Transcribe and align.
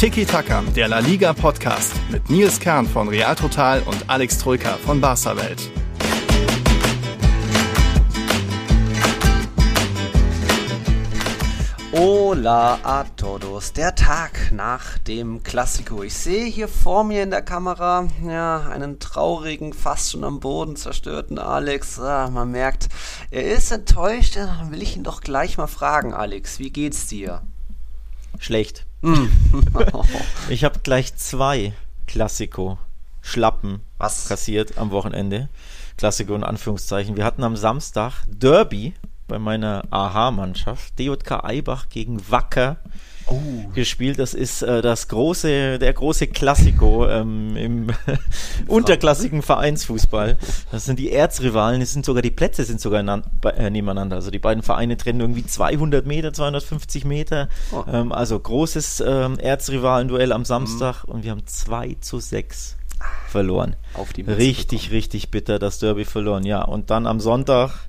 Tiki 0.00 0.24
Taka, 0.24 0.62
der 0.74 0.88
La 0.88 1.00
Liga 1.00 1.34
Podcast 1.34 1.92
mit 2.10 2.30
Nils 2.30 2.58
Kern 2.58 2.86
von 2.86 3.08
Real 3.08 3.36
Total 3.36 3.82
und 3.82 4.08
Alex 4.08 4.38
Troika 4.38 4.78
von 4.78 4.98
Barca 4.98 5.36
Welt. 5.36 5.70
Hola 11.92 12.78
a 12.82 13.04
todos. 13.14 13.74
Der 13.74 13.94
Tag 13.94 14.52
nach 14.52 14.96
dem 14.96 15.42
Klassiko. 15.42 16.02
Ich 16.02 16.14
sehe 16.14 16.46
hier 16.46 16.68
vor 16.68 17.04
mir 17.04 17.22
in 17.22 17.30
der 17.30 17.42
Kamera 17.42 18.08
ja, 18.26 18.70
einen 18.70 19.00
traurigen, 19.00 19.74
fast 19.74 20.12
schon 20.12 20.24
am 20.24 20.40
Boden 20.40 20.76
zerstörten 20.76 21.38
Alex. 21.38 22.00
Ah, 22.00 22.30
man 22.30 22.50
merkt, 22.50 22.88
er 23.30 23.52
ist 23.52 23.70
enttäuscht. 23.70 24.36
Dann 24.36 24.70
will 24.70 24.80
ich 24.80 24.96
ihn 24.96 25.04
doch 25.04 25.20
gleich 25.20 25.58
mal 25.58 25.66
fragen, 25.66 26.14
Alex. 26.14 26.58
Wie 26.58 26.70
geht's 26.70 27.06
dir? 27.06 27.42
Schlecht. 28.40 28.86
ich 30.48 30.64
habe 30.64 30.80
gleich 30.82 31.14
zwei 31.14 31.72
Klassiko-Schlappen 32.06 33.80
Was? 33.98 34.28
kassiert 34.28 34.78
am 34.78 34.90
Wochenende. 34.90 35.48
Klassiko 35.96 36.34
in 36.34 36.42
Anführungszeichen. 36.42 37.16
Wir 37.16 37.24
hatten 37.24 37.44
am 37.44 37.56
Samstag 37.56 38.24
Derby 38.26 38.94
bei 39.28 39.38
meiner 39.38 39.84
AHA-Mannschaft, 39.90 40.98
DJK 40.98 41.44
Eibach 41.44 41.88
gegen 41.88 42.18
Wacker 42.30 42.78
gespielt. 43.74 44.18
Das 44.18 44.34
ist 44.34 44.62
äh, 44.62 44.82
das 44.82 45.08
große, 45.08 45.78
der 45.78 45.92
große 45.92 46.26
Klassiko 46.28 47.06
ähm, 47.08 47.56
im 47.56 47.86
unterklassigen 48.66 49.42
Vereinsfußball. 49.42 50.38
Das 50.70 50.84
sind 50.84 50.98
die 50.98 51.10
Erzrivalen. 51.10 51.80
Es 51.80 51.92
sind 51.92 52.04
sogar 52.04 52.22
die 52.22 52.30
Plätze 52.30 52.64
sind 52.64 52.80
sogar 52.80 53.02
äh, 53.44 53.70
nebeneinander. 53.70 54.16
Also 54.16 54.30
die 54.30 54.38
beiden 54.38 54.62
Vereine 54.62 54.96
trennen 54.96 55.20
irgendwie 55.20 55.46
200 55.46 56.06
Meter, 56.06 56.32
250 56.32 57.04
Meter. 57.04 57.48
Oh. 57.72 57.84
Ähm, 57.90 58.12
also 58.12 58.38
großes 58.38 59.02
ähm, 59.06 59.38
Erzrivalenduell 59.38 60.32
am 60.32 60.44
Samstag 60.44 61.04
und 61.04 61.24
wir 61.24 61.30
haben 61.30 61.46
2 61.46 61.96
zu 62.00 62.18
6 62.18 62.76
verloren. 63.28 63.76
Auf 63.94 64.12
die 64.12 64.24
Mütze 64.24 64.38
Richtig, 64.38 64.90
richtig 64.90 65.30
bitter 65.30 65.58
das 65.58 65.78
Derby 65.78 66.04
verloren. 66.04 66.44
Ja, 66.44 66.62
und 66.62 66.90
dann 66.90 67.06
am 67.06 67.20
Sonntag 67.20 67.88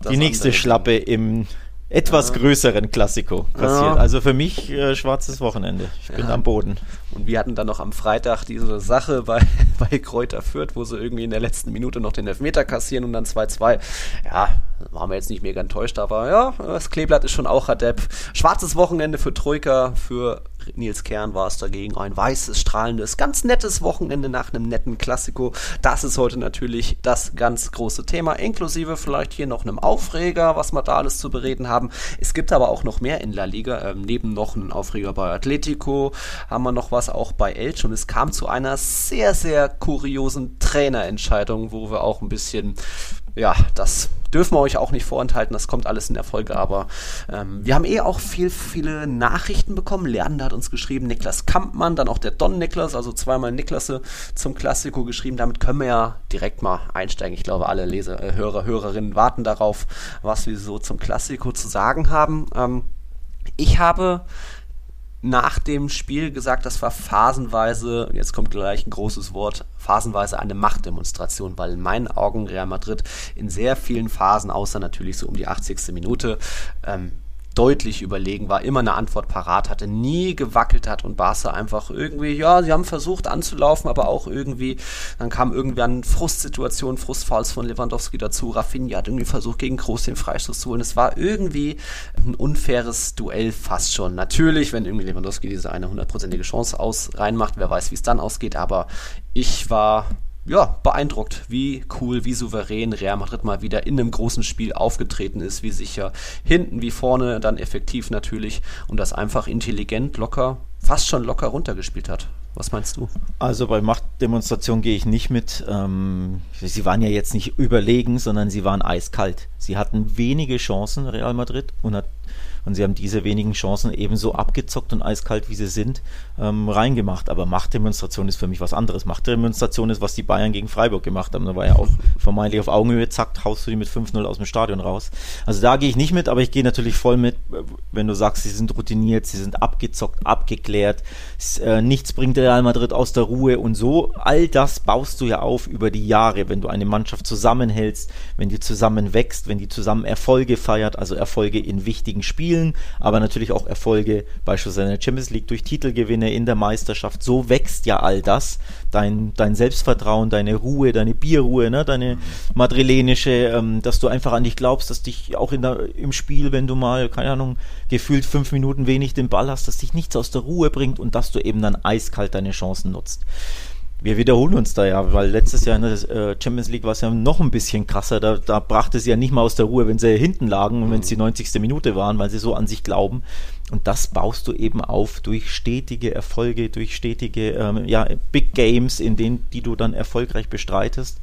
Das 0.00 0.12
die 0.12 0.18
nächste 0.18 0.48
andere. 0.48 0.60
Schlappe 0.60 0.96
im 0.96 1.46
etwas 1.90 2.32
größeren 2.32 2.92
Klassiko 2.92 3.46
passiert. 3.52 3.96
Ja. 3.96 3.96
Also 3.96 4.20
für 4.20 4.32
mich 4.32 4.70
äh, 4.70 4.94
schwarzes 4.94 5.40
Wochenende. 5.40 5.88
Ich 6.00 6.14
bin 6.14 6.26
am 6.26 6.44
Boden. 6.44 6.76
Und 7.10 7.26
wir 7.26 7.38
hatten 7.40 7.56
dann 7.56 7.66
noch 7.66 7.80
am 7.80 7.90
Freitag 7.90 8.44
diese 8.44 8.78
Sache 8.78 9.24
bei, 9.24 9.40
bei 9.78 9.98
Kräuter 9.98 10.40
Fürth, 10.40 10.76
wo 10.76 10.84
sie 10.84 10.96
irgendwie 10.96 11.24
in 11.24 11.30
der 11.30 11.40
letzten 11.40 11.72
Minute 11.72 11.98
noch 12.00 12.12
den 12.12 12.28
Elfmeter 12.28 12.64
kassieren 12.64 13.04
und 13.04 13.12
dann 13.12 13.24
2-2. 13.24 13.80
Ja, 14.24 14.50
waren 14.92 15.10
wir 15.10 15.16
jetzt 15.16 15.30
nicht 15.30 15.42
mega 15.42 15.60
enttäuscht, 15.60 15.98
aber 15.98 16.30
ja, 16.30 16.54
das 16.58 16.90
Kleeblatt 16.90 17.24
ist 17.24 17.32
schon 17.32 17.48
auch 17.48 17.68
Adept. 17.68 18.08
Schwarzes 18.34 18.76
Wochenende 18.76 19.18
für 19.18 19.34
Troika, 19.34 19.92
für 19.96 20.42
Nils 20.74 21.04
Kern 21.04 21.34
war 21.34 21.46
es 21.46 21.58
dagegen 21.58 21.96
ein 21.96 22.16
weißes, 22.16 22.60
strahlendes, 22.60 23.16
ganz 23.16 23.44
nettes 23.44 23.82
Wochenende 23.82 24.28
nach 24.28 24.52
einem 24.52 24.64
netten 24.64 24.98
Klassiko. 24.98 25.52
Das 25.82 26.04
ist 26.04 26.18
heute 26.18 26.38
natürlich 26.38 26.98
das 27.02 27.34
ganz 27.34 27.72
große 27.72 28.06
Thema, 28.06 28.34
inklusive 28.34 28.96
vielleicht 28.96 29.32
hier 29.32 29.46
noch 29.46 29.64
einem 29.64 29.78
Aufreger, 29.78 30.56
was 30.56 30.72
wir 30.72 30.82
da 30.82 30.96
alles 30.96 31.18
zu 31.18 31.30
bereden 31.30 31.68
haben. 31.68 31.90
Es 32.18 32.34
gibt 32.34 32.52
aber 32.52 32.68
auch 32.68 32.84
noch 32.84 33.00
mehr 33.00 33.20
in 33.20 33.32
La 33.32 33.44
Liga, 33.44 33.90
ähm, 33.90 34.02
neben 34.02 34.32
noch 34.32 34.56
einen 34.56 34.72
Aufreger 34.72 35.12
bei 35.12 35.30
Atletico, 35.30 36.12
haben 36.48 36.64
wir 36.64 36.72
noch 36.72 36.92
was 36.92 37.08
auch 37.08 37.32
bei 37.32 37.52
Elche 37.52 37.86
und 37.86 37.92
es 37.92 38.06
kam 38.06 38.32
zu 38.32 38.46
einer 38.46 38.76
sehr, 38.76 39.34
sehr 39.34 39.68
kuriosen 39.68 40.58
Trainerentscheidung, 40.58 41.72
wo 41.72 41.90
wir 41.90 42.02
auch 42.02 42.22
ein 42.22 42.28
bisschen, 42.28 42.74
ja, 43.34 43.54
das 43.74 44.10
dürfen 44.32 44.54
wir 44.54 44.60
euch 44.60 44.76
auch 44.76 44.92
nicht 44.92 45.04
vorenthalten, 45.04 45.52
das 45.52 45.68
kommt 45.68 45.86
alles 45.86 46.08
in 46.08 46.14
der 46.14 46.24
Folge, 46.24 46.56
aber 46.56 46.86
ähm, 47.30 47.64
wir 47.64 47.74
haben 47.74 47.84
eh 47.84 48.00
auch 48.00 48.20
viel, 48.20 48.50
viele 48.50 49.06
Nachrichten 49.06 49.74
bekommen. 49.74 50.06
Leander 50.06 50.46
hat 50.46 50.52
uns 50.52 50.70
geschrieben, 50.70 51.06
Niklas 51.06 51.46
Kampmann, 51.46 51.96
dann 51.96 52.08
auch 52.08 52.18
der 52.18 52.30
Don 52.30 52.58
Niklas, 52.58 52.94
also 52.94 53.12
zweimal 53.12 53.52
Niklasse 53.52 54.02
zum 54.34 54.54
Klassiko 54.54 55.04
geschrieben. 55.04 55.36
Damit 55.36 55.60
können 55.60 55.80
wir 55.80 55.86
ja 55.86 56.16
direkt 56.32 56.62
mal 56.62 56.80
einsteigen. 56.94 57.34
Ich 57.34 57.42
glaube, 57.42 57.68
alle 57.68 57.84
Leser, 57.84 58.22
äh, 58.22 58.34
Hörer, 58.34 58.64
Hörerinnen 58.64 59.14
warten 59.14 59.44
darauf, 59.44 59.86
was 60.22 60.46
wir 60.46 60.58
so 60.58 60.78
zum 60.78 60.98
Klassiko 60.98 61.52
zu 61.52 61.68
sagen 61.68 62.10
haben. 62.10 62.46
Ähm, 62.54 62.84
ich 63.56 63.78
habe 63.78 64.22
nach 65.22 65.58
dem 65.58 65.88
Spiel 65.88 66.30
gesagt, 66.30 66.64
das 66.64 66.80
war 66.80 66.90
phasenweise, 66.90 68.08
jetzt 68.12 68.32
kommt 68.32 68.50
gleich 68.50 68.86
ein 68.86 68.90
großes 68.90 69.34
Wort, 69.34 69.66
phasenweise 69.76 70.38
eine 70.38 70.54
Machtdemonstration, 70.54 71.58
weil 71.58 71.72
in 71.72 71.80
meinen 71.80 72.08
Augen 72.08 72.46
Real 72.46 72.66
Madrid 72.66 73.04
in 73.34 73.50
sehr 73.50 73.76
vielen 73.76 74.08
Phasen, 74.08 74.50
außer 74.50 74.78
natürlich 74.78 75.18
so 75.18 75.28
um 75.28 75.34
die 75.34 75.46
80. 75.46 75.92
Minute, 75.92 76.38
ähm, 76.86 77.12
deutlich 77.60 78.00
überlegen 78.00 78.48
war, 78.48 78.62
immer 78.62 78.80
eine 78.80 78.94
Antwort 78.94 79.28
parat 79.28 79.68
hatte, 79.68 79.86
nie 79.86 80.34
gewackelt 80.34 80.88
hat 80.88 81.04
und 81.04 81.18
Barca 81.18 81.50
einfach 81.50 81.90
irgendwie, 81.90 82.32
ja, 82.32 82.62
sie 82.62 82.72
haben 82.72 82.86
versucht 82.86 83.26
anzulaufen, 83.26 83.90
aber 83.90 84.08
auch 84.08 84.26
irgendwie, 84.26 84.78
dann 85.18 85.28
kam 85.28 85.52
irgendwann 85.52 86.02
Frustsituation, 86.02 86.96
Frustfouls 86.96 87.52
von 87.52 87.66
Lewandowski 87.66 88.16
dazu, 88.16 88.48
Rafinha 88.48 88.96
hat 88.96 89.08
irgendwie 89.08 89.26
versucht, 89.26 89.58
gegen 89.58 89.76
Groß 89.76 90.04
den 90.04 90.16
Freistoß 90.16 90.58
zu 90.58 90.70
holen. 90.70 90.80
Es 90.80 90.96
war 90.96 91.18
irgendwie 91.18 91.76
ein 92.26 92.34
unfaires 92.34 93.14
Duell 93.14 93.52
fast 93.52 93.92
schon. 93.92 94.14
Natürlich, 94.14 94.72
wenn 94.72 94.86
irgendwie 94.86 95.04
Lewandowski 95.04 95.50
diese 95.50 95.70
eine 95.70 95.90
hundertprozentige 95.90 96.44
Chance 96.44 96.80
aus 96.80 97.10
reinmacht, 97.12 97.58
wer 97.58 97.68
weiß, 97.68 97.90
wie 97.90 97.96
es 97.96 98.00
dann 98.00 98.20
ausgeht, 98.20 98.56
aber 98.56 98.86
ich 99.34 99.68
war 99.68 100.06
ja, 100.46 100.78
beeindruckt, 100.82 101.44
wie 101.48 101.84
cool, 102.00 102.24
wie 102.24 102.34
souverän 102.34 102.92
Real 102.92 103.16
Madrid 103.16 103.44
mal 103.44 103.62
wieder 103.62 103.86
in 103.86 104.00
einem 104.00 104.10
großen 104.10 104.42
Spiel 104.42 104.72
aufgetreten 104.72 105.40
ist, 105.40 105.62
wie 105.62 105.70
sicher 105.70 106.12
hinten 106.44 106.82
wie 106.82 106.90
vorne, 106.90 107.40
dann 107.40 107.58
effektiv 107.58 108.10
natürlich 108.10 108.62
und 108.88 108.98
das 108.98 109.12
einfach 109.12 109.46
intelligent, 109.46 110.16
locker, 110.16 110.58
fast 110.78 111.08
schon 111.08 111.24
locker 111.24 111.48
runtergespielt 111.48 112.08
hat. 112.08 112.28
Was 112.54 112.72
meinst 112.72 112.96
du? 112.96 113.08
Also 113.38 113.68
bei 113.68 113.80
Machtdemonstration 113.80 114.82
gehe 114.82 114.96
ich 114.96 115.06
nicht 115.06 115.30
mit. 115.30 115.64
Ähm, 115.68 116.40
sie 116.60 116.84
waren 116.84 117.00
ja 117.00 117.08
jetzt 117.08 117.32
nicht 117.32 117.58
überlegen, 117.58 118.18
sondern 118.18 118.50
sie 118.50 118.64
waren 118.64 118.82
eiskalt. 118.82 119.48
Sie 119.56 119.76
hatten 119.76 120.16
wenige 120.16 120.56
Chancen, 120.56 121.06
Real 121.06 121.32
Madrid, 121.32 121.72
und, 121.82 121.94
hat, 121.94 122.08
und 122.64 122.74
sie 122.74 122.82
haben 122.82 122.94
diese 122.94 123.24
wenigen 123.24 123.52
Chancen 123.52 123.92
ebenso 123.92 124.34
abgezockt 124.34 124.92
und 124.92 125.02
eiskalt, 125.02 125.48
wie 125.48 125.54
sie 125.54 125.66
sind, 125.66 126.02
ähm, 126.38 126.68
reingemacht. 126.68 127.30
Aber 127.30 127.46
Machtdemonstration 127.46 128.28
ist 128.28 128.36
für 128.36 128.46
mich 128.46 128.60
was 128.60 128.72
anderes. 128.72 129.04
Machtdemonstration 129.04 129.90
ist, 129.90 130.00
was 130.00 130.14
die 130.14 130.22
Bayern 130.22 130.52
gegen 130.52 130.68
Freiburg 130.68 131.02
gemacht 131.02 131.34
haben. 131.34 131.46
Da 131.46 131.56
war 131.56 131.66
ja 131.66 131.76
auch 131.76 131.88
vermeintlich 132.18 132.60
auf 132.60 132.68
Augenhöhe, 132.68 133.08
zack, 133.08 133.44
haust 133.44 133.66
du 133.66 133.70
die 133.70 133.76
mit 133.76 133.88
5-0 133.88 134.22
aus 134.24 134.36
dem 134.36 134.46
Stadion 134.46 134.80
raus. 134.80 135.10
Also 135.46 135.60
da 135.60 135.76
gehe 135.76 135.88
ich 135.88 135.96
nicht 135.96 136.12
mit, 136.12 136.28
aber 136.28 136.42
ich 136.42 136.50
gehe 136.50 136.64
natürlich 136.64 136.94
voll 136.94 137.16
mit, 137.16 137.36
wenn 137.92 138.06
du 138.06 138.14
sagst, 138.14 138.42
sie 138.42 138.50
sind 138.50 138.76
routiniert, 138.76 139.26
sie 139.26 139.38
sind 139.38 139.62
abgezockt, 139.62 140.26
abgeklärt, 140.26 141.02
äh, 141.62 141.82
nichts 141.82 142.12
bringt 142.12 142.38
Real 142.38 142.62
Madrid 142.62 142.92
aus 142.92 143.12
der 143.12 143.24
Ruhe 143.24 143.58
und 143.58 143.74
so. 143.74 144.12
All 144.14 144.48
das 144.48 144.80
baust 144.80 145.20
du 145.20 145.26
ja 145.26 145.40
auf 145.40 145.66
über 145.66 145.90
die 145.90 146.06
Jahre, 146.06 146.48
wenn 146.48 146.60
du 146.60 146.68
eine 146.68 146.84
Mannschaft 146.84 147.26
zusammenhältst, 147.26 148.10
wenn 148.36 148.48
die 148.48 148.60
zusammen 148.60 149.14
wächst, 149.14 149.48
wenn 149.48 149.58
die 149.58 149.68
zusammen 149.68 150.04
Erfolge 150.04 150.56
feiert, 150.56 150.98
also 150.98 151.14
Erfolge 151.14 151.58
in 151.58 151.86
wichtigen 151.86 152.22
Spielen, 152.22 152.49
aber 152.98 153.20
natürlich 153.20 153.52
auch 153.52 153.66
Erfolge 153.66 154.24
beispielsweise 154.44 154.82
in 154.82 154.96
der 154.96 155.02
Champions 155.02 155.30
League 155.30 155.48
durch 155.48 155.62
Titelgewinne 155.62 156.32
in 156.32 156.46
der 156.46 156.54
Meisterschaft. 156.54 157.22
So 157.22 157.48
wächst 157.48 157.86
ja 157.86 158.00
all 158.00 158.22
das. 158.22 158.58
Dein, 158.90 159.32
dein 159.36 159.54
Selbstvertrauen, 159.54 160.30
deine 160.30 160.56
Ruhe, 160.56 160.92
deine 160.92 161.14
Bierruhe, 161.14 161.70
ne, 161.70 161.84
deine 161.84 162.18
madrilenische, 162.54 163.30
ähm, 163.30 163.82
dass 163.82 164.00
du 164.00 164.08
einfach 164.08 164.32
an 164.32 164.44
dich 164.44 164.56
glaubst, 164.56 164.90
dass 164.90 165.02
dich 165.02 165.36
auch 165.36 165.52
in 165.52 165.62
der, 165.62 165.94
im 165.96 166.12
Spiel, 166.12 166.52
wenn 166.52 166.66
du 166.66 166.74
mal, 166.74 167.08
keine 167.08 167.30
Ahnung, 167.30 167.56
gefühlt 167.88 168.24
fünf 168.24 168.52
Minuten 168.52 168.86
wenig 168.86 169.14
den 169.14 169.28
Ball 169.28 169.50
hast, 169.50 169.68
dass 169.68 169.78
dich 169.78 169.94
nichts 169.94 170.16
aus 170.16 170.30
der 170.30 170.42
Ruhe 170.42 170.70
bringt 170.70 170.98
und 170.98 171.14
dass 171.14 171.30
du 171.32 171.38
eben 171.38 171.62
dann 171.62 171.76
eiskalt 171.84 172.34
deine 172.34 172.50
Chancen 172.50 172.92
nutzt. 172.92 173.22
Wir 174.02 174.16
wiederholen 174.16 174.54
uns 174.54 174.72
da 174.72 174.86
ja, 174.86 175.12
weil 175.12 175.28
letztes 175.28 175.66
Jahr 175.66 175.76
in 175.76 175.82
der 175.82 175.92
äh, 176.10 176.36
Champions 176.42 176.70
League 176.70 176.84
war 176.84 176.92
es 176.92 177.02
ja 177.02 177.10
noch 177.10 177.40
ein 177.40 177.50
bisschen 177.50 177.86
krasser. 177.86 178.18
Da, 178.18 178.38
da 178.38 178.58
brachte 178.58 178.98
sie 178.98 179.10
ja 179.10 179.16
nicht 179.16 179.30
mal 179.30 179.42
aus 179.42 179.56
der 179.56 179.66
Ruhe, 179.66 179.86
wenn 179.86 179.98
sie 179.98 180.16
hinten 180.16 180.46
lagen 180.46 180.82
und 180.82 180.90
wenn 180.90 181.00
es 181.00 181.08
die 181.08 181.18
90. 181.18 181.60
Minute 181.60 181.94
waren, 181.96 182.18
weil 182.18 182.30
sie 182.30 182.38
so 182.38 182.54
an 182.54 182.66
sich 182.66 182.82
glauben. 182.82 183.22
Und 183.70 183.86
das 183.86 184.06
baust 184.06 184.48
du 184.48 184.54
eben 184.54 184.80
auf 184.80 185.20
durch 185.20 185.50
stetige 185.50 186.14
Erfolge, 186.14 186.70
durch 186.70 186.96
stetige 186.96 187.50
ähm, 187.50 187.84
ja, 187.84 188.08
Big 188.32 188.54
Games, 188.54 189.00
in 189.00 189.16
denen 189.16 189.44
die 189.52 189.60
du 189.60 189.76
dann 189.76 189.92
erfolgreich 189.92 190.48
bestreitest. 190.48 191.20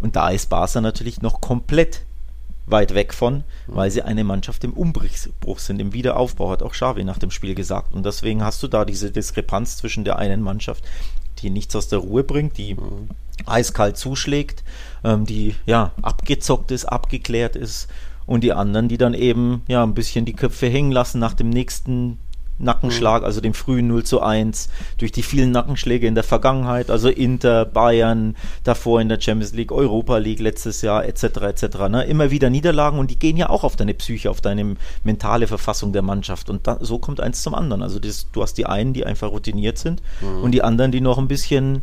Und 0.00 0.16
da 0.16 0.30
ist 0.30 0.48
Barca 0.48 0.80
natürlich 0.80 1.20
noch 1.20 1.42
komplett 1.42 2.02
weit 2.66 2.94
weg 2.94 3.14
von, 3.14 3.44
weil 3.66 3.90
sie 3.90 4.02
eine 4.02 4.24
Mannschaft 4.24 4.64
im 4.64 4.72
Umbruch 4.72 5.58
sind, 5.58 5.80
im 5.80 5.92
Wiederaufbau, 5.92 6.50
hat 6.50 6.62
auch 6.62 6.72
Xavi 6.72 7.04
nach 7.04 7.18
dem 7.18 7.30
Spiel 7.30 7.54
gesagt. 7.54 7.94
Und 7.94 8.04
deswegen 8.04 8.42
hast 8.42 8.62
du 8.62 8.68
da 8.68 8.84
diese 8.84 9.12
Diskrepanz 9.12 9.76
zwischen 9.76 10.04
der 10.04 10.18
einen 10.18 10.42
Mannschaft, 10.42 10.84
die 11.46 11.50
nichts 11.50 11.76
aus 11.76 11.88
der 11.88 12.00
Ruhe 12.00 12.24
bringt, 12.24 12.58
die 12.58 12.76
eiskalt 13.46 13.96
zuschlägt, 13.96 14.64
ähm, 15.04 15.24
die 15.24 15.54
ja 15.64 15.92
abgezockt 16.02 16.72
ist, 16.72 16.86
abgeklärt 16.86 17.54
ist 17.54 17.88
und 18.26 18.42
die 18.42 18.52
anderen, 18.52 18.88
die 18.88 18.98
dann 18.98 19.14
eben 19.14 19.62
ja 19.68 19.84
ein 19.84 19.94
bisschen 19.94 20.24
die 20.24 20.32
Köpfe 20.32 20.66
hängen 20.66 20.90
lassen 20.90 21.20
nach 21.20 21.34
dem 21.34 21.50
nächsten 21.50 22.18
Nackenschlag, 22.58 23.22
also 23.22 23.40
dem 23.40 23.54
frühen 23.54 23.88
0 23.88 24.04
zu 24.04 24.22
1, 24.22 24.68
durch 24.98 25.12
die 25.12 25.22
vielen 25.22 25.50
Nackenschläge 25.50 26.06
in 26.06 26.14
der 26.14 26.24
Vergangenheit, 26.24 26.90
also 26.90 27.08
Inter, 27.08 27.64
Bayern, 27.64 28.36
davor 28.64 29.00
in 29.00 29.08
der 29.08 29.20
Champions 29.20 29.52
League, 29.52 29.72
Europa 29.72 30.18
League 30.18 30.40
letztes 30.40 30.82
Jahr, 30.82 31.04
etc. 31.04 31.24
etc. 31.24 31.64
Ne? 31.90 32.04
Immer 32.04 32.30
wieder 32.30 32.50
Niederlagen 32.50 32.98
und 32.98 33.10
die 33.10 33.18
gehen 33.18 33.36
ja 33.36 33.50
auch 33.50 33.64
auf 33.64 33.76
deine 33.76 33.94
Psyche, 33.94 34.30
auf 34.30 34.40
deine 34.40 34.76
mentale 35.04 35.46
Verfassung 35.46 35.92
der 35.92 36.02
Mannschaft. 36.02 36.48
Und 36.48 36.66
da, 36.66 36.78
so 36.80 36.98
kommt 36.98 37.20
eins 37.20 37.42
zum 37.42 37.54
anderen. 37.54 37.82
Also 37.82 37.98
das, 37.98 38.26
du 38.32 38.42
hast 38.42 38.54
die 38.54 38.66
einen, 38.66 38.92
die 38.92 39.04
einfach 39.04 39.30
routiniert 39.30 39.78
sind 39.78 40.02
mhm. 40.20 40.42
und 40.42 40.52
die 40.52 40.62
anderen, 40.62 40.92
die 40.92 41.00
noch 41.00 41.18
ein 41.18 41.28
bisschen 41.28 41.82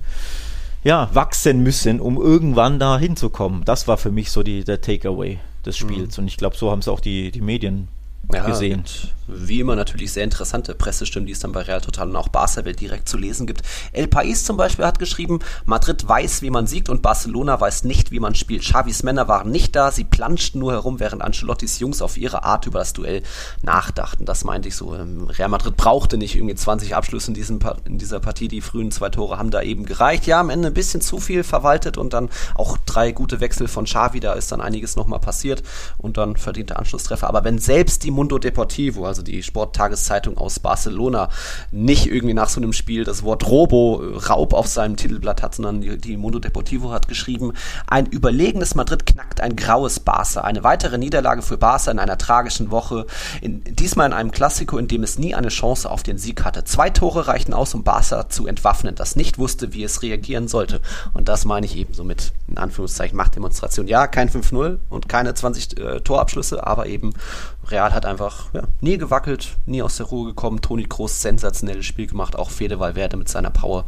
ja, 0.84 1.10
wachsen 1.14 1.64
müssen, 1.64 2.02
um 2.02 2.18
irgendwann 2.18 2.80
da 2.80 2.98
hinzukommen. 2.98 3.64
Das 3.64 3.88
war 3.88 3.98
für 3.98 4.12
mich 4.12 4.32
so 4.32 4.44
die, 4.44 4.64
der 4.64 4.82
Takeaway 4.82 5.40
des 5.66 5.78
Spiels. 5.78 6.18
Mhm. 6.18 6.24
Und 6.24 6.28
ich 6.28 6.38
glaube, 6.38 6.58
so 6.58 6.72
haben 6.72 6.80
es 6.80 6.88
auch 6.88 7.00
die, 7.00 7.32
die 7.32 7.42
Medien 7.42 7.88
ja, 8.32 8.46
gesehen. 8.46 8.84
Wie 9.28 9.62
immer 9.62 9.76
natürlich 9.76 10.12
sehr 10.12 10.26
interessante 10.26 10.76
Pressestimmen, 10.76 11.26
die 11.26 11.32
es 11.32 11.40
dann 11.40 11.54
bei 11.54 11.62
Real 11.62 11.80
Total 11.80 12.10
und 12.10 12.16
auch 12.16 12.28
Barca 12.28 12.66
Welt 12.66 12.82
direkt 12.82 13.08
zu 13.08 13.18
lesen 13.18 13.48
gibt. 13.48 13.62
El 13.94 14.08
Pais 14.08 14.44
zum 14.44 14.58
Beispiel 14.58 14.86
hat 14.86 15.00
geschrieben, 15.00 15.40
Madrid 15.66 16.08
weiß, 16.08 16.42
wie 16.42 16.50
man 16.50 16.68
siegt 16.68 16.90
und 16.90 17.02
Barcelona 17.02 17.60
weiß 17.60 17.86
nicht, 17.86 18.12
wie 18.12 18.20
man 18.20 18.36
spielt. 18.36 18.64
Xavis 18.64 19.04
Männer 19.04 19.30
waren 19.30 19.50
nicht 19.50 19.76
da, 19.76 19.92
sie 19.92 20.04
planschten 20.04 20.60
nur 20.60 20.74
herum, 20.74 21.00
während 21.00 21.22
Ancelottis 21.22 21.80
Jungs 21.80 22.02
auf 22.02 22.18
ihre 22.18 22.44
Art 22.44 22.66
über 22.66 22.80
das 22.80 22.92
Duell 22.92 23.24
nachdachten. 23.62 24.26
Das 24.26 24.44
meinte 24.44 24.68
ich 24.68 24.76
so. 24.76 24.94
Ähm, 24.94 25.28
Real 25.30 25.50
Madrid 25.50 25.78
brauchte 25.78 26.18
nicht 26.18 26.36
irgendwie 26.36 26.56
20 26.56 26.96
Abschlüsse 26.96 27.30
in, 27.30 27.34
diesem, 27.34 27.60
in 27.86 27.98
dieser 27.98 28.20
Partie. 28.20 28.50
Die 28.50 28.62
frühen 28.62 28.92
zwei 28.92 29.10
Tore 29.10 29.38
haben 29.38 29.52
da 29.52 29.62
eben 29.62 29.86
gereicht. 29.86 30.28
Ja, 30.28 30.42
am 30.42 30.50
Ende 30.50 30.68
ein 30.68 30.74
bisschen 30.74 31.00
zu 31.00 31.20
viel 31.20 31.44
verwaltet 31.44 31.98
und 31.98 32.14
dann 32.14 32.30
auch 32.56 32.78
drei 32.86 33.14
gute 33.14 33.40
Wechsel 33.40 33.70
von 33.70 33.86
Xavi, 33.86 34.20
da 34.20 34.34
ist 34.34 34.52
dann 34.52 34.60
einiges 34.60 34.98
nochmal 34.98 35.20
passiert 35.20 35.64
und 35.98 36.18
dann 36.18 36.36
verdiente 36.36 36.78
Anschlusstreffer. 36.78 37.28
Aber 37.28 37.46
wenn 37.46 37.58
selbst 37.58 38.04
die 38.04 38.12
Mundo 38.14 38.38
Deportivo, 38.38 39.06
also 39.06 39.22
die 39.22 39.44
Sporttageszeitung 39.44 40.38
aus 40.38 40.60
Barcelona, 40.60 41.30
nicht 41.72 42.08
irgendwie 42.08 42.34
nach 42.34 42.50
so 42.50 42.62
einem 42.62 42.74
Spiel 42.74 43.04
das 43.04 43.24
Wort 43.24 43.48
Robo-Raub 43.48 44.54
auf 44.54 44.68
seinem 44.68 44.96
Titelblatt 44.96 45.42
hat, 45.42 45.56
sondern 45.56 45.82
die, 45.82 45.98
die 45.98 46.18
Mundo 46.18 46.40
Deportivo 46.40 46.92
hat 46.92 47.08
geschrieben, 47.08 47.54
ein 47.88 48.06
überlegenes 48.06 48.76
Madrid 48.76 49.06
knackt 49.06 49.42
ein 49.42 49.56
graues 49.56 50.00
Barca. 50.00 50.42
Eine 50.42 50.64
weitere 50.64 50.98
Niederlage 50.98 51.42
für 51.42 51.58
Barca 51.58 51.92
in 51.92 52.00
einer 52.00 52.18
tragischen 52.18 52.72
Woche, 52.72 53.06
in, 53.42 53.64
diesmal 53.64 54.08
in 54.08 54.14
einem 54.14 54.32
Klassiko, 54.32 54.78
in 54.78 54.88
dem 54.88 55.04
es 55.04 55.20
nie 55.20 55.36
eine 55.36 55.50
Chance 55.50 55.90
auf 55.90 56.04
den 56.04 56.18
Sieg 56.18 56.44
hatte. 56.46 56.64
Zwei 56.64 56.90
Tore 56.90 57.28
reichten 57.28 57.54
aus, 57.54 57.74
um 57.74 57.84
Barca 57.84 58.30
zu 58.30 58.48
entwaffnen, 58.48 58.96
das 58.96 59.16
nicht 59.16 59.38
wusste, 59.38 59.74
wie 59.74 59.84
es 59.84 60.02
reagieren 60.02 60.48
sollte. 60.48 60.82
Und 61.14 61.28
das 61.30 61.46
meine 61.46 61.66
ich 61.66 61.76
eben 61.76 61.94
so 61.94 62.04
mit, 62.04 62.34
in 62.48 62.58
Anführungszeichen, 62.58 63.18
Machtdemonstration. 63.18 63.88
Ja, 63.88 64.08
kein 64.08 64.30
5-0 64.30 64.78
und 64.90 65.10
keine 65.10 65.34
20 65.34 65.78
äh, 65.78 66.02
Torabschlüsse, 66.02 66.66
aber 66.66 66.88
eben 66.88 67.14
Real 67.70 67.94
hat 67.94 68.06
einfach 68.06 68.54
ja, 68.54 68.64
nie 68.82 68.98
gewackelt, 68.98 69.56
nie 69.66 69.82
aus 69.82 69.98
der 69.98 70.08
Ruhe 70.08 70.28
gekommen. 70.28 70.62
Toni 70.62 70.86
Kroos 70.86 71.22
sensationelles 71.22 71.86
Spiel 71.86 72.08
gemacht, 72.08 72.38
auch 72.38 72.50
Fede 72.50 72.80
Valverde 72.80 73.18
mit 73.18 73.30
seiner 73.30 73.50
Power, 73.50 73.86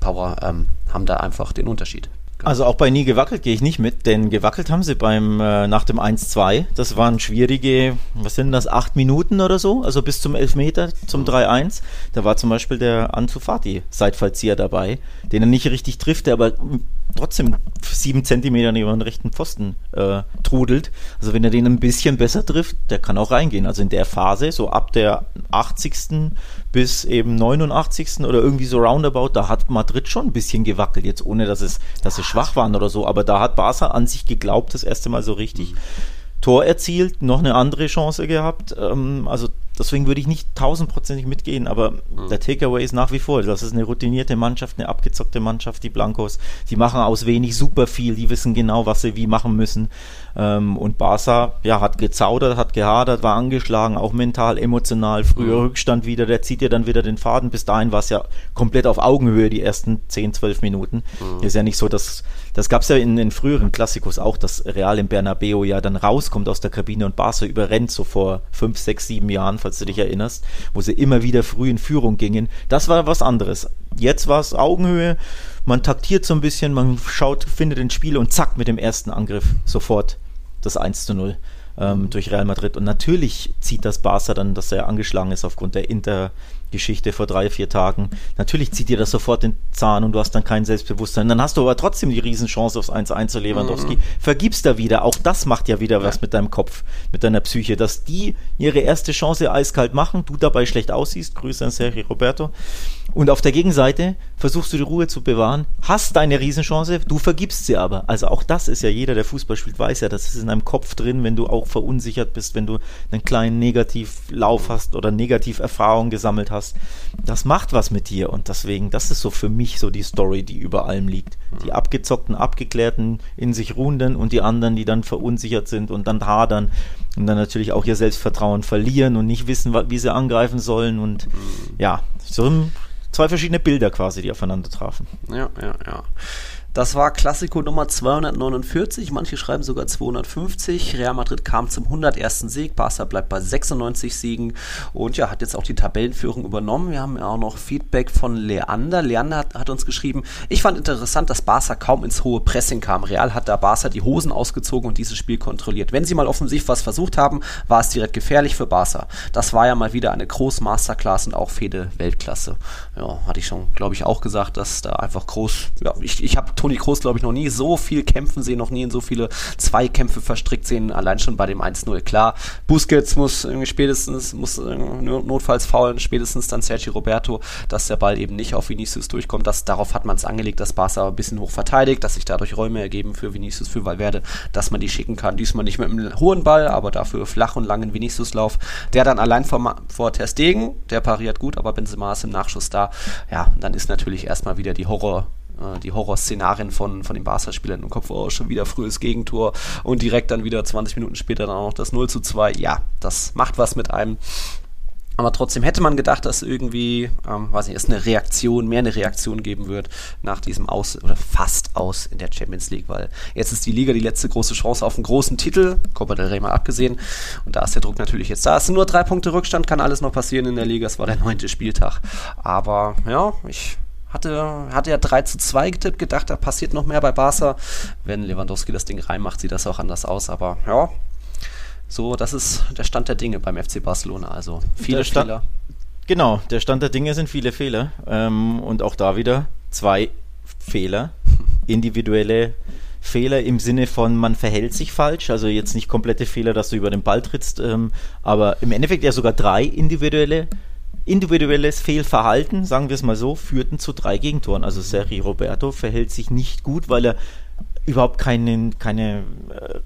Power 0.00 0.36
ähm, 0.42 0.66
haben 0.92 1.06
da 1.06 1.16
einfach 1.16 1.52
den 1.52 1.66
Unterschied. 1.66 2.08
Also 2.42 2.66
auch 2.66 2.74
bei 2.74 2.90
nie 2.90 3.04
gewackelt 3.04 3.42
gehe 3.42 3.54
ich 3.54 3.62
nicht 3.62 3.78
mit, 3.78 4.04
denn 4.04 4.28
gewackelt 4.28 4.68
haben 4.68 4.82
sie 4.82 4.94
beim 4.94 5.40
äh, 5.40 5.66
nach 5.66 5.84
dem 5.84 5.98
1-2. 5.98 6.66
Das 6.74 6.96
waren 6.96 7.18
schwierige, 7.18 7.96
was 8.12 8.34
sind 8.34 8.52
das, 8.52 8.66
acht 8.66 8.96
Minuten 8.96 9.40
oder 9.40 9.58
so, 9.58 9.82
also 9.82 10.02
bis 10.02 10.20
zum 10.20 10.34
Elfmeter, 10.34 10.90
zum 11.06 11.22
mhm. 11.22 11.28
3-1. 11.28 11.82
Da 12.12 12.24
war 12.24 12.36
zum 12.36 12.50
Beispiel 12.50 12.78
der 12.78 13.16
Ansu 13.16 13.40
Fati 13.40 13.82
Seitfallzieher 13.88 14.56
dabei, 14.56 14.98
den 15.32 15.42
er 15.42 15.46
nicht 15.46 15.66
richtig 15.66 15.96
trifft, 15.96 16.26
der 16.26 16.34
aber 16.34 16.52
trotzdem 17.16 17.56
sieben 17.82 18.24
Zentimeter 18.24 18.72
neben 18.72 18.90
den 18.90 19.02
rechten 19.02 19.30
Pfosten 19.30 19.76
äh, 19.92 20.22
trudelt. 20.42 20.90
Also 21.20 21.32
wenn 21.32 21.44
er 21.44 21.50
den 21.50 21.66
ein 21.66 21.80
bisschen 21.80 22.16
besser 22.16 22.44
trifft, 22.44 22.76
der 22.90 22.98
kann 22.98 23.18
auch 23.18 23.30
reingehen. 23.30 23.66
Also 23.66 23.82
in 23.82 23.88
der 23.88 24.04
Phase, 24.04 24.52
so 24.52 24.70
ab 24.70 24.92
der 24.92 25.26
80. 25.50 26.32
bis 26.72 27.04
eben 27.04 27.36
89. 27.36 28.20
oder 28.20 28.40
irgendwie 28.40 28.66
so 28.66 28.78
roundabout, 28.78 29.28
da 29.28 29.48
hat 29.48 29.70
Madrid 29.70 30.08
schon 30.08 30.26
ein 30.26 30.32
bisschen 30.32 30.64
gewackelt, 30.64 31.04
jetzt 31.04 31.24
ohne 31.24 31.46
dass 31.46 31.60
es, 31.60 31.78
dass 32.02 32.16
sie 32.16 32.24
schwach 32.24 32.56
waren 32.56 32.74
oder 32.74 32.88
so, 32.88 33.06
aber 33.06 33.24
da 33.24 33.40
hat 33.40 33.56
Barca 33.56 33.88
an 33.88 34.06
sich 34.06 34.26
geglaubt, 34.26 34.74
das 34.74 34.82
erste 34.82 35.08
Mal 35.08 35.22
so 35.22 35.34
richtig. 35.34 35.72
Mhm. 35.72 35.78
Tor 36.44 36.66
erzielt, 36.66 37.22
noch 37.22 37.38
eine 37.38 37.54
andere 37.54 37.86
Chance 37.86 38.26
gehabt. 38.26 38.74
Ähm, 38.78 39.26
also 39.28 39.48
deswegen 39.78 40.06
würde 40.06 40.20
ich 40.20 40.26
nicht 40.26 40.54
tausendprozentig 40.54 41.26
mitgehen, 41.26 41.66
aber 41.66 41.90
mhm. 41.90 42.28
der 42.30 42.40
Takeaway 42.40 42.84
ist 42.84 42.92
nach 42.92 43.10
wie 43.10 43.18
vor, 43.18 43.42
das 43.42 43.62
ist 43.62 43.72
eine 43.72 43.84
routinierte 43.84 44.36
Mannschaft, 44.36 44.78
eine 44.78 44.88
abgezockte 44.88 45.40
Mannschaft, 45.40 45.82
die 45.82 45.90
Blancos, 45.90 46.38
die 46.70 46.76
machen 46.76 47.00
aus 47.00 47.26
wenig 47.26 47.56
super 47.56 47.86
viel, 47.86 48.14
die 48.14 48.30
wissen 48.30 48.54
genau, 48.54 48.86
was 48.86 49.02
sie 49.02 49.16
wie 49.16 49.26
machen 49.26 49.56
müssen. 49.56 49.88
Ähm, 50.36 50.76
und 50.76 50.98
Barca, 50.98 51.54
ja, 51.62 51.80
hat 51.80 51.98
gezaudert, 51.98 52.56
hat 52.56 52.72
gehadert, 52.72 53.22
war 53.22 53.36
angeschlagen, 53.36 53.96
auch 53.96 54.12
mental, 54.12 54.58
emotional, 54.58 55.24
früher 55.24 55.56
mhm. 55.56 55.62
Rückstand 55.66 56.06
wieder, 56.06 56.26
der 56.26 56.42
zieht 56.42 56.62
ja 56.62 56.68
dann 56.68 56.86
wieder 56.86 57.02
den 57.02 57.18
Faden. 57.18 57.50
Bis 57.50 57.64
dahin 57.64 57.92
war 57.92 58.00
es 58.00 58.08
ja 58.08 58.24
komplett 58.54 58.86
auf 58.86 58.98
Augenhöhe, 58.98 59.50
die 59.50 59.62
ersten 59.62 60.00
10, 60.08 60.34
12 60.34 60.62
Minuten. 60.62 61.02
Mhm. 61.20 61.44
Ist 61.44 61.54
ja 61.54 61.62
nicht 61.62 61.76
so, 61.76 61.88
dass, 61.88 62.24
das 62.54 62.68
gab 62.68 62.82
es 62.82 62.88
ja 62.88 62.96
in 62.96 63.16
den 63.16 63.32
früheren 63.32 63.72
Klassikos 63.72 64.18
auch, 64.18 64.36
dass 64.36 64.64
Real 64.64 64.98
im 64.98 65.08
Bernabeo 65.08 65.64
ja 65.64 65.80
dann 65.80 65.96
rauskommt 65.96 66.48
aus 66.48 66.60
der 66.60 66.70
Kabine 66.70 67.04
und 67.04 67.16
Barca 67.16 67.44
überrennt 67.44 67.90
so 67.90 68.04
vor 68.04 68.42
5, 68.52 68.78
6, 68.78 69.06
7 69.08 69.28
Jahren 69.28 69.58
falls 69.58 69.78
du 69.80 69.84
dich 69.84 69.98
erinnerst, 69.98 70.44
wo 70.72 70.80
sie 70.80 70.92
immer 70.92 71.22
wieder 71.22 71.42
früh 71.42 71.68
in 71.68 71.78
Führung 71.78 72.16
gingen. 72.16 72.48
Das 72.68 72.88
war 72.88 73.06
was 73.06 73.22
anderes. 73.22 73.68
Jetzt 73.96 74.28
war 74.28 74.40
es 74.40 74.54
Augenhöhe, 74.54 75.16
man 75.64 75.82
taktiert 75.82 76.24
so 76.24 76.34
ein 76.34 76.40
bisschen, 76.40 76.72
man 76.72 76.98
schaut, 76.98 77.44
findet 77.44 77.78
den 77.78 77.90
Spiel 77.90 78.16
und 78.16 78.32
zack, 78.32 78.56
mit 78.56 78.68
dem 78.68 78.78
ersten 78.78 79.10
Angriff 79.10 79.44
sofort 79.64 80.18
das 80.60 80.76
1 80.76 81.06
zu 81.06 81.14
0 81.14 81.36
ähm, 81.76 82.08
durch 82.10 82.30
Real 82.30 82.44
Madrid. 82.44 82.76
Und 82.76 82.84
natürlich 82.84 83.52
zieht 83.60 83.84
das 83.84 83.98
Barca 83.98 84.32
dann, 84.34 84.54
dass 84.54 84.70
er 84.72 84.88
angeschlagen 84.88 85.32
ist 85.32 85.44
aufgrund 85.44 85.74
der 85.74 85.90
Inter- 85.90 86.30
Geschichte 86.74 87.12
vor 87.12 87.26
drei, 87.26 87.48
vier 87.50 87.68
Tagen. 87.68 88.10
Natürlich 88.36 88.72
zieht 88.72 88.88
dir 88.88 88.96
das 88.96 89.10
sofort 89.10 89.44
den 89.44 89.56
Zahn 89.70 90.04
und 90.04 90.12
du 90.12 90.18
hast 90.18 90.32
dann 90.32 90.44
kein 90.44 90.64
Selbstbewusstsein. 90.64 91.28
Dann 91.28 91.40
hast 91.40 91.56
du 91.56 91.62
aber 91.62 91.76
trotzdem 91.76 92.10
die 92.10 92.18
Riesenchance 92.18 92.78
aufs 92.78 92.90
1-1 92.90 93.28
zu 93.28 93.38
Lewandowski. 93.38 93.96
Mhm. 93.96 94.02
Vergibst 94.18 94.66
da 94.66 94.76
wieder. 94.76 95.04
Auch 95.04 95.14
das 95.22 95.46
macht 95.46 95.68
ja 95.68 95.80
wieder 95.80 96.00
ja. 96.00 96.04
was 96.04 96.20
mit 96.20 96.34
deinem 96.34 96.50
Kopf, 96.50 96.82
mit 97.12 97.22
deiner 97.22 97.40
Psyche, 97.40 97.76
dass 97.76 98.04
die 98.04 98.34
ihre 98.58 98.80
erste 98.80 99.12
Chance 99.12 99.50
eiskalt 99.50 99.94
machen, 99.94 100.24
du 100.26 100.36
dabei 100.36 100.66
schlecht 100.66 100.90
aussiehst. 100.90 101.34
Grüße 101.36 101.64
an 101.64 101.70
Sergio 101.70 102.04
Roberto. 102.08 102.50
Und 103.12 103.30
auf 103.30 103.40
der 103.40 103.52
Gegenseite 103.52 104.16
versuchst 104.36 104.72
du 104.72 104.76
die 104.76 104.82
Ruhe 104.82 105.06
zu 105.06 105.22
bewahren, 105.22 105.66
hast 105.82 106.16
deine 106.16 106.40
Riesenchance, 106.40 107.00
du 107.00 107.18
vergibst 107.18 107.66
sie 107.66 107.76
aber. 107.76 108.04
Also 108.08 108.28
auch 108.28 108.42
das 108.42 108.66
ist 108.66 108.82
ja 108.82 108.88
jeder, 108.88 109.14
der 109.14 109.24
Fußball 109.24 109.56
spielt, 109.56 109.78
weiß 109.78 110.00
ja, 110.00 110.08
das 110.08 110.28
ist 110.28 110.40
in 110.40 110.48
deinem 110.48 110.64
Kopf 110.64 110.94
drin, 110.94 111.22
wenn 111.22 111.36
du 111.36 111.46
auch 111.46 111.66
verunsichert 111.66 112.32
bist, 112.32 112.54
wenn 112.54 112.66
du 112.66 112.78
einen 113.12 113.24
kleinen 113.24 113.58
Negativlauf 113.58 114.68
hast 114.68 114.96
oder 114.96 115.10
Negativerfahrung 115.10 116.10
gesammelt 116.10 116.50
hast. 116.50 116.76
Das 117.24 117.44
macht 117.44 117.72
was 117.72 117.90
mit 117.90 118.10
dir 118.10 118.30
und 118.30 118.48
deswegen, 118.48 118.90
das 118.90 119.10
ist 119.10 119.20
so 119.20 119.30
für 119.30 119.48
mich 119.48 119.78
so 119.78 119.90
die 119.90 120.02
Story, 120.02 120.42
die 120.42 120.58
über 120.58 120.86
allem 120.86 121.06
liegt. 121.06 121.38
Die 121.64 121.72
abgezockten, 121.72 122.34
abgeklärten, 122.34 123.20
in 123.36 123.54
sich 123.54 123.76
ruhenden 123.76 124.16
und 124.16 124.32
die 124.32 124.40
anderen, 124.40 124.76
die 124.76 124.84
dann 124.84 125.04
verunsichert 125.04 125.68
sind 125.68 125.90
und 125.90 126.08
dann 126.08 126.26
hadern 126.26 126.72
und 127.16 127.26
dann 127.26 127.36
natürlich 127.36 127.72
auch 127.72 127.84
ihr 127.84 127.96
Selbstvertrauen 127.96 128.62
verlieren 128.64 129.16
und 129.16 129.26
nicht 129.26 129.46
wissen, 129.46 129.72
wie 129.88 129.98
sie 129.98 130.12
angreifen 130.12 130.58
sollen 130.58 130.98
und 130.98 131.28
ja, 131.78 132.02
so 132.24 132.46
ein 132.46 132.72
zwei 133.14 133.28
verschiedene 133.28 133.60
Bilder 133.60 133.90
quasi, 133.90 134.22
die 134.22 134.30
aufeinander 134.30 134.68
trafen. 134.70 135.06
Ja, 135.28 135.48
ja, 135.60 135.74
ja. 135.86 136.02
Das 136.74 136.96
war 136.96 137.12
Klassiko 137.12 137.62
Nummer 137.62 137.86
249, 137.86 139.12
manche 139.12 139.36
schreiben 139.36 139.62
sogar 139.62 139.86
250. 139.86 140.98
Real 140.98 141.14
Madrid 141.14 141.44
kam 141.44 141.70
zum 141.70 141.84
101. 141.84 142.40
Sieg, 142.48 142.74
Barca 142.74 143.04
bleibt 143.04 143.28
bei 143.28 143.40
96 143.40 144.16
Siegen 144.16 144.54
und 144.92 145.16
ja, 145.16 145.30
hat 145.30 145.40
jetzt 145.40 145.54
auch 145.54 145.62
die 145.62 145.76
Tabellenführung 145.76 146.44
übernommen. 146.44 146.90
Wir 146.90 147.00
haben 147.00 147.16
ja 147.16 147.26
auch 147.26 147.38
noch 147.38 147.58
Feedback 147.58 148.10
von 148.10 148.34
Leander. 148.34 149.02
Leander 149.02 149.36
hat, 149.36 149.54
hat 149.54 149.70
uns 149.70 149.86
geschrieben, 149.86 150.24
ich 150.48 150.62
fand 150.62 150.76
interessant, 150.76 151.30
dass 151.30 151.42
Barca 151.42 151.76
kaum 151.76 152.02
ins 152.02 152.24
hohe 152.24 152.40
Pressing 152.40 152.80
kam. 152.80 153.04
Real 153.04 153.34
hat 153.34 153.46
da 153.46 153.56
Barca 153.56 153.88
die 153.88 154.02
Hosen 154.02 154.32
ausgezogen 154.32 154.88
und 154.88 154.98
dieses 154.98 155.16
Spiel 155.16 155.38
kontrolliert. 155.38 155.92
Wenn 155.92 156.04
sie 156.04 156.16
mal 156.16 156.26
offensiv 156.26 156.66
was 156.66 156.82
versucht 156.82 157.16
haben, 157.16 157.38
war 157.68 157.82
es 157.82 157.90
direkt 157.90 158.14
gefährlich 158.14 158.56
für 158.56 158.66
Barca. 158.66 159.06
Das 159.32 159.52
war 159.52 159.68
ja 159.68 159.76
mal 159.76 159.92
wieder 159.92 160.10
eine 160.10 160.26
groß 160.26 160.60
Masterclass 160.60 161.28
und 161.28 161.34
auch 161.34 161.50
Fede 161.50 161.92
Weltklasse. 161.98 162.56
Ja, 162.96 163.20
hatte 163.28 163.38
ich 163.38 163.46
schon, 163.46 163.72
glaube 163.76 163.94
ich, 163.94 164.04
auch 164.04 164.20
gesagt, 164.20 164.56
dass 164.56 164.82
da 164.82 164.94
einfach 164.94 165.28
groß, 165.28 165.68
ja, 165.84 165.94
ich, 166.00 166.20
ich 166.20 166.36
habe 166.36 166.52
Toni 166.64 166.76
Kroos, 166.76 167.00
glaube 167.00 167.18
ich, 167.18 167.22
noch 167.22 167.32
nie 167.32 167.50
so 167.50 167.76
viel 167.76 168.04
kämpfen 168.04 168.42
sehen, 168.42 168.56
noch 168.56 168.70
nie 168.70 168.84
in 168.84 168.90
so 168.90 169.02
viele 169.02 169.28
Zweikämpfe 169.58 170.22
verstrickt 170.22 170.66
sehen, 170.66 170.90
allein 170.90 171.18
schon 171.18 171.36
bei 171.36 171.44
dem 171.44 171.60
1-0. 171.60 172.00
Klar, 172.00 172.36
Busquets 172.66 173.16
muss 173.16 173.44
irgendwie 173.44 173.66
spätestens, 173.66 174.32
muss 174.32 174.56
notfalls 174.56 175.66
faulen, 175.66 175.98
spätestens 175.98 176.48
dann 176.48 176.62
Sergio 176.62 176.94
Roberto, 176.94 177.40
dass 177.68 177.88
der 177.88 177.96
Ball 177.96 178.18
eben 178.18 178.34
nicht 178.34 178.54
auf 178.54 178.70
Vinicius 178.70 179.08
durchkommt. 179.08 179.46
Das, 179.46 179.66
darauf 179.66 179.92
hat 179.92 180.06
man 180.06 180.16
es 180.16 180.24
angelegt, 180.24 180.58
dass 180.58 180.72
Barca 180.72 181.06
ein 181.06 181.14
bisschen 181.14 181.38
hoch 181.38 181.50
verteidigt, 181.50 182.02
dass 182.02 182.14
sich 182.14 182.24
dadurch 182.24 182.56
Räume 182.56 182.80
ergeben 182.80 183.14
für 183.14 183.34
Vinicius, 183.34 183.68
für 183.68 183.84
Valverde, 183.84 184.22
dass 184.52 184.70
man 184.70 184.80
die 184.80 184.88
schicken 184.88 185.16
kann. 185.16 185.36
Diesmal 185.36 185.64
nicht 185.64 185.78
mit 185.78 185.90
einem 185.90 186.18
hohen 186.18 186.44
Ball, 186.44 186.66
aber 186.66 186.90
dafür 186.90 187.26
flach 187.26 187.56
und 187.56 187.64
langen 187.64 187.92
Vinicius-Lauf, 187.92 188.58
der 188.94 189.04
dann 189.04 189.18
allein 189.18 189.44
vor, 189.44 189.82
vor 189.94 190.14
Ter 190.14 190.28
Stegen, 190.28 190.76
der 190.88 191.02
pariert 191.02 191.40
gut, 191.40 191.58
aber 191.58 191.74
Benzema 191.74 192.12
ist 192.12 192.24
im 192.24 192.30
Nachschuss 192.30 192.70
da. 192.70 192.88
Ja, 193.30 193.52
dann 193.60 193.74
ist 193.74 193.90
natürlich 193.90 194.28
erstmal 194.28 194.56
wieder 194.56 194.72
die 194.72 194.86
Horror 194.86 195.26
äh, 195.60 195.78
die 195.80 195.92
Horrorszenarien 195.92 196.70
von, 196.70 197.04
von 197.04 197.14
den 197.14 197.24
Barca-Spielern 197.24 197.82
im 197.82 197.90
Kopf, 197.90 198.10
oh, 198.10 198.30
schon 198.30 198.48
wieder 198.48 198.66
frühes 198.66 199.00
Gegentor 199.00 199.52
und 199.82 200.02
direkt 200.02 200.30
dann 200.30 200.44
wieder 200.44 200.64
20 200.64 200.96
Minuten 200.96 201.14
später 201.14 201.46
dann 201.46 201.56
auch 201.56 201.68
noch 201.68 201.74
das 201.74 201.92
0 201.92 202.08
zu 202.08 202.20
2. 202.20 202.52
Ja, 202.52 202.82
das 203.00 203.34
macht 203.34 203.58
was 203.58 203.76
mit 203.76 203.90
einem. 203.90 204.18
Aber 205.16 205.30
trotzdem 205.30 205.62
hätte 205.62 205.80
man 205.80 205.96
gedacht, 205.96 206.24
dass 206.24 206.42
irgendwie, 206.42 207.08
ähm, 207.28 207.52
weiß 207.52 207.68
nicht, 207.68 207.76
es 207.76 207.84
eine 207.84 208.04
Reaktion, 208.04 208.66
mehr 208.66 208.80
eine 208.80 208.96
Reaktion 208.96 209.44
geben 209.44 209.68
wird 209.68 209.88
nach 210.22 210.40
diesem 210.40 210.68
Aus 210.68 211.00
oder 211.02 211.14
fast 211.14 211.70
aus 211.74 212.06
in 212.06 212.18
der 212.18 212.30
Champions 212.32 212.70
League, 212.70 212.88
weil 212.88 213.08
jetzt 213.34 213.52
ist 213.52 213.64
die 213.64 213.70
Liga 213.70 213.92
die 213.92 214.00
letzte 214.00 214.28
große 214.28 214.54
Chance 214.54 214.84
auf 214.84 214.96
einen 214.96 215.04
großen 215.04 215.38
Titel, 215.38 215.76
Copa 215.94 216.16
del 216.16 216.26
Rey 216.26 216.40
mal 216.40 216.50
abgesehen. 216.50 216.98
Und 217.44 217.54
da 217.54 217.62
ist 217.62 217.76
der 217.76 217.82
Druck 217.82 217.98
natürlich 217.98 218.28
jetzt 218.28 218.44
da. 218.44 218.56
Es 218.56 218.66
sind 218.66 218.74
nur 218.74 218.86
drei 218.86 219.04
Punkte 219.04 219.32
Rückstand, 219.32 219.68
kann 219.68 219.80
alles 219.80 220.00
noch 220.00 220.12
passieren 220.12 220.46
in 220.46 220.56
der 220.56 220.66
Liga. 220.66 220.86
Es 220.88 220.98
war 220.98 221.06
der 221.06 221.16
neunte 221.16 221.48
Spieltag. 221.48 222.00
Aber 222.42 222.96
ja, 223.06 223.34
ich 223.46 223.78
hatte, 224.14 224.68
hatte 224.72 224.90
ja 224.90 224.96
3 224.96 225.22
zu 225.22 225.36
2 225.36 225.70
getippt, 225.72 225.98
gedacht, 225.98 226.30
da 226.30 226.36
passiert 226.36 226.72
noch 226.72 226.86
mehr 226.86 227.00
bei 227.00 227.12
Barca. 227.12 227.56
Wenn 228.04 228.22
Lewandowski 228.22 228.72
das 228.72 228.86
Ding 228.86 228.98
reinmacht, 229.00 229.40
sieht 229.40 229.52
das 229.52 229.66
auch 229.66 229.78
anders 229.78 230.06
aus. 230.06 230.30
Aber 230.30 230.56
ja, 230.66 230.88
so, 231.88 232.16
das 232.16 232.32
ist 232.32 232.64
der 232.78 232.84
Stand 232.84 233.08
der 233.08 233.16
Dinge 233.16 233.40
beim 233.40 233.62
FC 233.62 233.82
Barcelona. 233.82 234.28
Also 234.28 234.60
viele 234.76 235.04
Fehler. 235.04 235.42
Genau, 236.06 236.40
der 236.50 236.60
Stand 236.60 236.82
der 236.82 236.90
Dinge 236.90 237.14
sind 237.14 237.28
viele 237.28 237.52
Fehler. 237.52 237.92
Ähm, 238.06 238.60
und 238.60 238.82
auch 238.82 238.94
da 238.94 239.16
wieder 239.16 239.46
zwei 239.70 240.10
Fehler. 240.58 241.10
Individuelle 241.66 242.54
Fehler 243.00 243.42
im 243.42 243.58
Sinne 243.58 243.86
von, 243.86 244.16
man 244.16 244.34
verhält 244.34 244.72
sich 244.72 244.92
falsch. 244.92 245.28
Also 245.28 245.46
jetzt 245.48 245.74
nicht 245.74 245.88
komplette 245.88 246.24
Fehler, 246.24 246.54
dass 246.54 246.70
du 246.70 246.76
über 246.76 246.90
den 246.90 247.02
Ball 247.02 247.20
trittst, 247.20 247.60
ähm, 247.60 247.92
aber 248.22 248.62
im 248.62 248.72
Endeffekt 248.72 249.04
ja 249.04 249.12
sogar 249.12 249.32
drei 249.32 249.64
individuelle 249.64 250.48
individuelles 251.04 251.80
Fehlverhalten, 251.80 252.64
sagen 252.64 252.88
wir 252.88 252.94
es 252.94 253.02
mal 253.02 253.16
so, 253.16 253.34
führten 253.34 253.78
zu 253.78 253.92
drei 253.92 254.18
Gegentoren. 254.18 254.64
Also 254.64 254.80
Sergi 254.80 255.20
Roberto 255.20 255.72
verhält 255.72 256.10
sich 256.10 256.30
nicht 256.30 256.62
gut, 256.62 256.88
weil 256.88 257.04
er 257.04 257.16
überhaupt 257.86 258.18
keinen, 258.18 258.78
keine 258.78 259.24
äh, 259.50 259.80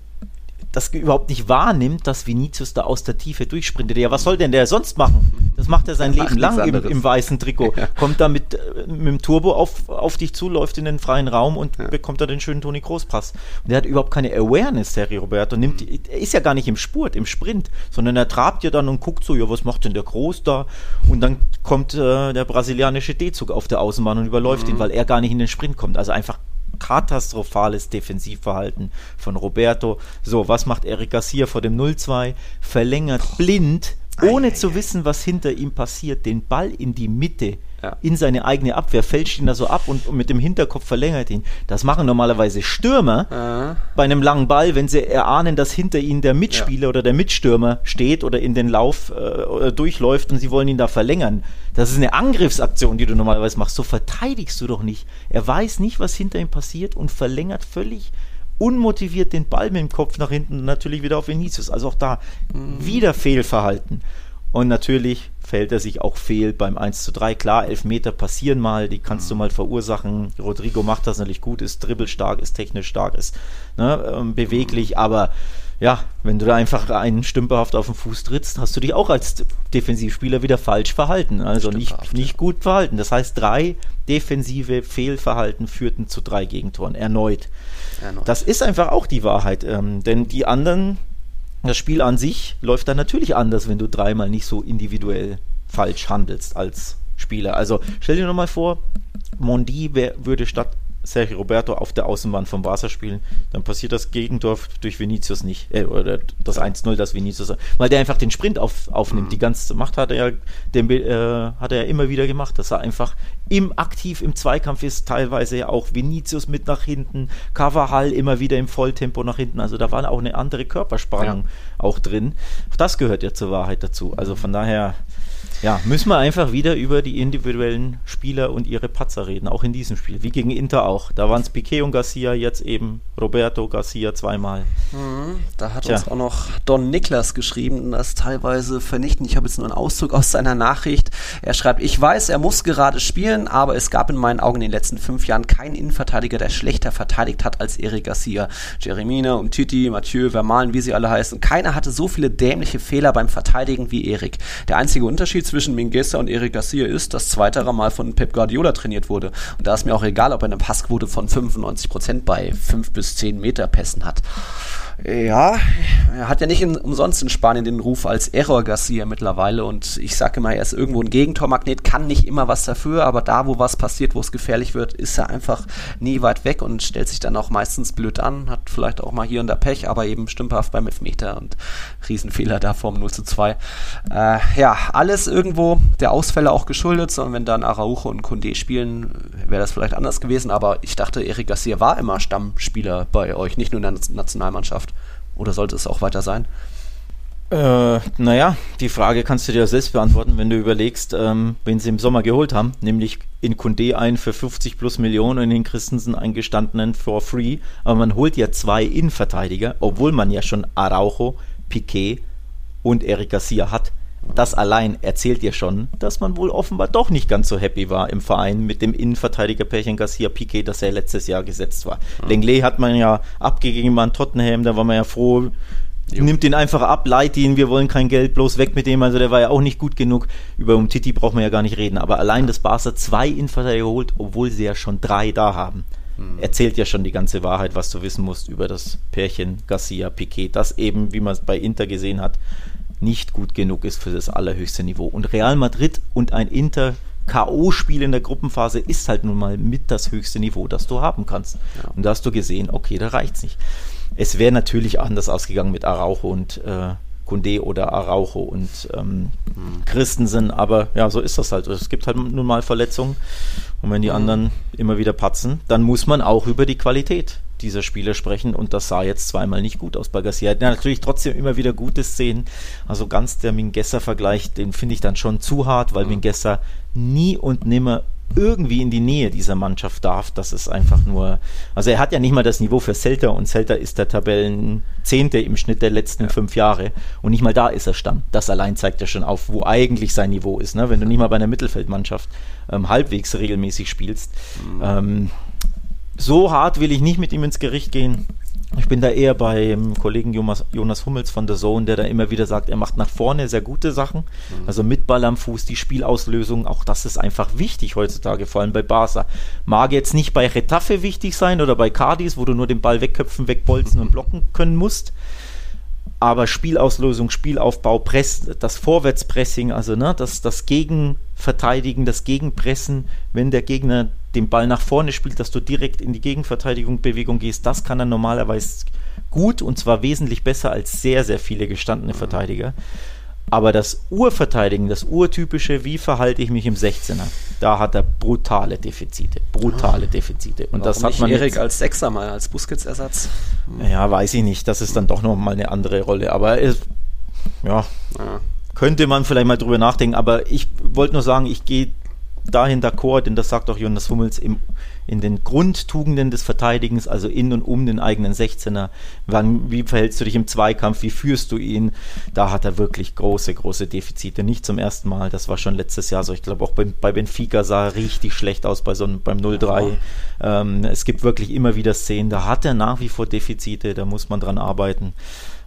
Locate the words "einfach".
26.12-26.38, 76.56-76.90, 88.62-88.88, 108.00-108.18, 112.80-113.16, 126.18-126.52, 175.30-175.66, 226.54-226.80, 280.68-281.04, 307.16-307.48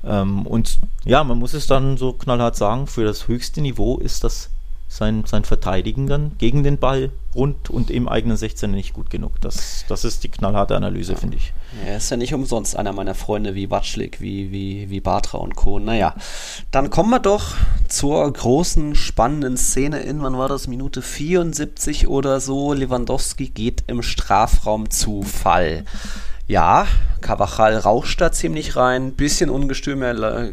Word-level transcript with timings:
Ähm, 0.03 0.45
und 0.45 0.77
ja, 1.03 1.23
man 1.23 1.39
muss 1.39 1.55
es 1.55 1.65
dann 1.65 1.97
so 1.97 2.13
knallhart 2.13 2.55
sagen, 2.55 2.85
für 2.85 3.05
das 3.05 3.27
höchste 3.27 3.61
Niveau 3.61 3.97
ist 3.97 4.23
das 4.23 4.51
sein, 4.91 5.23
sein 5.25 5.45
Verteidigen 5.45 6.07
dann 6.07 6.33
gegen 6.37 6.63
den 6.63 6.77
Ball 6.77 7.11
rund 7.33 7.69
und 7.69 7.89
im 7.89 8.09
eigenen 8.09 8.35
16 8.35 8.71
nicht 8.71 8.93
gut 8.93 9.09
genug. 9.09 9.39
Das, 9.39 9.85
das 9.87 10.03
ist 10.03 10.25
die 10.25 10.29
knallharte 10.29 10.75
Analyse, 10.75 11.15
finde 11.15 11.37
ich. 11.37 11.53
Er 11.85 11.95
ist 11.95 12.11
ja 12.11 12.17
nicht 12.17 12.33
umsonst 12.33 12.75
einer 12.75 12.91
meiner 12.91 13.15
Freunde 13.15 13.55
wie 13.55 13.71
Watschlik, 13.71 14.19
wie, 14.19 14.51
wie, 14.51 14.89
wie 14.89 14.99
Bartra 14.99 15.37
und 15.37 15.55
Co. 15.55 15.79
Naja, 15.79 16.13
dann 16.71 16.89
kommen 16.89 17.09
wir 17.09 17.19
doch 17.19 17.55
zur 17.87 18.31
großen, 18.31 18.95
spannenden 18.95 19.55
Szene 19.55 20.01
in, 20.01 20.21
wann 20.21 20.37
war 20.37 20.49
das, 20.49 20.67
Minute 20.67 21.01
74 21.01 22.09
oder 22.09 22.41
so. 22.41 22.73
Lewandowski 22.73 23.47
geht 23.47 23.85
im 23.87 24.01
Strafraum 24.03 24.89
zu 24.89 25.23
Fall. 25.23 25.85
Ja, 26.51 26.85
Cavachal 27.21 27.77
rauscht 27.77 28.19
da 28.19 28.33
ziemlich 28.33 28.75
rein, 28.75 29.13
bisschen 29.13 29.49
ungestüm, 29.49 30.01
er 30.01 30.51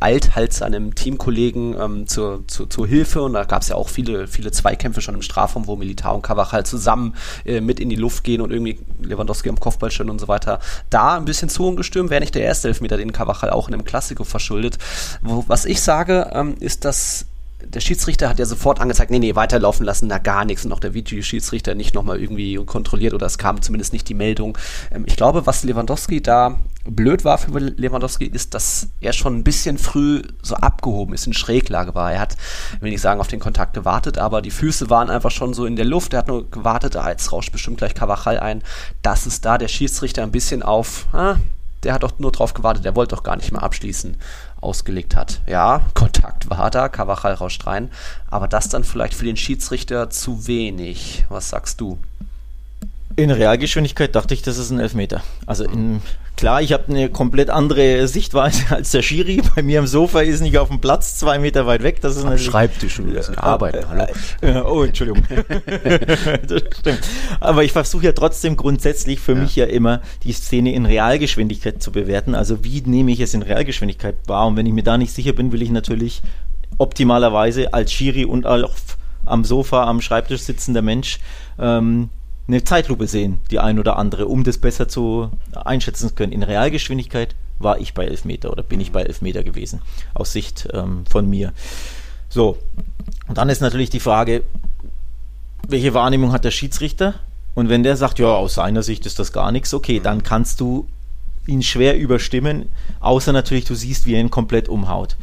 eilt 0.00 0.34
halt 0.34 0.54
seinem 0.54 0.94
Teamkollegen 0.94 1.76
ähm, 1.78 2.06
zur, 2.06 2.48
zur, 2.48 2.70
zur 2.70 2.86
Hilfe 2.86 3.20
und 3.20 3.34
da 3.34 3.44
gab 3.44 3.60
es 3.60 3.68
ja 3.68 3.76
auch 3.76 3.90
viele, 3.90 4.28
viele 4.28 4.50
Zweikämpfe 4.50 5.02
schon 5.02 5.14
im 5.14 5.20
Strafraum, 5.20 5.66
wo 5.66 5.76
Militar 5.76 6.14
und 6.14 6.22
Cavachal 6.22 6.64
zusammen 6.64 7.16
äh, 7.44 7.60
mit 7.60 7.80
in 7.80 7.90
die 7.90 7.96
Luft 7.96 8.24
gehen 8.24 8.40
und 8.40 8.50
irgendwie 8.50 8.78
Lewandowski 9.02 9.50
am 9.50 9.60
Kopfball 9.60 9.90
stehen 9.90 10.08
und 10.08 10.22
so 10.22 10.28
weiter. 10.28 10.58
Da 10.88 11.18
ein 11.18 11.26
bisschen 11.26 11.50
zu 11.50 11.66
ungestüm, 11.66 12.08
wäre 12.08 12.22
nicht 12.22 12.34
der 12.34 12.44
erste 12.44 12.68
Elfmeter, 12.68 12.96
den 12.96 13.12
Cavachal 13.12 13.50
auch 13.50 13.68
in 13.68 13.74
einem 13.74 13.84
Klassiko 13.84 14.24
verschuldet. 14.24 14.78
Wo, 15.20 15.44
was 15.48 15.66
ich 15.66 15.82
sage, 15.82 16.30
ähm, 16.32 16.56
ist, 16.60 16.86
dass 16.86 17.26
der 17.64 17.80
Schiedsrichter 17.80 18.28
hat 18.28 18.38
ja 18.38 18.44
sofort 18.44 18.80
angezeigt, 18.80 19.10
nee, 19.10 19.18
nee, 19.18 19.34
weiterlaufen 19.34 19.86
lassen, 19.86 20.08
da 20.08 20.18
gar 20.18 20.44
nichts. 20.44 20.64
Und 20.64 20.72
auch 20.72 20.80
der 20.80 20.94
Videoschiedsrichter 20.94 21.74
nicht 21.74 21.94
nochmal 21.94 22.20
irgendwie 22.20 22.56
kontrolliert 22.64 23.14
oder 23.14 23.26
es 23.26 23.38
kam 23.38 23.62
zumindest 23.62 23.92
nicht 23.92 24.08
die 24.08 24.14
Meldung. 24.14 24.58
Ähm, 24.90 25.04
ich 25.06 25.16
glaube, 25.16 25.46
was 25.46 25.64
Lewandowski 25.64 26.22
da 26.22 26.58
blöd 26.84 27.24
war 27.24 27.38
für 27.38 27.58
Lewandowski, 27.58 28.26
ist, 28.26 28.54
dass 28.54 28.88
er 29.00 29.12
schon 29.12 29.36
ein 29.36 29.44
bisschen 29.44 29.78
früh 29.78 30.22
so 30.42 30.54
abgehoben 30.54 31.14
ist, 31.14 31.26
in 31.26 31.32
Schräglage 31.32 31.94
war. 31.94 32.12
Er 32.12 32.20
hat, 32.20 32.36
will 32.80 32.90
nicht 32.90 33.00
sagen, 33.00 33.20
auf 33.20 33.28
den 33.28 33.40
Kontakt 33.40 33.74
gewartet, 33.74 34.18
aber 34.18 34.42
die 34.42 34.50
Füße 34.50 34.88
waren 34.90 35.10
einfach 35.10 35.30
schon 35.32 35.54
so 35.54 35.66
in 35.66 35.76
der 35.76 35.84
Luft. 35.84 36.12
Er 36.12 36.20
hat 36.20 36.28
nur 36.28 36.48
gewartet, 36.50 36.96
ah, 36.96 37.10
jetzt 37.10 37.32
rauscht 37.32 37.52
bestimmt 37.52 37.78
gleich 37.78 37.94
Cavachal 37.94 38.38
ein. 38.38 38.62
Das 39.02 39.26
ist 39.26 39.44
da 39.44 39.58
der 39.58 39.68
Schiedsrichter 39.68 40.22
ein 40.22 40.30
bisschen 40.30 40.62
auf, 40.62 41.06
ah, 41.12 41.36
der 41.82 41.94
hat 41.94 42.02
doch 42.02 42.18
nur 42.18 42.32
drauf 42.32 42.54
gewartet, 42.54 42.84
der 42.84 42.94
wollte 42.94 43.14
doch 43.14 43.22
gar 43.22 43.36
nicht 43.36 43.50
mehr 43.50 43.62
abschließen 43.62 44.16
ausgelegt 44.60 45.16
hat. 45.16 45.40
Ja, 45.46 45.82
Kontakt 45.94 46.50
war 46.50 46.70
da, 46.70 46.88
Cavachal 46.88 47.34
rauscht 47.34 47.66
rein, 47.66 47.90
aber 48.30 48.48
das 48.48 48.68
dann 48.68 48.84
vielleicht 48.84 49.14
für 49.14 49.24
den 49.24 49.36
Schiedsrichter 49.36 50.10
zu 50.10 50.46
wenig. 50.46 51.24
Was 51.28 51.50
sagst 51.50 51.80
du? 51.80 51.98
In 53.18 53.30
Realgeschwindigkeit 53.30 54.14
dachte 54.14 54.34
ich, 54.34 54.42
das 54.42 54.58
ist 54.58 54.70
ein 54.70 54.78
Elfmeter. 54.78 55.22
Also 55.46 55.64
in, 55.64 56.02
klar, 56.36 56.60
ich 56.60 56.74
habe 56.74 56.84
eine 56.88 57.08
komplett 57.08 57.48
andere 57.48 58.06
Sichtweise 58.08 58.64
als 58.70 58.90
der 58.90 59.00
Schiri. 59.00 59.40
Bei 59.54 59.62
mir 59.62 59.80
am 59.80 59.86
Sofa 59.86 60.20
ist 60.20 60.42
nicht 60.42 60.58
auf 60.58 60.68
dem 60.68 60.82
Platz, 60.82 61.16
zwei 61.16 61.38
Meter 61.38 61.66
weit 61.66 61.82
weg. 61.82 62.02
Das 62.02 62.14
ist 62.14 62.26
Am 62.26 62.36
Schreibtisch, 62.36 62.98
wir 62.98 63.06
müssen 63.06 63.38
arbeiten. 63.38 63.88
Hallo. 63.88 64.04
Äh, 64.42 64.60
oh, 64.60 64.82
Entschuldigung. 64.82 65.22
das 66.46 66.62
stimmt. 66.78 67.00
Aber 67.40 67.64
ich 67.64 67.72
versuche 67.72 68.04
ja 68.04 68.12
trotzdem 68.12 68.54
grundsätzlich 68.54 69.18
für 69.18 69.32
ja. 69.32 69.40
mich 69.40 69.56
ja 69.56 69.64
immer 69.64 70.02
die 70.24 70.32
Szene 70.32 70.74
in 70.74 70.84
Realgeschwindigkeit 70.84 71.82
zu 71.82 71.90
bewerten. 71.92 72.34
Also 72.34 72.64
wie 72.64 72.82
nehme 72.82 73.12
ich 73.12 73.20
es 73.20 73.32
in 73.32 73.40
Realgeschwindigkeit 73.40 74.16
wahr? 74.26 74.46
Und 74.46 74.56
wenn 74.56 74.66
ich 74.66 74.74
mir 74.74 74.84
da 74.84 74.98
nicht 74.98 75.14
sicher 75.14 75.32
bin, 75.32 75.52
will 75.52 75.62
ich 75.62 75.70
natürlich 75.70 76.20
optimalerweise 76.76 77.72
als 77.72 77.92
Schiri 77.92 78.26
und 78.26 78.46
auch 78.46 78.74
am 79.24 79.44
Sofa, 79.44 79.84
am 79.84 80.02
Schreibtisch 80.02 80.42
sitzender 80.42 80.82
Mensch 80.82 81.18
ähm, 81.58 82.10
eine 82.48 82.64
Zeitlupe 82.64 83.06
sehen, 83.06 83.38
die 83.50 83.58
ein 83.58 83.78
oder 83.78 83.96
andere, 83.96 84.26
um 84.26 84.44
das 84.44 84.58
besser 84.58 84.88
zu 84.88 85.30
einschätzen 85.52 86.08
zu 86.08 86.14
können. 86.14 86.32
In 86.32 86.42
Realgeschwindigkeit 86.42 87.34
war 87.58 87.80
ich 87.80 87.94
bei 87.94 88.04
11 88.04 88.24
Meter 88.24 88.52
oder 88.52 88.62
bin 88.62 88.80
ich 88.80 88.92
bei 88.92 89.02
11 89.02 89.22
Meter 89.22 89.42
gewesen, 89.42 89.80
aus 90.14 90.32
Sicht 90.32 90.68
ähm, 90.72 91.04
von 91.08 91.28
mir. 91.28 91.52
So, 92.28 92.58
und 93.28 93.38
dann 93.38 93.48
ist 93.48 93.60
natürlich 93.60 93.90
die 93.90 94.00
Frage, 94.00 94.44
welche 95.68 95.94
Wahrnehmung 95.94 96.32
hat 96.32 96.44
der 96.44 96.50
Schiedsrichter? 96.50 97.14
Und 97.54 97.68
wenn 97.68 97.82
der 97.82 97.96
sagt, 97.96 98.18
ja, 98.18 98.28
aus 98.28 98.54
seiner 98.54 98.82
Sicht 98.82 99.06
ist 99.06 99.18
das 99.18 99.32
gar 99.32 99.50
nichts, 99.50 99.72
okay, 99.72 100.00
dann 100.00 100.22
kannst 100.22 100.60
du 100.60 100.86
ihn 101.46 101.62
schwer 101.62 101.96
überstimmen, 101.98 102.68
außer 103.00 103.32
natürlich, 103.32 103.64
du 103.64 103.74
siehst, 103.74 104.04
wie 104.06 104.14
er 104.14 104.20
ihn 104.20 104.30
komplett 104.30 104.68
umhaut. 104.68 105.16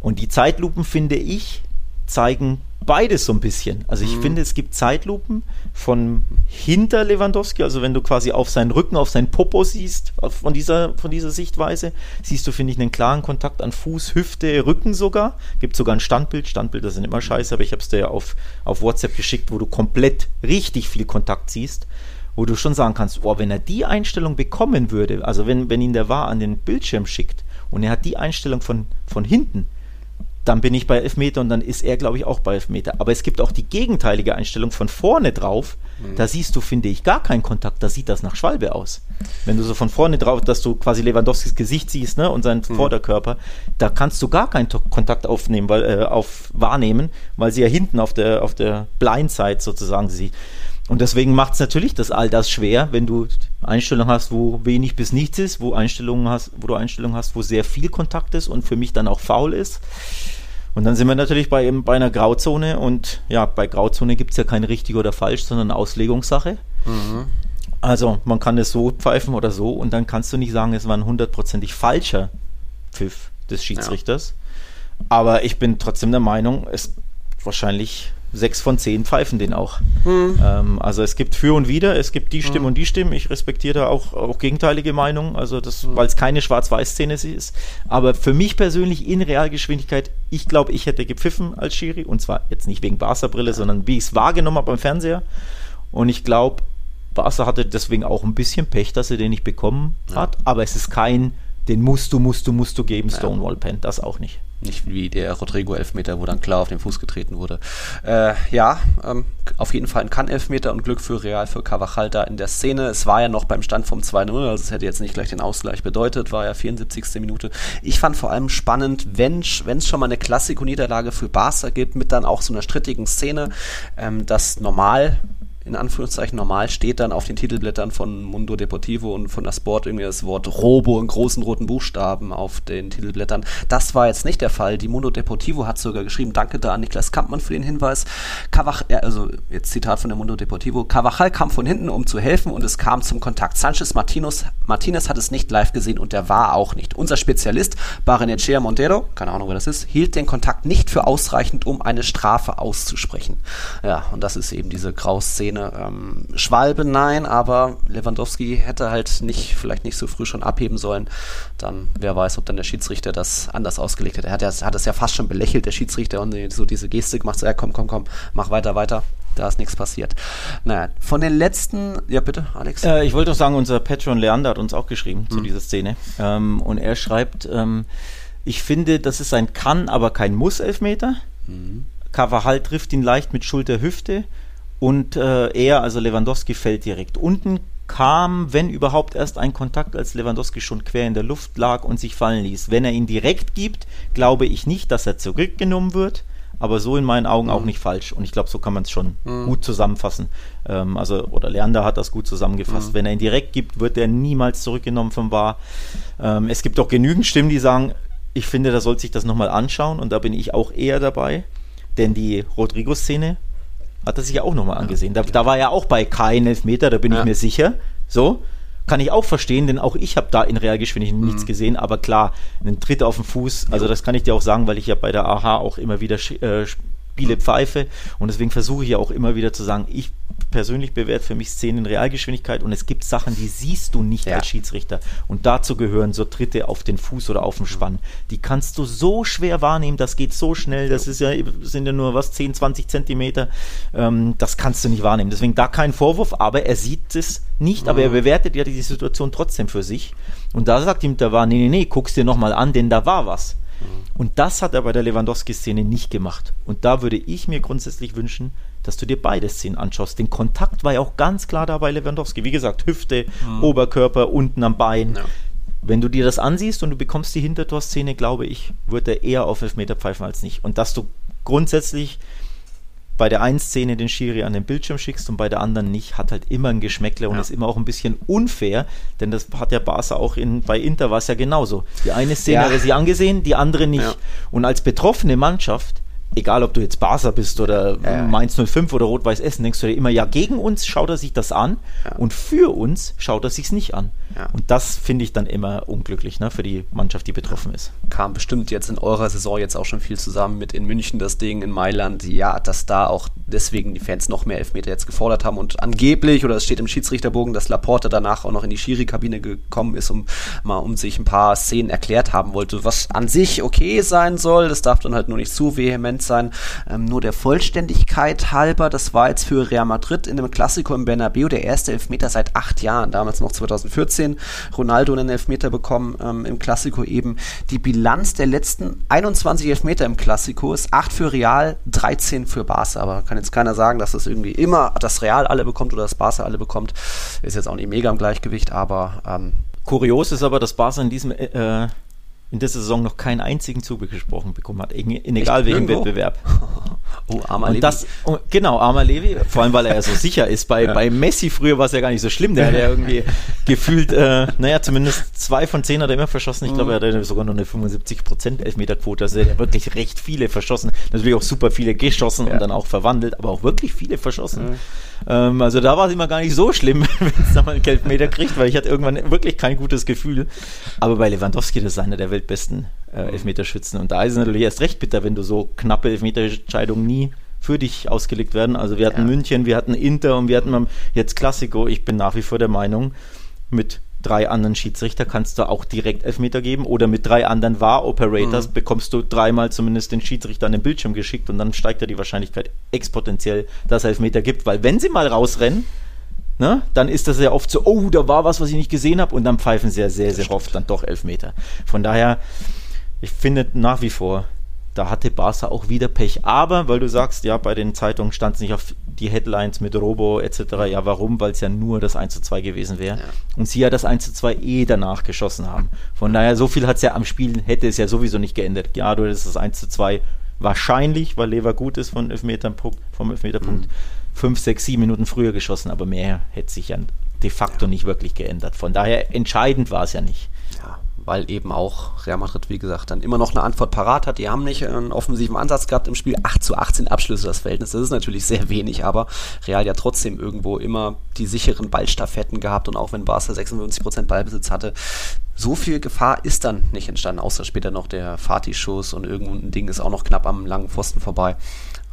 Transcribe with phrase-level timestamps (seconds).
[0.00, 1.62] Und die Zeitlupen, finde ich,
[2.06, 3.84] zeigen beides so ein bisschen.
[3.86, 4.22] Also ich mhm.
[4.22, 5.42] finde, es gibt Zeitlupen
[5.74, 10.54] von hinter Lewandowski, also wenn du quasi auf seinen Rücken, auf seinen Popo siehst, von
[10.54, 14.94] dieser, von dieser Sichtweise, siehst du, finde ich, einen klaren Kontakt an Fuß, Hüfte, Rücken
[14.94, 15.36] sogar.
[15.60, 16.48] Gibt sogar ein Standbild.
[16.48, 19.58] Standbilder sind immer scheiße, aber ich habe es dir ja auf, auf WhatsApp geschickt, wo
[19.58, 21.86] du komplett richtig viel Kontakt siehst
[22.36, 25.80] wo du schon sagen kannst, oh, wenn er die Einstellung bekommen würde, also wenn, wenn
[25.80, 29.66] ihn der war an den Bildschirm schickt und er hat die Einstellung von, von hinten,
[30.48, 32.94] dann bin ich bei Elfmeter und dann ist er, glaube ich, auch bei Elfmeter.
[32.98, 35.76] Aber es gibt auch die gegenteilige Einstellung von vorne drauf.
[36.00, 36.16] Mhm.
[36.16, 37.82] Da siehst du, finde ich, gar keinen Kontakt.
[37.82, 39.02] Da sieht das nach Schwalbe aus.
[39.44, 42.62] Wenn du so von vorne drauf, dass du quasi Lewandowskis Gesicht siehst ne, und seinen
[42.66, 42.76] mhm.
[42.76, 43.36] Vorderkörper,
[43.76, 48.00] da kannst du gar keinen Kontakt aufnehmen, weil, äh, auf, wahrnehmen, weil sie ja hinten
[48.00, 50.32] auf der, auf der Blindside sozusagen sieht.
[50.88, 53.28] Und deswegen macht es natürlich das all das schwer, wenn du
[53.60, 57.42] Einstellungen hast, wo wenig bis nichts ist, wo Einstellungen hast, wo du Einstellungen hast, wo
[57.42, 59.80] sehr viel Kontakt ist und für mich dann auch faul ist.
[60.74, 64.36] Und dann sind wir natürlich bei, bei einer Grauzone und ja, bei Grauzone gibt es
[64.36, 66.58] ja kein richtig oder falsch, sondern Auslegungssache.
[66.84, 67.26] Mhm.
[67.80, 70.86] Also man kann es so pfeifen oder so und dann kannst du nicht sagen, es
[70.86, 72.30] war ein hundertprozentig falscher
[72.92, 74.34] Pfiff des Schiedsrichters.
[75.00, 75.06] Ja.
[75.08, 76.94] Aber ich bin trotzdem der Meinung, es
[77.44, 79.80] wahrscheinlich sechs von zehn pfeifen den auch.
[80.04, 80.38] Hm.
[80.42, 82.66] Ähm, also es gibt für und wider, es gibt die Stimmen hm.
[82.66, 83.12] und die Stimmen.
[83.12, 85.96] Ich respektiere da auch, auch gegenteilige Meinungen, also das, hm.
[85.96, 87.56] weil es keine Schwarz-Weiß-Szene ist.
[87.88, 92.42] Aber für mich persönlich in Realgeschwindigkeit, ich glaube, ich hätte gepfiffen als Schiri und zwar
[92.50, 95.22] jetzt nicht wegen Barca-Brille, sondern wie ich es wahrgenommen habe beim Fernseher.
[95.90, 96.62] Und ich glaube,
[97.14, 100.40] Barca hatte deswegen auch ein bisschen Pech, dass er den nicht bekommen hat, ja.
[100.44, 101.32] aber es ist kein,
[101.68, 104.40] den musst du, musst du, musst du geben, Stonewall Pen, das auch nicht.
[104.60, 107.60] Nicht wie der Rodrigo-Elfmeter, wo dann klar auf den Fuß getreten wurde.
[108.04, 109.24] Äh, ja, ähm,
[109.56, 112.88] auf jeden Fall ein Kann-Elfmeter und Glück für Real für Cavachal da in der Szene.
[112.88, 115.40] Es war ja noch beim Stand vom 2-0, also es hätte jetzt nicht gleich den
[115.40, 117.20] Ausgleich bedeutet, war ja 74.
[117.20, 117.50] Minute.
[117.82, 122.10] Ich fand vor allem spannend, wenn es schon mal eine Klassiko-Niederlage für Barca gibt, mit
[122.10, 123.50] dann auch so einer strittigen Szene,
[123.96, 125.20] ähm, dass normal
[125.68, 129.86] in Anführungszeichen normal steht dann auf den Titelblättern von Mundo Deportivo und von der Sport
[129.86, 133.44] irgendwie das Wort Robo in großen roten Buchstaben auf den Titelblättern.
[133.68, 134.78] Das war jetzt nicht der Fall.
[134.78, 138.06] Die Mundo Deportivo hat sogar geschrieben, danke da an Niklas Kampmann für den Hinweis.
[138.50, 142.50] Cavach, also jetzt Zitat von der Mundo Deportivo, Cavachal kam von hinten, um zu helfen
[142.50, 143.58] und es kam zum Kontakt.
[143.58, 146.96] Sanchez Martinez, Martinez hat es nicht live gesehen und der war auch nicht.
[146.96, 147.76] Unser Spezialist,
[148.06, 152.02] Barenechea Montero, keine Ahnung, wer das ist, hielt den Kontakt nicht für ausreichend, um eine
[152.02, 153.38] Strafe auszusprechen.
[153.82, 159.54] Ja, und das ist eben diese Grauszene Ähm, Schwalbe nein, aber Lewandowski hätte halt nicht,
[159.54, 161.08] vielleicht nicht so früh schon abheben sollen.
[161.58, 164.28] Dann, wer weiß, ob dann der Schiedsrichter das anders ausgelegt hätte.
[164.28, 167.18] Er hat, ja, hat es ja fast schon belächelt, der Schiedsrichter, und so diese Geste
[167.18, 169.02] gemacht, so, ja, komm, komm, komm, mach weiter, weiter.
[169.34, 170.14] Da ist nichts passiert.
[170.64, 172.82] Naja, von den letzten, ja bitte, Alex.
[172.82, 175.30] Äh, ich wollte doch sagen, unser Patron Leander hat uns auch geschrieben hm.
[175.30, 175.96] zu dieser Szene.
[176.18, 177.84] Ähm, und er schreibt, ähm,
[178.44, 181.16] ich finde, das ist ein Kann, aber kein Muss-Elfmeter.
[181.46, 181.86] Mhm.
[182.12, 184.24] Carvajal trifft ihn leicht mit Schulter-Hüfte
[184.80, 187.18] und äh, er, also Lewandowski, fällt direkt.
[187.18, 191.84] Unten kam, wenn überhaupt, erst ein Kontakt, als Lewandowski schon quer in der Luft lag
[191.84, 192.70] und sich fallen ließ.
[192.70, 196.24] Wenn er ihn direkt gibt, glaube ich nicht, dass er zurückgenommen wird,
[196.60, 197.54] aber so in meinen Augen mhm.
[197.54, 198.12] auch nicht falsch.
[198.12, 199.46] Und ich glaube, so kann man es schon mhm.
[199.46, 200.28] gut zusammenfassen.
[200.68, 202.90] Ähm, also, oder Leander hat das gut zusammengefasst.
[202.90, 202.94] Mhm.
[202.94, 205.56] Wenn er ihn direkt gibt, wird er niemals zurückgenommen vom VAR.
[206.20, 207.94] Ähm, es gibt auch genügend Stimmen, die sagen,
[208.34, 211.44] ich finde, da sollte sich das nochmal anschauen und da bin ich auch eher dabei.
[211.96, 213.38] Denn die Rodrigo-Szene
[214.08, 215.14] hat er sich ja auch nochmal angesehen.
[215.14, 217.20] Da, da, war er auch bei kein Elfmeter, da bin ja.
[217.20, 217.74] ich mir sicher.
[218.08, 218.42] So.
[218.86, 221.26] Kann ich auch verstehen, denn auch ich habe da in Realgeschwindigkeit mhm.
[221.26, 224.40] nichts gesehen, aber klar, einen Tritt auf den Fuß, also das kann ich dir auch
[224.40, 226.64] sagen, weil ich ja bei der AHA auch immer wieder äh,
[227.18, 227.86] Spiele pfeife
[228.20, 230.12] und deswegen versuche ich ja auch immer wieder zu sagen, ich
[230.52, 234.26] persönlich bewerte für mich Szenen in Realgeschwindigkeit und es gibt Sachen, die siehst du nicht
[234.26, 234.36] ja.
[234.36, 235.00] als Schiedsrichter.
[235.26, 237.98] Und dazu gehören so Tritte auf den Fuß oder auf den Spann.
[238.30, 241.92] Die kannst du so schwer wahrnehmen, das geht so schnell, das ist ja, sind ja
[241.92, 243.48] nur was, 10, 20 Zentimeter.
[243.92, 245.30] Ähm, das kannst du nicht wahrnehmen.
[245.30, 247.88] Deswegen da kein Vorwurf, aber er sieht es nicht, mhm.
[247.88, 248.14] aber er mhm.
[248.14, 250.14] bewertet ja die Situation trotzdem für sich.
[250.54, 253.04] Und da sagt ihm der war, nee, nee, nee, guck's dir nochmal an, denn da
[253.04, 253.56] war was.
[254.14, 256.52] Und das hat er bei der Lewandowski-Szene nicht gemacht.
[256.64, 260.18] Und da würde ich mir grundsätzlich wünschen, dass du dir beide Szenen anschaust.
[260.18, 262.44] Den Kontakt war ja auch ganz klar da bei Lewandowski.
[262.44, 263.62] Wie gesagt, Hüfte, mhm.
[263.62, 265.14] Oberkörper, unten am Bein.
[265.14, 265.24] Ja.
[265.82, 269.44] Wenn du dir das ansiehst und du bekommst die Hintertorszene, glaube ich, wird er eher
[269.44, 270.64] auf Elfmeter pfeifen als nicht.
[270.64, 271.06] Und dass du
[271.44, 272.18] grundsätzlich
[273.18, 276.16] bei der einen Szene den Schiri an den Bildschirm schickst und bei der anderen nicht,
[276.16, 277.40] hat halt immer ein Geschmäckle und ja.
[277.40, 278.86] ist immer auch ein bisschen unfair,
[279.20, 281.84] denn das hat der Barca auch in, bei Inter war es ja genauso.
[282.04, 282.64] Die eine Szene ja.
[282.64, 284.02] hat er sie angesehen, die andere nicht.
[284.02, 284.14] Ja.
[284.50, 286.00] Und als betroffene Mannschaft
[286.34, 289.86] egal ob du jetzt Barca bist oder ja, Mainz 05 oder Rot-Weiß Essen, denkst du
[289.86, 292.16] dir immer, ja, gegen uns schaut er sich das an ja.
[292.16, 294.10] und für uns schaut er sich's nicht an.
[294.36, 294.48] Ja.
[294.52, 297.92] Und das finde ich dann immer unglücklich ne, für die Mannschaft, die betroffen ist.
[298.10, 301.38] Kam bestimmt jetzt in eurer Saison jetzt auch schon viel zusammen mit in München das
[301.38, 305.44] Ding, in Mailand, ja, dass da auch deswegen die Fans noch mehr Elfmeter jetzt gefordert
[305.44, 308.78] haben und angeblich, oder es steht im Schiedsrichterbogen, dass Laporte danach auch noch in die
[308.78, 310.26] Schiri-Kabine gekommen ist, um
[310.62, 314.68] mal um sich ein paar Szenen erklärt haben wollte, was an sich okay sein soll,
[314.68, 316.50] das darf dann halt nur nicht zu vehement sein.
[316.88, 321.04] Ähm, nur der Vollständigkeit halber, das war jetzt für Real Madrid in dem Klassiko im
[321.04, 324.17] Bernabeu der erste Elfmeter seit acht Jahren, damals noch 2014.
[324.76, 327.36] Ronaldo einen Elfmeter bekommen ähm, im Klassiko eben.
[327.70, 333.00] Die Bilanz der letzten 21 Elfmeter im Klassiko ist 8 für Real, 13 für Barca.
[333.00, 336.14] Aber kann jetzt keiner sagen, dass das irgendwie immer das Real alle bekommt oder das
[336.14, 336.94] Barca alle bekommt.
[337.42, 339.52] Ist jetzt auch nicht mega im Gleichgewicht, aber ähm,
[339.84, 341.88] Kurios ist aber, dass Barca in diesem äh,
[342.50, 346.38] in dieser Saison noch keinen einzigen zugesprochen bekommen hat, in, in egal welchem Wettbewerb.
[347.30, 347.80] Oh, armer und Levi.
[347.80, 348.06] Das,
[348.48, 350.66] genau, armer Levi, vor allem weil er ja so sicher ist.
[350.66, 350.94] Bei, ja.
[350.94, 353.22] bei Messi früher war es ja gar nicht so schlimm, der hat ja irgendwie
[353.66, 356.66] gefühlt, äh, naja, zumindest zwei von zehn hat er immer verschossen.
[356.66, 360.48] Ich glaube, er hatte sogar noch eine 75% Elfmeterquote, also er hat wirklich recht viele
[360.48, 360.90] verschossen.
[361.12, 362.54] Natürlich auch super viele geschossen ja.
[362.54, 364.70] und dann auch verwandelt, aber auch wirklich viele verschossen.
[364.70, 364.78] Mhm.
[365.26, 367.84] Ähm, also da war es immer gar nicht so schlimm, wenn es da mal einen
[367.84, 370.46] Elfmeter kriegt, weil ich hatte irgendwann wirklich kein gutes Gefühl.
[371.00, 374.00] Aber bei Lewandowski, das ist einer der weltbesten äh, Elfmeterschützen.
[374.00, 377.78] Und da ist es natürlich erst recht bitter, wenn du so knappe Elfmeterentscheidungen nie für
[377.78, 378.76] dich ausgelegt werden.
[378.76, 379.26] Also wir hatten ja.
[379.26, 381.88] München, wir hatten Inter und wir hatten jetzt Klassiko.
[381.88, 383.12] Ich bin nach wie vor der Meinung,
[383.70, 388.68] mit drei anderen Schiedsrichter kannst du auch direkt Elfmeter geben oder mit drei anderen VAR-Operators
[388.68, 388.72] mhm.
[388.72, 392.18] bekommst du dreimal zumindest den Schiedsrichter an den Bildschirm geschickt und dann steigt ja die
[392.18, 395.84] Wahrscheinlichkeit exponentiell, dass es Elfmeter gibt, weil wenn sie mal rausrennen,
[396.58, 399.20] ne, dann ist das ja oft so, oh, da war was, was ich nicht gesehen
[399.20, 401.54] habe und dann pfeifen sie ja sehr, sehr oft dann doch Elfmeter.
[401.86, 402.38] Von daher,
[403.20, 404.46] ich finde nach wie vor,
[404.98, 406.44] da hatte Barca auch wieder Pech.
[406.44, 409.94] Aber, weil du sagst, ja, bei den Zeitungen stand es nicht auf die Headlines mit
[409.94, 410.60] Robo etc.
[410.90, 411.38] Ja, warum?
[411.40, 413.18] Weil es ja nur das 1 zu 2 gewesen wäre.
[413.18, 413.24] Ja.
[413.56, 415.88] Und sie ja das 1 zu 2 eh danach geschossen haben.
[416.14, 418.96] Von daher, so viel hat es ja am Spiel, hätte es ja sowieso nicht geändert.
[418.96, 420.20] Ja, du hättest das 1 zu 2
[420.58, 423.90] wahrscheinlich, weil Lever gut ist von vom Elfmeterpunkt, mhm.
[424.34, 426.98] 5, 6, 7 Minuten früher geschossen, aber mehr hätte sich ja
[427.42, 427.90] de facto ja.
[427.90, 428.74] nicht wirklich geändert.
[428.74, 430.48] Von daher entscheidend war es ja nicht.
[431.28, 434.38] Weil eben auch Real Madrid, wie gesagt, dann immer noch eine Antwort parat hat.
[434.38, 436.36] Die haben nicht einen offensiven Ansatz gehabt im Spiel.
[436.42, 437.90] 8 zu 18 Abschlüsse das Verhältnis.
[437.90, 439.26] Das ist natürlich sehr wenig, aber
[439.66, 444.70] Real ja trotzdem irgendwo immer die sicheren Ballstaffetten gehabt und auch wenn Barca 56% Ballbesitz
[444.70, 444.94] hatte,
[445.54, 449.88] so viel Gefahr ist dann nicht entstanden, außer später noch der Fatih-Schuss und irgendein Ding
[449.88, 451.56] ist auch noch knapp am langen Pfosten vorbei.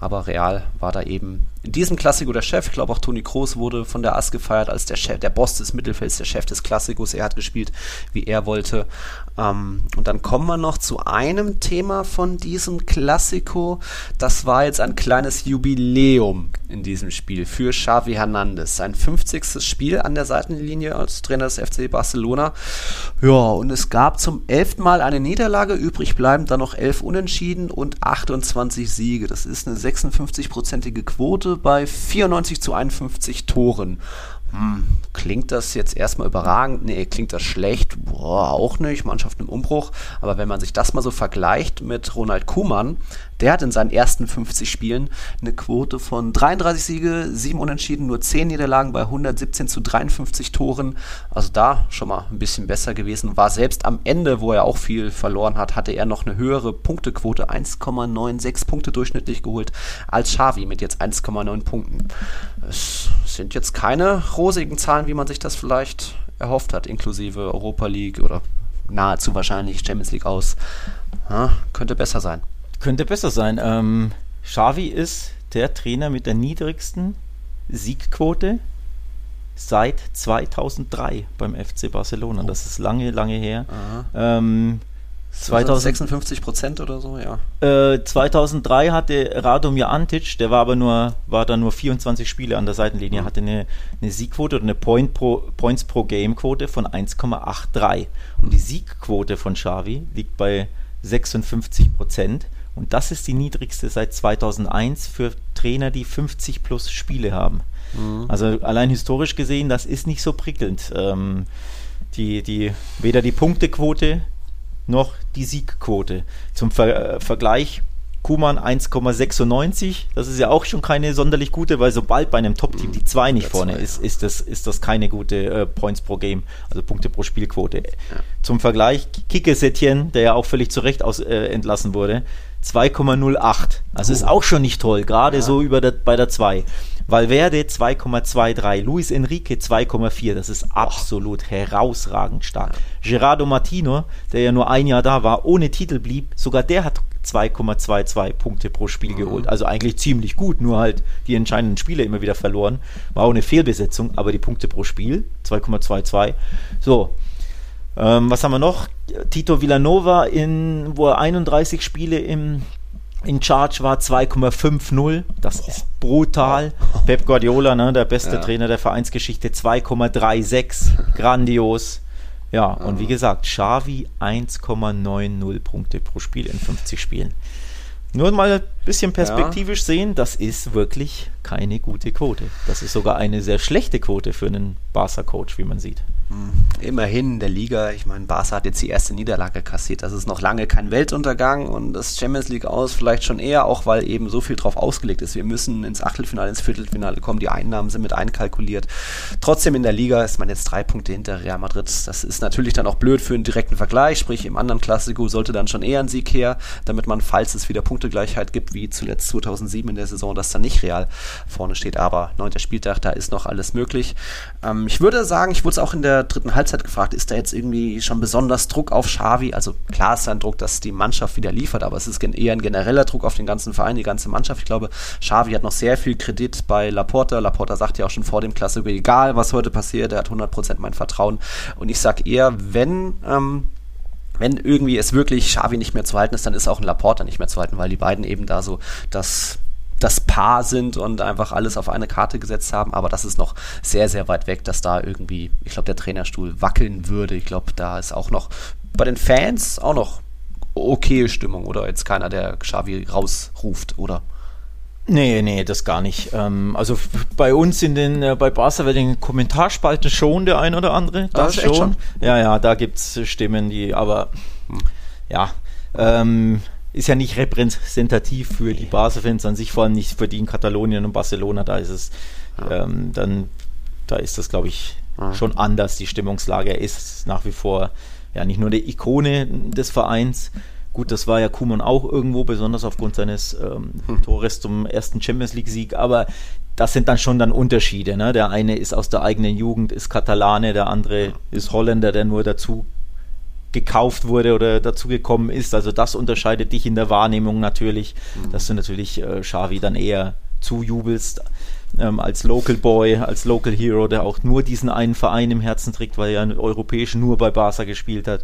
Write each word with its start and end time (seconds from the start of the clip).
Aber 0.01 0.27
Real 0.27 0.63
war 0.79 0.91
da 0.91 1.03
eben 1.03 1.47
in 1.65 1.71
diesem 1.71 1.97
Klassiko 1.97 2.31
der 2.31 2.43
Chef. 2.43 2.67
Ich 2.67 2.73
glaube 2.73 2.93
auch 2.93 2.99
Toni 2.99 3.23
Kroos 3.23 3.55
wurde 3.55 3.85
von 3.85 4.03
der 4.03 4.15
AS 4.15 4.31
gefeiert 4.31 4.69
als 4.69 4.85
der 4.85 4.95
Chef, 4.95 5.19
der 5.19 5.31
Boss 5.31 5.57
des 5.57 5.73
Mittelfelds, 5.73 6.17
der 6.17 6.25
Chef 6.25 6.45
des 6.45 6.61
Klassikos. 6.61 7.13
Er 7.13 7.25
hat 7.25 7.35
gespielt, 7.35 7.71
wie 8.13 8.23
er 8.23 8.45
wollte. 8.45 8.85
Ähm, 9.37 9.81
und 9.97 10.07
dann 10.07 10.21
kommen 10.21 10.45
wir 10.45 10.57
noch 10.57 10.77
zu 10.77 10.99
einem 10.99 11.59
Thema 11.59 12.03
von 12.03 12.37
diesem 12.37 12.85
Klassiko. 12.85 13.79
Das 14.17 14.45
war 14.45 14.65
jetzt 14.65 14.79
ein 14.79 14.95
kleines 14.95 15.45
Jubiläum 15.45 16.49
in 16.69 16.83
diesem 16.83 17.09
Spiel 17.09 17.45
für 17.45 17.71
Xavi 17.71 18.13
Hernandez. 18.13 18.75
Sein 18.75 18.93
50. 18.93 19.61
Spiel 19.63 19.99
an 19.99 20.15
der 20.15 20.25
Seitenlinie 20.25 20.95
als 20.95 21.21
Trainer 21.21 21.45
des 21.45 21.59
FC 21.59 21.89
Barcelona. 21.89 22.53
Ja, 23.21 23.29
und 23.29 23.71
es 23.71 23.89
gab 23.89 24.19
zum 24.19 24.43
elften 24.47 24.83
Mal 24.83 25.01
eine 25.01 25.19
Niederlage. 25.19 25.73
Übrig 25.73 26.15
bleiben 26.15 26.45
dann 26.45 26.59
noch 26.59 26.75
elf 26.75 27.01
Unentschieden 27.01 27.71
und 27.71 28.03
28 28.03 28.91
Siege. 28.91 29.27
Das 29.27 29.45
ist 29.45 29.67
eine 29.67 29.77
56-prozentige 29.77 31.03
Quote 31.03 31.54
bei 31.57 31.87
94 31.87 32.61
zu 32.61 32.73
51 32.73 33.45
Toren. 33.45 33.99
Hm, 34.55 34.83
klingt 35.11 35.51
das 35.51 35.73
jetzt 35.73 35.97
erstmal 35.97 36.27
überragend? 36.27 36.85
Nee, 36.85 37.05
klingt 37.05 37.33
das 37.33 37.41
schlecht? 37.41 37.95
Boah, 38.05 38.51
auch 38.51 38.79
nicht. 38.79 39.03
Mannschaft 39.03 39.39
im 39.41 39.49
Umbruch. 39.49 39.91
Aber 40.21 40.37
wenn 40.37 40.47
man 40.47 40.59
sich 40.59 40.71
das 40.71 40.93
mal 40.93 41.01
so 41.01 41.11
vergleicht 41.11 41.81
mit 41.81 42.15
Ronald 42.15 42.45
Kuhmann, 42.45 42.97
der 43.41 43.51
hat 43.51 43.61
in 43.61 43.71
seinen 43.71 43.91
ersten 43.91 44.27
50 44.27 44.71
Spielen 44.71 45.09
eine 45.41 45.51
Quote 45.51 45.99
von 45.99 46.31
33 46.31 46.83
Siege, 46.83 47.29
7 47.31 47.59
Unentschieden, 47.59 48.07
nur 48.07 48.21
10 48.21 48.47
Niederlagen 48.47 48.93
bei 48.93 49.01
117 49.01 49.67
zu 49.67 49.81
53 49.81 50.53
Toren. 50.53 50.95
Also 51.31 51.49
da 51.51 51.85
schon 51.89 52.07
mal 52.07 52.27
ein 52.31 52.39
bisschen 52.39 52.67
besser 52.67 52.93
gewesen. 52.93 53.35
War 53.35 53.49
selbst 53.49 53.85
am 53.85 53.99
Ende, 54.05 54.39
wo 54.39 54.53
er 54.53 54.63
auch 54.63 54.77
viel 54.77 55.11
verloren 55.11 55.57
hat, 55.57 55.75
hatte 55.75 55.91
er 55.91 56.05
noch 56.05 56.25
eine 56.25 56.37
höhere 56.37 56.71
Punktequote, 56.71 57.49
1,96 57.49 58.67
Punkte 58.67 58.91
durchschnittlich 58.93 59.43
geholt, 59.43 59.73
als 60.07 60.29
Xavi 60.29 60.65
mit 60.65 60.81
jetzt 60.81 61.01
1,9 61.01 61.63
Punkten. 61.63 62.07
Es 62.69 63.09
sind 63.35 63.53
jetzt 63.53 63.73
keine 63.73 64.23
rosigen 64.35 64.77
Zahlen, 64.77 65.07
wie 65.07 65.13
man 65.13 65.27
sich 65.27 65.39
das 65.39 65.55
vielleicht 65.55 66.15
erhofft 66.39 66.73
hat, 66.73 66.87
inklusive 66.87 67.41
Europa 67.41 67.87
League 67.87 68.19
oder 68.19 68.41
nahezu 68.89 69.33
wahrscheinlich 69.35 69.85
Champions 69.85 70.11
League 70.11 70.25
aus. 70.25 70.55
Ja, 71.29 71.51
könnte 71.73 71.95
besser 71.95 72.21
sein. 72.21 72.41
Könnte 72.79 73.05
besser 73.05 73.31
sein. 73.31 73.59
Ähm, 73.61 74.11
Xavi 74.43 74.87
ist 74.87 75.31
der 75.53 75.73
Trainer 75.73 76.09
mit 76.09 76.25
der 76.25 76.33
niedrigsten 76.33 77.15
Siegquote 77.69 78.59
seit 79.55 80.01
2003 80.13 81.25
beim 81.37 81.55
FC 81.55 81.91
Barcelona. 81.91 82.43
Oh. 82.43 82.45
Das 82.45 82.65
ist 82.65 82.77
lange, 82.77 83.11
lange 83.11 83.37
her. 83.37 83.65
Ähm, 84.13 84.81
56 85.79 86.41
Prozent 86.41 86.79
oder 86.79 87.01
so, 87.01 87.19
ja. 87.19 87.39
Äh, 87.93 88.03
2003 88.03 88.91
hatte 88.91 89.31
Radomir 89.35 89.89
Antic, 89.89 90.37
der 90.37 90.49
war 90.49 90.61
aber 90.61 90.75
nur, 90.75 91.15
war 91.27 91.45
da 91.45 91.57
nur 91.57 91.71
24 91.71 92.27
Spiele 92.27 92.57
an 92.57 92.65
der 92.65 92.73
Seitenlinie, 92.73 93.21
mhm. 93.21 93.25
hatte 93.25 93.41
eine, 93.41 93.67
eine 94.01 94.11
Siegquote 94.11 94.55
oder 94.55 94.63
eine 94.63 94.75
Point 94.75 95.13
pro, 95.13 95.43
Points 95.57 95.83
pro 95.83 96.03
Game 96.03 96.35
Quote 96.35 96.67
von 96.67 96.87
1,83. 96.87 98.07
Und 98.41 98.53
die 98.53 98.59
Siegquote 98.59 99.37
von 99.37 99.53
Xavi 99.53 100.07
liegt 100.13 100.37
bei 100.37 100.67
56 101.03 101.95
Prozent. 101.95 102.47
Und 102.75 102.93
das 102.93 103.11
ist 103.11 103.27
die 103.27 103.33
niedrigste 103.33 103.89
seit 103.89 104.13
2001 104.13 105.07
für 105.07 105.31
Trainer, 105.53 105.91
die 105.91 106.03
50 106.03 106.63
plus 106.63 106.89
Spiele 106.91 107.31
haben. 107.31 107.61
Mhm. 107.93 108.25
Also 108.27 108.45
allein 108.61 108.89
historisch 108.89 109.35
gesehen, 109.35 109.69
das 109.69 109.85
ist 109.85 110.07
nicht 110.07 110.21
so 110.21 110.33
prickelnd. 110.33 110.91
Ähm, 110.95 111.45
die, 112.17 112.43
die, 112.43 112.71
weder 112.99 113.21
die 113.21 113.31
Punktequote 113.31 114.21
noch 114.87 115.13
die 115.35 115.45
Siegquote. 115.45 116.23
Zum 116.53 116.71
Ver 116.71 117.15
äh, 117.15 117.19
Vergleich, 117.19 117.81
Kuman 118.25 118.57
1,96, 118.57 120.05
das 120.15 120.27
ist 120.27 120.39
ja 120.39 120.49
auch 120.49 120.65
schon 120.65 120.81
keine 120.81 121.13
sonderlich 121.13 121.51
gute, 121.51 121.79
weil 121.79 121.91
sobald 121.91 122.31
bei 122.31 122.39
einem 122.39 122.55
Top-Team 122.55 122.91
die 122.91 123.05
2 123.05 123.33
nicht 123.33 123.47
vorne 123.47 123.73
zwei, 123.73 123.81
ist, 123.83 124.01
ist 124.01 124.23
das, 124.23 124.41
ist 124.41 124.65
das 124.65 124.81
keine 124.81 125.09
gute 125.09 125.45
äh, 125.45 125.65
Points 125.67 126.01
pro 126.01 126.17
Game, 126.17 126.41
also 126.71 126.81
Punkte 126.81 127.09
pro 127.09 127.21
Spielquote. 127.21 127.83
Ja. 127.83 127.83
Zum 128.41 128.59
Vergleich, 128.59 129.07
Kike 129.29 129.53
Setien, 129.53 130.11
der 130.11 130.23
ja 130.23 130.33
auch 130.33 130.45
völlig 130.45 130.71
zu 130.71 130.79
Recht 130.79 131.03
aus, 131.03 131.19
äh, 131.19 131.49
entlassen 131.49 131.93
wurde, 131.93 132.23
2,08. 132.63 133.81
Also 133.93 134.11
oh. 134.11 134.15
ist 134.15 134.23
auch 134.23 134.41
schon 134.41 134.63
nicht 134.63 134.81
toll, 134.81 135.03
gerade 135.03 135.37
ja. 135.37 135.43
so 135.43 135.61
über 135.61 135.79
der, 135.79 135.91
bei 135.91 136.15
der 136.15 136.27
2. 136.27 136.63
Valverde 137.07 137.61
2,23, 137.61 138.81
Luis 138.81 139.11
Enrique 139.11 139.55
2,4, 139.55 140.33
das 140.33 140.49
ist 140.49 140.71
absolut 140.71 141.51
herausragend 141.51 142.43
stark. 142.43 142.73
Gerardo 143.03 143.45
Martino, 143.45 144.05
der 144.33 144.41
ja 144.41 144.51
nur 144.51 144.71
ein 144.71 144.87
Jahr 144.87 145.03
da 145.03 145.21
war, 145.21 145.45
ohne 145.45 145.69
Titel 145.69 145.99
blieb, 145.99 146.29
sogar 146.35 146.63
der 146.63 146.83
hat 146.83 147.01
2,22 147.23 148.33
Punkte 148.33 148.69
pro 148.71 148.87
Spiel 148.87 149.11
mhm. 149.11 149.17
geholt. 149.17 149.47
Also 149.47 149.65
eigentlich 149.65 149.97
ziemlich 149.97 150.35
gut, 150.35 150.61
nur 150.61 150.79
halt 150.79 151.03
die 151.27 151.35
entscheidenden 151.35 151.77
Spiele 151.77 152.03
immer 152.03 152.21
wieder 152.21 152.35
verloren. 152.35 152.79
War 153.13 153.25
auch 153.25 153.31
eine 153.31 153.43
Fehlbesetzung, 153.43 154.17
aber 154.17 154.31
die 154.31 154.39
Punkte 154.39 154.67
pro 154.67 154.83
Spiel 154.83 155.25
2,22. 155.45 156.33
So. 156.79 157.11
Ähm, 157.97 158.29
was 158.29 158.43
haben 158.43 158.51
wir 158.51 158.59
noch? 158.59 158.87
Tito 159.29 159.61
Villanova, 159.61 160.25
in, 160.25 160.97
wo 160.97 161.07
er 161.07 161.19
31 161.19 161.81
Spiele 161.81 162.19
im 162.19 162.63
in 163.25 163.41
Charge 163.41 163.79
war 163.81 163.97
2,50. 163.97 165.23
Das 165.41 165.67
ist 165.67 165.85
brutal. 165.99 166.73
Oh. 166.93 166.99
Pep 167.05 167.25
Guardiola, 167.25 167.75
ne, 167.75 167.91
der 167.93 168.05
beste 168.05 168.35
ja. 168.35 168.41
Trainer 168.41 168.67
der 168.67 168.77
Vereinsgeschichte, 168.77 169.49
2,36. 169.49 171.13
Grandios. 171.15 172.01
Ja, 172.51 172.67
und 172.67 172.99
wie 172.99 173.07
gesagt, 173.07 173.43
Xavi 173.43 174.07
1,90 174.19 175.59
Punkte 175.59 175.99
pro 175.99 176.19
Spiel 176.19 176.45
in 176.45 176.59
50 176.59 177.01
Spielen. 177.01 177.33
Nur 178.13 178.31
mal 178.31 178.49
ein 178.49 178.61
bisschen 178.85 179.11
perspektivisch 179.11 179.79
ja. 179.81 179.85
sehen, 179.85 180.15
das 180.15 180.35
ist 180.35 180.73
wirklich 180.73 181.29
keine 181.43 181.79
gute 181.79 182.13
Quote. 182.13 182.45
Das 182.65 182.81
ist 182.81 182.93
sogar 182.93 183.17
eine 183.17 183.41
sehr 183.41 183.59
schlechte 183.59 183.99
Quote 183.99 184.31
für 184.31 184.45
einen 184.45 184.77
Barca-Coach, 184.93 185.57
wie 185.57 185.65
man 185.65 185.79
sieht. 185.79 186.01
Hm. 186.29 186.65
Immerhin 186.81 187.33
in 187.33 187.39
der 187.39 187.49
Liga, 187.49 187.91
ich 187.91 188.07
meine, 188.07 188.25
Barca 188.25 188.55
hat 188.55 188.65
jetzt 188.65 188.81
die 188.81 188.89
erste 188.89 189.13
Niederlage 189.13 189.61
kassiert. 189.61 190.01
Das 190.01 190.11
ist 190.11 190.27
noch 190.27 190.41
lange 190.41 190.65
kein 190.65 190.89
Weltuntergang 190.89 191.67
und 191.67 191.93
das 191.93 192.17
Champions 192.17 192.49
League 192.49 192.65
aus 192.65 192.93
vielleicht 192.93 193.23
schon 193.23 193.37
eher, 193.37 193.65
auch 193.65 193.85
weil 193.85 194.07
eben 194.07 194.29
so 194.29 194.41
viel 194.41 194.55
drauf 194.55 194.75
ausgelegt 194.75 195.21
ist. 195.21 195.35
Wir 195.35 195.43
müssen 195.43 195.83
ins 195.83 196.01
Achtelfinale, 196.01 196.49
ins 196.49 196.61
Viertelfinale 196.61 197.21
kommen. 197.21 197.39
Die 197.39 197.49
Einnahmen 197.49 197.91
sind 197.91 198.01
mit 198.01 198.13
einkalkuliert. 198.13 198.87
Trotzdem 199.39 199.75
in 199.75 199.83
der 199.83 199.93
Liga 199.93 200.23
ist 200.23 200.39
man 200.39 200.49
jetzt 200.49 200.65
drei 200.65 200.83
Punkte 200.83 201.11
hinter 201.11 201.43
Real 201.43 201.59
Madrid. 201.59 201.85
Das 202.07 202.23
ist 202.23 202.41
natürlich 202.41 202.73
dann 202.73 202.87
auch 202.87 202.95
blöd 202.95 203.21
für 203.21 203.35
einen 203.35 203.43
direkten 203.43 203.77
Vergleich. 203.77 204.17
Sprich, 204.17 204.45
im 204.45 204.57
anderen 204.57 204.81
Klassiko 204.81 205.27
sollte 205.27 205.53
dann 205.53 205.67
schon 205.67 205.83
eher 205.83 205.99
ein 205.99 206.07
Sieg 206.07 206.33
her, 206.33 206.57
damit 206.85 207.05
man, 207.05 207.21
falls 207.21 207.53
es 207.53 207.69
wieder 207.69 207.83
Punktegleichheit 207.83 208.51
gibt, 208.51 208.73
wie 208.73 208.89
zuletzt 208.89 209.27
2007 209.29 209.89
in 209.89 209.95
der 209.95 210.07
Saison, 210.07 210.33
dass 210.33 210.49
dann 210.49 210.61
nicht 210.61 210.81
Real 210.81 211.07
vorne 211.47 211.75
steht. 211.75 211.97
Aber 211.97 212.31
neunter 212.37 212.59
Spieltag, 212.59 212.99
da 213.01 213.11
ist 213.11 213.31
noch 213.31 213.45
alles 213.45 213.75
möglich. 213.75 214.15
Ähm, 214.63 214.87
ich 214.87 215.01
würde 215.01 215.23
sagen, 215.23 215.51
ich 215.51 215.63
wurde 215.63 215.73
es 215.73 215.79
auch 215.79 215.93
in 215.93 216.01
der 216.01 216.14
dritten 216.23 216.55
Halbzeit 216.55 216.83
gefragt, 216.83 217.13
ist 217.13 217.31
da 217.31 217.35
jetzt 217.35 217.53
irgendwie 217.53 218.01
schon 218.01 218.19
besonders 218.19 218.67
Druck 218.67 218.91
auf 218.91 219.07
Xavi? 219.07 219.53
Also 219.53 219.75
klar 219.91 220.15
ist 220.15 220.27
ein 220.27 220.39
Druck, 220.39 220.57
dass 220.57 220.79
die 220.79 220.91
Mannschaft 220.91 221.37
wieder 221.37 221.51
liefert, 221.51 221.83
aber 221.83 221.97
es 221.97 222.07
ist 222.07 222.23
eher 222.23 222.53
ein 222.53 222.61
genereller 222.61 223.05
Druck 223.05 223.23
auf 223.23 223.35
den 223.35 223.45
ganzen 223.45 223.73
Verein, 223.73 223.95
die 223.95 224.03
ganze 224.03 224.29
Mannschaft. 224.29 224.59
Ich 224.59 224.65
glaube, 224.65 224.89
Xavi 225.21 225.51
hat 225.51 225.63
noch 225.63 225.71
sehr 225.71 225.97
viel 225.97 226.15
Kredit 226.15 226.67
bei 226.67 226.89
Laporta. 226.89 227.39
Laporta 227.39 227.75
sagt 227.75 227.97
ja 227.97 228.05
auch 228.05 228.09
schon 228.09 228.23
vor 228.23 228.41
dem 228.41 228.53
Klassiker, 228.53 228.89
egal 228.89 229.35
was 229.35 229.53
heute 229.53 229.71
passiert, 229.71 230.11
er 230.11 230.19
hat 230.19 230.29
100% 230.29 230.75
mein 230.77 230.93
Vertrauen. 230.93 231.39
Und 231.75 231.89
ich 231.89 231.99
sage 231.99 232.23
eher, 232.25 232.53
wenn 232.57 233.13
ähm, 233.25 233.67
wenn 234.37 234.57
irgendwie 234.57 234.97
es 234.97 235.13
wirklich 235.13 235.47
Xavi 235.47 235.77
nicht 235.77 235.93
mehr 235.93 236.03
zu 236.03 236.17
halten 236.17 236.35
ist, 236.35 236.45
dann 236.45 236.53
ist 236.53 236.67
auch 236.67 236.79
ein 236.79 236.83
Laporta 236.83 237.23
nicht 237.23 237.39
mehr 237.39 237.47
zu 237.47 237.59
halten, 237.59 237.77
weil 237.77 237.89
die 237.89 237.95
beiden 237.95 238.25
eben 238.25 238.45
da 238.45 238.61
so 238.61 238.79
das 239.09 239.59
das 240.05 240.19
Paar 240.19 240.63
sind 240.63 240.97
und 240.97 241.19
einfach 241.19 241.51
alles 241.51 241.77
auf 241.77 241.89
eine 241.89 242.05
Karte 242.05 242.37
gesetzt 242.37 242.71
haben, 242.73 242.93
aber 242.93 243.09
das 243.09 243.25
ist 243.25 243.39
noch 243.39 243.55
sehr, 243.81 244.07
sehr 244.07 244.27
weit 244.27 244.45
weg, 244.45 244.63
dass 244.63 244.81
da 244.81 245.01
irgendwie, 245.01 245.49
ich 245.63 245.71
glaube, 245.71 245.87
der 245.87 245.95
Trainerstuhl 245.95 246.61
wackeln 246.61 247.07
würde. 247.07 247.33
Ich 247.33 247.45
glaube, 247.45 247.71
da 247.75 247.97
ist 247.97 248.11
auch 248.11 248.29
noch 248.29 248.51
bei 248.95 249.05
den 249.05 249.17
Fans 249.17 249.79
auch 249.79 249.95
noch 249.95 250.21
okay 250.75 251.27
Stimmung 251.27 251.65
oder 251.65 251.87
jetzt 251.87 252.05
keiner, 252.05 252.29
der 252.29 252.55
Xavi 252.57 253.07
rausruft, 253.11 253.97
oder? 253.97 254.21
Nee, 255.07 255.41
nee, 255.41 255.63
das 255.63 255.83
gar 255.83 256.01
nicht. 256.01 256.33
Ähm, 256.33 256.75
also 256.75 256.99
bei 257.35 257.55
uns 257.55 257.81
in 257.81 257.95
den, 257.95 258.21
äh, 258.21 258.35
bei 258.35 258.51
Barca 258.51 258.85
wird 258.85 258.97
in 258.97 259.07
den 259.07 259.19
Kommentarspalten 259.19 260.11
schon 260.11 260.45
der 260.45 260.59
ein 260.59 260.75
oder 260.75 260.93
andere. 260.93 261.29
Das, 261.33 261.55
das 261.55 261.63
schon. 261.63 261.75
schon. 261.75 261.95
Ja, 262.21 262.37
ja, 262.37 262.59
da 262.59 262.75
gibt 262.75 262.99
es 262.99 263.27
Stimmen, 263.27 263.71
die, 263.71 263.95
aber 263.95 264.29
hm. 264.67 264.81
ja, 265.29 265.49
ähm, 265.97 266.61
ist 266.95 267.07
ja 267.07 267.15
nicht 267.15 267.35
repräsentativ 267.35 268.55
für 268.55 268.73
die 268.73 268.85
Barca-Fans 268.85 269.45
an 269.45 269.57
sich, 269.57 269.73
vor 269.73 269.83
allem 269.83 269.93
nicht 269.93 270.17
für 270.17 270.29
die 270.29 270.39
in 270.39 270.45
Katalonien 270.45 271.03
und 271.03 271.11
Barcelona. 271.11 271.65
Da 271.65 271.75
ist 271.75 271.89
es 271.89 272.11
ähm, 272.71 273.11
dann, 273.11 273.49
da 274.07 274.15
ist 274.15 274.37
das, 274.37 274.47
glaube 274.47 274.69
ich, 274.69 274.95
schon 275.33 275.57
anders. 275.57 275.97
Die 275.97 276.07
Stimmungslage 276.07 276.69
er 276.69 276.79
ist 276.79 277.27
nach 277.27 277.43
wie 277.43 277.51
vor 277.51 277.91
ja 278.33 278.45
nicht 278.45 278.59
nur 278.59 278.69
die 278.69 278.89
Ikone 278.89 279.45
des 279.45 279.91
Vereins. 279.91 280.51
Gut, 280.93 281.11
das 281.11 281.27
war 281.27 281.41
ja 281.41 281.49
Kuman 281.49 281.81
auch 281.81 282.09
irgendwo, 282.09 282.45
besonders 282.45 282.85
aufgrund 282.85 283.15
seines 283.15 283.53
ähm, 283.53 283.91
hm. 284.07 284.21
Tores 284.21 284.61
zum 284.61 284.85
ersten 284.85 285.21
Champions 285.21 285.53
League-Sieg, 285.53 285.93
aber 285.93 286.27
das 286.77 286.93
sind 286.93 287.09
dann 287.09 287.17
schon 287.17 287.39
dann 287.39 287.51
Unterschiede. 287.51 288.15
Ne? 288.15 288.31
Der 288.31 288.49
eine 288.49 288.77
ist 288.77 288.93
aus 288.93 289.09
der 289.09 289.21
eigenen 289.21 289.57
Jugend, 289.57 289.91
ist 289.91 290.09
Katalane, 290.09 290.71
der 290.71 290.87
andere 290.87 291.33
ist 291.51 291.73
Holländer, 291.73 292.13
der 292.13 292.23
nur 292.23 292.43
dazu 292.45 292.85
gekauft 293.75 294.27
wurde 294.27 294.55
oder 294.55 294.79
dazugekommen 294.79 295.49
ist. 295.49 295.75
Also 295.75 295.91
das 295.91 296.15
unterscheidet 296.15 296.71
dich 296.71 296.85
in 296.85 296.95
der 296.95 297.09
Wahrnehmung 297.09 297.59
natürlich, 297.59 298.15
mhm. 298.35 298.51
dass 298.51 298.67
du 298.67 298.73
natürlich 298.73 299.21
äh, 299.21 299.41
Xavi 299.41 299.79
dann 299.79 299.95
eher 299.95 300.33
zujubelst 300.61 301.41
ähm, 301.99 302.19
als 302.19 302.43
Local 302.43 302.77
Boy, 302.77 303.17
als 303.17 303.45
Local 303.45 303.75
Hero, 303.75 304.07
der 304.07 304.23
auch 304.23 304.41
nur 304.43 304.63
diesen 304.63 304.89
einen 304.89 305.13
Verein 305.13 305.51
im 305.51 305.61
Herzen 305.61 305.93
trägt, 305.93 306.17
weil 306.17 306.33
er 306.33 306.47
ja 306.47 306.55
europäisch 306.55 307.15
nur 307.15 307.37
bei 307.37 307.51
Barca 307.51 307.83
gespielt 307.83 308.27
hat. 308.27 308.43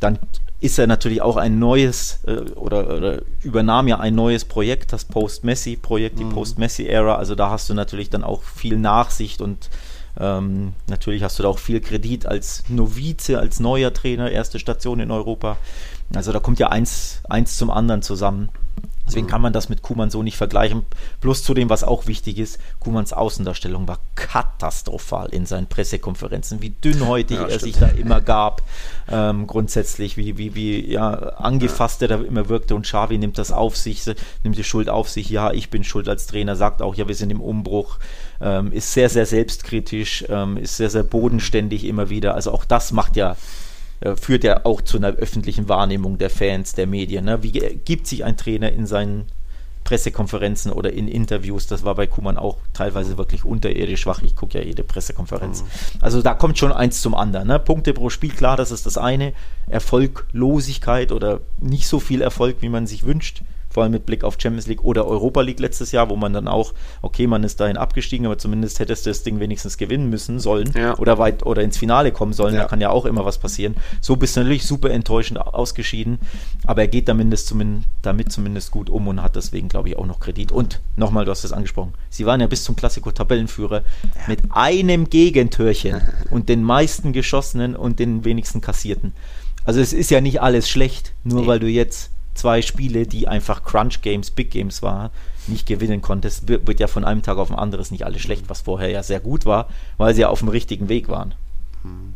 Dann 0.00 0.18
ist 0.60 0.78
er 0.78 0.86
natürlich 0.86 1.20
auch 1.20 1.36
ein 1.36 1.58
neues 1.58 2.20
äh, 2.26 2.50
oder, 2.54 2.96
oder, 2.96 3.22
übernahm 3.42 3.88
ja 3.88 4.00
ein 4.00 4.14
neues 4.14 4.46
Projekt, 4.46 4.92
das 4.92 5.04
Post-Messi-Projekt, 5.04 6.18
die 6.18 6.24
mhm. 6.24 6.30
Post-Messi-Ära. 6.30 7.16
Also 7.16 7.34
da 7.34 7.50
hast 7.50 7.68
du 7.68 7.74
natürlich 7.74 8.08
dann 8.08 8.24
auch 8.24 8.42
viel 8.42 8.78
Nachsicht 8.78 9.42
und 9.42 9.68
ähm, 10.18 10.74
natürlich 10.88 11.22
hast 11.22 11.38
du 11.38 11.42
da 11.42 11.48
auch 11.48 11.58
viel 11.58 11.80
Kredit 11.80 12.26
als 12.26 12.64
Novize, 12.68 13.38
als 13.38 13.60
neuer 13.60 13.92
Trainer, 13.92 14.30
erste 14.30 14.58
Station 14.58 15.00
in 15.00 15.10
Europa. 15.10 15.56
Also 16.14 16.32
da 16.32 16.40
kommt 16.40 16.58
ja 16.58 16.68
eins, 16.68 17.22
eins 17.28 17.56
zum 17.56 17.70
anderen 17.70 18.02
zusammen. 18.02 18.50
Deswegen 19.12 19.26
kann 19.26 19.42
man 19.42 19.52
das 19.52 19.68
mit 19.68 19.82
Kuman 19.82 20.08
so 20.08 20.22
nicht 20.22 20.38
vergleichen. 20.38 20.86
Plus 21.20 21.42
zu 21.42 21.52
dem, 21.52 21.68
was 21.68 21.84
auch 21.84 22.06
wichtig 22.06 22.38
ist, 22.38 22.58
Kumans 22.80 23.12
Außendarstellung 23.12 23.86
war 23.86 23.98
katastrophal 24.14 25.28
in 25.28 25.44
seinen 25.44 25.66
Pressekonferenzen, 25.66 26.62
wie 26.62 26.70
dünnhäutig 26.70 27.36
ja, 27.36 27.46
er 27.46 27.58
sich 27.58 27.76
da 27.76 27.88
immer 27.88 28.22
gab, 28.22 28.62
ähm, 29.10 29.46
grundsätzlich, 29.46 30.16
wie, 30.16 30.38
wie, 30.38 30.54
wie 30.54 30.90
ja, 30.90 31.12
angefasst 31.12 32.00
er 32.00 32.08
da 32.08 32.16
immer 32.22 32.48
wirkte. 32.48 32.74
Und 32.74 32.86
Xavi 32.86 33.18
nimmt 33.18 33.36
das 33.36 33.52
auf 33.52 33.76
sich, 33.76 34.02
nimmt 34.44 34.56
die 34.56 34.64
Schuld 34.64 34.88
auf 34.88 35.10
sich, 35.10 35.28
ja, 35.28 35.52
ich 35.52 35.68
bin 35.68 35.84
schuld 35.84 36.08
als 36.08 36.26
Trainer, 36.26 36.56
sagt 36.56 36.80
auch, 36.80 36.94
ja, 36.94 37.06
wir 37.06 37.14
sind 37.14 37.28
im 37.28 37.42
Umbruch, 37.42 37.98
ähm, 38.40 38.72
ist 38.72 38.94
sehr, 38.94 39.10
sehr 39.10 39.26
selbstkritisch, 39.26 40.24
ähm, 40.30 40.56
ist 40.56 40.78
sehr, 40.78 40.88
sehr 40.88 41.02
bodenständig 41.02 41.84
immer 41.84 42.08
wieder. 42.08 42.34
Also 42.34 42.50
auch 42.50 42.64
das 42.64 42.92
macht 42.92 43.16
ja 43.16 43.36
führt 44.16 44.44
ja 44.44 44.64
auch 44.64 44.80
zu 44.80 44.96
einer 44.96 45.08
öffentlichen 45.08 45.68
Wahrnehmung 45.68 46.18
der 46.18 46.30
Fans, 46.30 46.74
der 46.74 46.86
Medien. 46.86 47.24
Ne? 47.24 47.42
Wie 47.42 47.52
gibt 47.52 48.06
sich 48.06 48.24
ein 48.24 48.36
Trainer 48.36 48.72
in 48.72 48.86
seinen 48.86 49.26
Pressekonferenzen 49.84 50.72
oder 50.72 50.92
in 50.92 51.08
Interviews? 51.08 51.66
Das 51.66 51.84
war 51.84 51.94
bei 51.94 52.06
Kuman 52.06 52.38
auch 52.38 52.58
teilweise 52.72 53.18
wirklich 53.18 53.44
unterirdisch 53.44 54.00
schwach. 54.00 54.22
Ich 54.22 54.36
gucke 54.36 54.58
ja 54.58 54.64
jede 54.64 54.82
Pressekonferenz. 54.84 55.62
Mhm. 55.62 55.66
Also 56.00 56.22
da 56.22 56.34
kommt 56.34 56.58
schon 56.58 56.72
eins 56.72 57.02
zum 57.02 57.14
anderen. 57.14 57.48
Ne? 57.48 57.58
Punkte 57.58 57.92
pro 57.92 58.10
Spiel, 58.10 58.30
klar, 58.30 58.56
das 58.56 58.70
ist 58.70 58.86
das 58.86 58.98
eine. 58.98 59.32
Erfolglosigkeit 59.68 61.12
oder 61.12 61.40
nicht 61.58 61.86
so 61.86 62.00
viel 62.00 62.22
Erfolg, 62.22 62.56
wie 62.60 62.68
man 62.68 62.86
sich 62.86 63.04
wünscht 63.04 63.42
vor 63.72 63.82
allem 63.82 63.92
mit 63.92 64.06
Blick 64.06 64.22
auf 64.22 64.36
Champions 64.38 64.66
League 64.66 64.84
oder 64.84 65.06
Europa 65.06 65.40
League 65.40 65.60
letztes 65.60 65.92
Jahr, 65.92 66.10
wo 66.10 66.16
man 66.16 66.32
dann 66.32 66.46
auch, 66.46 66.74
okay, 67.00 67.26
man 67.26 67.42
ist 67.42 67.58
dahin 67.58 67.76
abgestiegen, 67.76 68.26
aber 68.26 68.36
zumindest 68.38 68.78
hättest 68.78 69.06
du 69.06 69.10
das 69.10 69.22
Ding 69.22 69.40
wenigstens 69.40 69.78
gewinnen 69.78 70.10
müssen 70.10 70.38
sollen 70.38 70.72
ja. 70.74 70.98
oder 70.98 71.18
weit 71.18 71.44
oder 71.46 71.62
ins 71.62 71.78
Finale 71.78 72.12
kommen 72.12 72.34
sollen, 72.34 72.54
ja. 72.54 72.62
da 72.62 72.68
kann 72.68 72.80
ja 72.80 72.90
auch 72.90 73.06
immer 73.06 73.24
was 73.24 73.38
passieren. 73.38 73.76
So 74.00 74.16
bist 74.16 74.36
du 74.36 74.40
natürlich 74.40 74.66
super 74.66 74.90
enttäuschend 74.90 75.40
ausgeschieden, 75.40 76.18
aber 76.66 76.82
er 76.82 76.88
geht 76.88 77.08
damit 77.08 77.38
zumindest, 77.38 77.88
damit 78.02 78.30
zumindest 78.30 78.70
gut 78.70 78.90
um 78.90 79.08
und 79.08 79.22
hat 79.22 79.36
deswegen, 79.36 79.68
glaube 79.68 79.88
ich, 79.88 79.96
auch 79.96 80.06
noch 80.06 80.20
Kredit. 80.20 80.52
Und 80.52 80.80
nochmal, 80.96 81.24
du 81.24 81.30
hast 81.30 81.44
es 81.44 81.52
angesprochen, 81.52 81.94
sie 82.10 82.26
waren 82.26 82.40
ja 82.40 82.46
bis 82.46 82.64
zum 82.64 82.76
Klassiko-Tabellenführer 82.76 83.82
mit 84.28 84.40
einem 84.50 85.08
Gegentörchen 85.08 86.02
und 86.30 86.48
den 86.48 86.62
meisten 86.62 87.12
geschossenen 87.12 87.74
und 87.74 87.98
den 87.98 88.24
wenigsten 88.24 88.60
kassierten. 88.60 89.14
Also 89.64 89.80
es 89.80 89.92
ist 89.92 90.10
ja 90.10 90.20
nicht 90.20 90.42
alles 90.42 90.68
schlecht, 90.68 91.12
nur 91.24 91.42
nee. 91.42 91.46
weil 91.46 91.60
du 91.60 91.68
jetzt 91.68 92.11
zwei 92.34 92.62
Spiele, 92.62 93.06
die 93.06 93.28
einfach 93.28 93.64
Crunch 93.64 94.02
Games, 94.02 94.30
Big 94.30 94.50
Games 94.50 94.82
waren, 94.82 95.10
nicht 95.46 95.66
gewinnen 95.66 96.02
konntest, 96.02 96.48
wird 96.48 96.80
ja 96.80 96.86
von 96.86 97.04
einem 97.04 97.22
Tag 97.22 97.38
auf 97.38 97.48
den 97.48 97.56
anderen 97.56 97.84
nicht 97.90 98.04
alles 98.04 98.22
schlecht, 98.22 98.44
was 98.48 98.62
vorher 98.62 98.90
ja 98.90 99.02
sehr 99.02 99.20
gut 99.20 99.44
war, 99.44 99.68
weil 99.96 100.14
sie 100.14 100.22
ja 100.22 100.28
auf 100.28 100.38
dem 100.38 100.48
richtigen 100.48 100.88
Weg 100.88 101.08
waren. 101.08 101.34
Hm. 101.82 102.14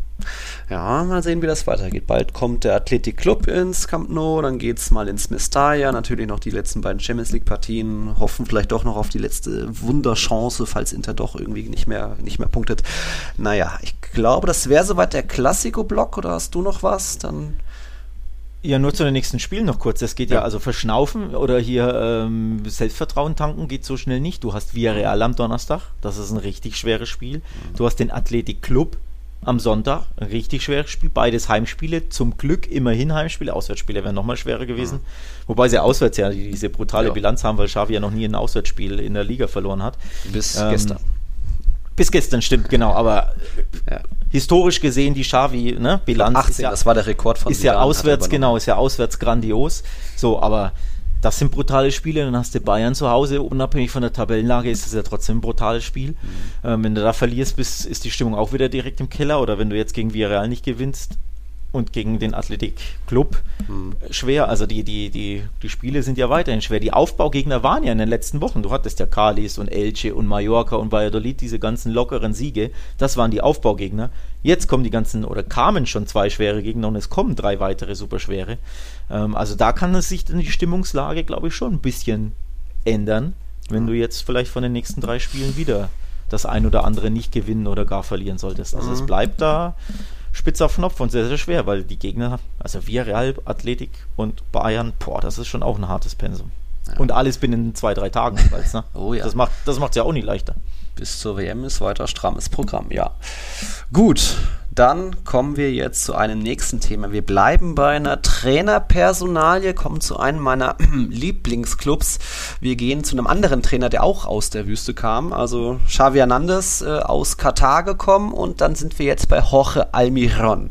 Ja, 0.71 1.05
mal 1.05 1.23
sehen, 1.23 1.43
wie 1.43 1.47
das 1.47 1.67
weitergeht. 1.67 2.07
Bald 2.07 2.33
kommt 2.33 2.65
der 2.65 2.75
Athletic 2.75 3.19
Club 3.19 3.47
ins 3.47 3.87
Camp 3.87 4.09
Nou, 4.09 4.41
dann 4.41 4.59
geht 4.59 4.79
es 4.79 4.91
mal 4.91 5.09
ins 5.09 5.31
Mestalla, 5.31 5.93
natürlich 5.93 6.27
noch 6.27 6.41
die 6.41 6.51
letzten 6.51 6.81
beiden 6.81 7.01
Champions 7.01 7.33
League 7.33 7.45
Partien, 7.45 8.19
hoffen 8.19 8.47
vielleicht 8.47 8.73
doch 8.73 8.83
noch 8.83 8.97
auf 8.97 9.09
die 9.09 9.19
letzte 9.19 9.69
Wunderchance, 9.83 10.65
falls 10.67 10.93
Inter 10.93 11.15
doch 11.15 11.37
irgendwie 11.37 11.69
nicht 11.69 11.87
mehr, 11.87 12.17
nicht 12.23 12.39
mehr 12.39 12.49
punktet. 12.49 12.83
Naja, 13.37 13.79
ich 13.83 13.95
glaube, 14.01 14.47
das 14.47 14.69
wäre 14.69 14.85
soweit 14.85 15.13
der 15.13 15.23
Klassiko-Block, 15.23 16.19
oder 16.19 16.31
hast 16.31 16.55
du 16.55 16.63
noch 16.63 16.83
was? 16.83 17.19
Dann 17.19 17.59
ja, 18.67 18.79
nur 18.79 18.93
zu 18.93 19.05
den 19.05 19.13
nächsten 19.13 19.39
Spielen 19.39 19.67
noch 19.67 19.79
kurz. 19.79 20.01
Das 20.01 20.15
geht 20.15 20.31
ja, 20.31 20.37
ja 20.37 20.43
also 20.43 20.59
verschnaufen 20.59 21.35
oder 21.35 21.59
hier 21.59 21.95
ähm, 22.27 22.63
Selbstvertrauen 22.67 23.37
tanken 23.37 23.69
geht 23.69 23.85
so 23.85 23.97
schnell 23.97 24.21
nicht. 24.21 24.43
Du 24.45 24.53
hast 24.53 24.75
Villarreal 24.75 25.23
am 25.23 25.37
Donnerstag, 25.37 25.83
das 26.01 26.19
ist 26.19 26.31
ein 26.31 26.39
richtig 26.39 26.77
schweres 26.77 27.09
Spiel. 27.09 27.43
Du 27.77 27.87
hast 27.87 27.97
den 27.97 28.11
Athletic 28.11 28.63
Club 28.63 28.97
am 29.43 29.61
Sonntag, 29.61 30.07
ein 30.17 30.27
richtig 30.27 30.65
schweres 30.65 30.91
Spiel. 30.91 31.11
Beides 31.13 31.49
Heimspiele, 31.49 32.09
zum 32.09 32.37
Glück 32.37 32.71
immerhin 32.71 33.15
Heimspiele. 33.15 33.55
Auswärtsspiele 33.55 34.03
wären 34.03 34.15
nochmal 34.15 34.37
schwerer 34.37 34.67
gewesen. 34.67 34.99
Mhm. 34.99 35.49
Wobei 35.49 35.69
sie 35.69 35.79
auswärts 35.79 36.17
ja 36.17 36.31
diese 36.31 36.69
brutale 36.69 37.09
ja. 37.09 37.15
Bilanz 37.15 37.45
haben, 37.45 37.57
weil 37.59 37.69
Xavi 37.69 37.95
ja 37.95 38.01
noch 38.01 38.11
nie 38.11 38.25
ein 38.25 38.35
Auswärtsspiel 38.35 38.99
in 38.99 39.15
der 39.15 39.25
Liga 39.25 39.47
verloren 39.47 39.83
hat. 39.83 39.97
Bis 40.33 40.57
ähm, 40.57 40.71
gestern. 40.71 40.99
Bis 41.97 42.11
gestern, 42.11 42.43
stimmt, 42.43 42.69
genau. 42.69 42.93
Aber 42.93 43.35
ja. 43.91 44.01
historisch 44.31 44.81
gesehen, 44.81 45.15
die 45.15 45.23
Xavi, 45.23 45.77
ne, 45.79 46.01
Bilanz. 46.05 46.37
18, 46.37 46.63
ja, 46.63 46.71
das 46.71 46.85
war 46.85 46.95
der 46.95 47.07
Rekord 47.07 47.39
von 47.39 47.51
Ist 47.51 47.63
ja 47.63 47.81
auswärts, 47.81 48.29
genau, 48.29 48.57
ist 48.57 48.67
ja 48.67 48.77
auswärts 48.77 49.19
grandios. 49.19 49.83
So, 50.15 50.41
aber 50.41 50.73
das 51.23 51.39
sind 51.39 51.51
brutale 51.51 51.91
Spiele. 51.91 52.25
Dann 52.25 52.37
hast 52.37 52.55
du 52.55 52.61
Bayern 52.61 52.95
zu 52.95 53.09
Hause, 53.09 53.41
unabhängig 53.41 53.91
von 53.91 54.03
der 54.03 54.13
Tabellenlage 54.13 54.71
ist 54.71 54.87
es 54.87 54.93
ja 54.93 55.03
trotzdem 55.03 55.39
ein 55.39 55.41
brutales 55.41 55.85
Spiel. 55.85 56.11
Mhm. 56.11 56.17
Ähm, 56.65 56.85
wenn 56.85 56.95
du 56.95 57.01
da 57.01 57.13
verlierst, 57.13 57.57
bist, 57.57 57.87
ist 57.87 58.05
die 58.05 58.11
Stimmung 58.11 58.35
auch 58.35 58.53
wieder 58.53 58.69
direkt 58.69 59.01
im 59.01 59.09
Keller. 59.09 59.41
Oder 59.41 59.59
wenn 59.59 59.71
du 59.71 59.77
jetzt 59.77 59.95
gegen 59.95 60.13
Villarreal 60.13 60.49
nicht 60.49 60.65
gewinnst, 60.65 61.19
und 61.77 61.93
gegen 61.93 62.19
den 62.19 62.35
Athletic 62.35 62.75
Club 63.07 63.43
mhm. 63.69 63.95
schwer. 64.11 64.49
Also 64.49 64.67
die, 64.67 64.83
die, 64.83 65.11
die, 65.11 65.43
die 65.63 65.69
Spiele 65.69 66.03
sind 66.03 66.19
ja 66.19 66.31
weiterhin 66.31 66.63
schwer. 66.63 66.81
Die 66.81 66.93
Aufbaugegner 66.93 67.63
waren 67.63 67.85
ja 67.85 67.93
in 67.93 67.99
den 67.99 68.09
letzten 68.09 68.41
Wochen. 68.41 68.63
Du 68.63 68.71
hattest 68.71 68.99
ja 68.99 69.07
Calis 69.07 69.59
und 69.59 69.69
Elche 69.69 70.15
und 70.15 70.27
Mallorca 70.27 70.77
und 70.77 70.91
Valladolid, 70.91 71.41
diese 71.41 71.59
ganzen 71.59 71.93
lockeren 71.93 72.35
Siege. 72.35 72.71
Das 72.99 73.17
waren 73.17 73.31
die 73.31 73.41
Aufbaugegner. 73.41 74.11
Jetzt 74.43 74.69
kommen 74.69 74.85
die 74.85 74.91
ganzen, 74.91 75.25
oder 75.25 75.43
kamen 75.43 75.87
schon 75.87 76.07
zwei 76.07 76.31
schwere 76.31 76.63
Gegner 76.63 76.89
und 76.89 76.97
es 76.97 77.11
kommen 77.11 77.37
drei 77.37 77.61
weitere 77.61 77.95
superschwere. 77.95 78.59
Ähm, 79.11 79.35
also 79.35 79.55
da 79.55 79.73
kann 79.73 79.95
es 79.95 80.09
sich 80.09 80.25
die 80.25 80.51
Stimmungslage, 80.51 81.25
glaube 81.25 81.49
ich, 81.49 81.55
schon 81.55 81.75
ein 81.75 81.81
bisschen 81.81 82.33
ändern, 82.85 83.35
wenn 83.69 83.87
du 83.87 83.93
jetzt 83.93 84.23
vielleicht 84.23 84.51
von 84.51 84.63
den 84.63 84.73
nächsten 84.73 85.01
drei 85.01 85.19
Spielen 85.19 85.57
wieder 85.57 85.89
das 86.29 86.47
ein 86.47 86.67
oder 86.67 86.85
andere 86.85 87.11
nicht 87.11 87.33
gewinnen 87.33 87.67
oder 87.67 87.85
gar 87.85 88.03
verlieren 88.03 88.39
solltest. 88.39 88.75
Also 88.75 88.89
mhm. 88.89 88.95
es 88.95 89.07
bleibt 89.07 89.41
da 89.41 89.77
spitz 90.37 90.61
auf 90.61 90.77
Knopf 90.77 91.01
und 91.01 91.11
sehr, 91.11 91.27
sehr 91.27 91.39
schwer, 91.39 91.67
weil 91.67 91.83
die 91.83 91.99
Gegner, 91.99 92.39
also 92.59 92.87
Villarreal, 92.87 93.35
Athletik 93.47 93.91
und 94.17 94.51
Bayern, 94.53 94.93
boah, 94.99 95.21
das 95.21 95.39
ist 95.39 95.49
schon 95.49 95.63
auch 95.63 95.79
ein 95.79 95.89
hartes 95.89 96.15
Pensum. 96.15 96.51
Ja. 96.87 96.99
Und 96.99 97.11
alles 97.11 97.39
binnen 97.39 97.75
zwei, 97.75 97.95
drei 97.95 98.11
Tagen 98.11 98.37
jeweils, 98.37 98.75
ne? 98.75 98.85
oh 98.95 99.15
ja. 99.15 99.25
Das 99.25 99.35
macht 99.35 99.53
das 99.65 99.79
ja 99.95 100.03
auch 100.03 100.13
nicht 100.13 100.27
leichter. 100.27 100.55
Bis 100.95 101.19
zur 101.21 101.37
WM 101.39 101.65
ist 101.65 101.81
weiter 101.81 102.07
strammes 102.07 102.49
Programm, 102.49 102.87
ja. 102.91 103.13
Gut, 103.93 104.37
dann 104.77 105.25
kommen 105.25 105.57
wir 105.57 105.73
jetzt 105.73 106.05
zu 106.05 106.15
einem 106.15 106.39
nächsten 106.39 106.81
Thema. 106.81 107.11
Wir 107.11 107.25
bleiben 107.25 107.75
bei 107.75 107.97
einer 107.97 108.21
Trainerpersonalie, 108.21 109.73
kommen 109.73 110.03
zu 110.03 110.19
einem 110.19 110.41
meiner 110.41 110.77
Lieblingsclubs. 110.93 112.19
Wir 112.61 112.77
gehen 112.77 113.03
zu 113.03 113.17
einem 113.17 113.27
anderen 113.27 113.63
Trainer, 113.63 113.89
der 113.89 114.05
auch 114.05 114.27
aus 114.27 114.51
der 114.51 114.67
Wüste 114.67 114.93
kam, 114.93 115.33
also 115.33 115.81
Xavi 115.87 116.19
Hernandez 116.19 116.83
äh, 116.83 116.99
aus 116.99 117.39
Katar 117.39 117.85
gekommen 117.85 118.33
und 118.33 118.61
dann 118.61 118.75
sind 118.75 118.99
wir 118.99 119.07
jetzt 119.07 119.31
bei 119.31 119.39
Jorge 119.39 119.95
Almiron. 119.95 120.71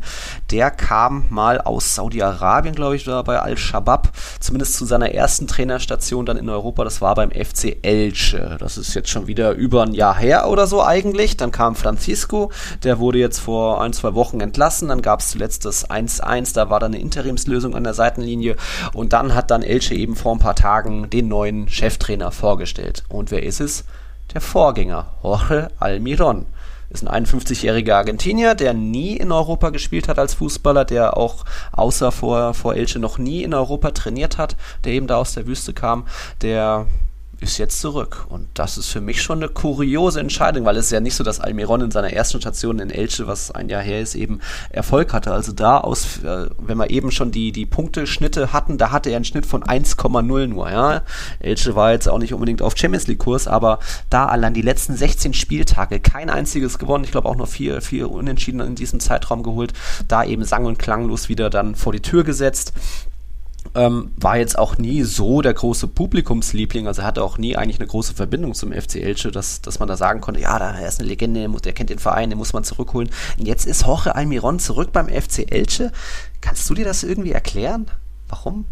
Der 0.52 0.70
kam 0.70 1.26
mal 1.30 1.60
aus 1.60 1.96
Saudi-Arabien, 1.96 2.76
glaube 2.76 2.96
ich, 2.96 3.08
oder 3.08 3.24
bei 3.24 3.40
Al-Shabaab, 3.40 4.12
zumindest 4.40 4.76
zu 4.76 4.86
seiner 4.86 5.12
ersten 5.12 5.48
Trainerstation 5.48 6.28
dann 6.28 6.38
in 6.38 6.50
Europa. 6.50 6.84
Das 6.84 7.02
war 7.02 7.16
beim 7.16 7.32
FC 7.32 7.78
Elche. 7.82 8.58
Das 8.60 8.78
ist 8.78 8.94
jetzt 8.94 9.10
schon 9.10 9.26
wieder 9.26 9.54
über 9.54 9.82
ein 9.82 9.94
Jahr 9.94 10.16
her 10.16 10.48
oder 10.48 10.68
so 10.68 10.84
eigentlich. 10.84 11.38
Dann 11.38 11.52
kam 11.52 11.76
Francisco, 11.76 12.52
der 12.84 13.00
wurde 13.00 13.18
jetzt 13.18 13.40
vor 13.40 13.82
ein, 13.82 13.95
zwei 13.96 14.14
Wochen 14.14 14.42
entlassen. 14.42 14.90
Dann 14.90 15.02
gab 15.02 15.22
es 15.22 15.30
zuletzt 15.30 15.66
das 15.66 15.90
1-1, 15.90 16.54
da 16.54 16.70
war 16.70 16.80
dann 16.80 16.94
eine 16.94 17.02
Interimslösung 17.02 17.76
an 17.76 17.84
der 17.84 17.94
Seitenlinie. 17.94 18.56
Und 18.94 19.14
dann 19.14 19.34
hat 19.34 19.52
dann 19.52 19.64
Elche 19.64 19.96
eben 19.96 20.16
vor 20.16 20.34
ein 20.34 20.40
paar 20.40 20.56
Tagen 20.56 21.10
den 21.10 21.28
neuen 21.28 21.68
Cheftrainer 21.68 22.32
vorgestellt. 22.32 23.04
Und 23.10 23.32
wer 23.32 23.44
ist 23.44 23.60
es? 23.60 23.86
Der 24.34 24.42
Vorgänger, 24.42 25.14
Jorge 25.24 25.70
Almiron 25.80 26.48
ist 26.90 27.08
ein 27.08 27.26
51-jähriger 27.26 27.96
Argentinier, 27.96 28.56
der 28.56 28.74
nie 28.74 29.18
in 29.18 29.32
Europa 29.32 29.70
gespielt 29.70 30.08
hat 30.08 30.20
als 30.20 30.36
Fußballer, 30.36 30.86
der 30.86 31.18
auch 31.18 31.46
außer 31.72 32.12
vor, 32.12 32.54
vor 32.54 32.76
Elche 32.76 33.00
noch 33.00 33.18
nie 33.18 33.44
in 33.44 33.54
Europa 33.54 33.92
trainiert 33.92 34.38
hat, 34.38 34.56
der 34.84 34.94
eben 34.94 35.08
da 35.08 35.18
aus 35.18 35.34
der 35.34 35.48
Wüste 35.48 35.74
kam, 35.74 36.06
der 36.42 36.88
ist 37.40 37.58
jetzt 37.58 37.80
zurück. 37.82 38.26
Und 38.30 38.48
das 38.54 38.78
ist 38.78 38.90
für 38.90 39.02
mich 39.02 39.22
schon 39.22 39.40
eine 39.40 39.50
kuriose 39.50 40.20
Entscheidung, 40.20 40.66
weil 40.66 40.78
es 40.78 40.86
ist 40.86 40.92
ja 40.92 41.00
nicht 41.00 41.16
so, 41.16 41.24
dass 41.24 41.40
Almiron 41.40 41.82
in 41.82 41.92
seiner 41.92 42.12
ersten 42.12 42.40
Station 42.40 42.80
in 42.80 42.90
Elche, 42.90 43.28
was 43.28 43.52
ein 43.52 43.70
Jahr 43.70 43.82
her 43.82 44.02
ist, 44.02 44.16
eben 44.16 44.40
Erfolg 44.70 45.14
hatte. 45.14 45.32
Also 45.32 45.52
da 45.52 45.80
aus, 45.80 46.24
äh, 46.24 46.48
wenn 46.58 46.78
wir 46.78 46.90
eben 46.90 47.12
schon 47.12 47.32
die, 47.32 47.52
die 47.52 47.66
Punkteschnitte 47.66 48.54
hatten, 48.54 48.78
da 48.78 48.92
hatte 48.92 49.10
er 49.10 49.18
einen 49.18 49.26
Schnitt 49.26 49.46
von 49.46 49.64
1,0 49.64 50.48
nur, 50.48 50.70
ja. 50.70 51.02
Elche 51.40 51.76
war 51.76 51.92
jetzt 51.92 52.08
auch 52.08 52.20
nicht 52.20 52.34
unbedingt 52.34 52.62
auf 52.62 52.78
Champions 52.78 53.08
League 53.08 53.20
Kurs, 53.20 53.48
aber 53.48 53.80
da 54.10 54.26
allein 54.28 54.54
die 54.54 54.62
letzten 54.62 54.96
16 54.96 55.34
Spieltage 55.34 56.00
kein 56.00 56.30
einziges 56.30 56.80
gewonnen. 56.80 57.04
Ich 57.04 57.12
glaube 57.12 57.28
auch 57.28 57.36
noch 57.36 57.48
vier, 57.48 57.82
vier 57.82 58.10
Unentschieden 58.12 58.62
in 58.62 58.76
diesem 58.76 59.00
Zeitraum 59.00 59.44
geholt. 59.44 59.74
Da 60.08 60.24
eben 60.24 60.44
sang- 60.44 60.66
und 60.66 60.80
klanglos 60.80 61.30
wieder 61.30 61.50
dann 61.50 61.76
vor 61.76 61.94
die 61.94 62.02
Tür 62.02 62.24
gesetzt 62.24 62.74
ähm, 63.74 64.12
war 64.18 64.38
jetzt 64.38 64.58
auch 64.58 64.78
nie 64.78 65.04
so 65.04 65.42
der 65.42 65.54
große 65.54 65.88
Publikumsliebling, 65.88 66.88
also 66.88 67.04
hatte 67.04 67.24
auch 67.24 67.38
nie 67.38 67.56
eigentlich 67.56 67.80
eine 67.80 67.88
große 67.88 68.14
Verbindung 68.14 68.54
zum 68.54 68.72
FC 68.72 68.96
Elche, 68.98 69.32
dass, 69.32 69.62
dass 69.62 69.80
man 69.80 69.88
da 69.88 69.98
sagen 69.98 70.22
konnte, 70.22 70.42
ja, 70.42 70.58
da 70.60 70.72
ist 70.72 71.00
eine 71.00 71.10
Legende, 71.10 71.50
der 71.64 71.74
kennt 71.74 71.90
den 71.90 72.00
Verein, 72.00 72.30
den 72.30 72.38
muss 72.38 72.54
man 72.54 72.64
zurückholen. 72.64 73.10
Und 73.40 73.48
jetzt 73.48 73.66
ist 73.66 73.84
Jorge 73.84 74.16
Almiron 74.16 74.60
zurück 74.60 74.92
beim 74.92 75.08
FC 75.08 75.52
Elche. 75.52 75.92
Kannst 76.42 76.70
du 76.70 76.74
dir 76.74 76.86
das 76.86 77.04
irgendwie 77.04 77.32
erklären? 77.32 77.88
Warum? 78.28 78.66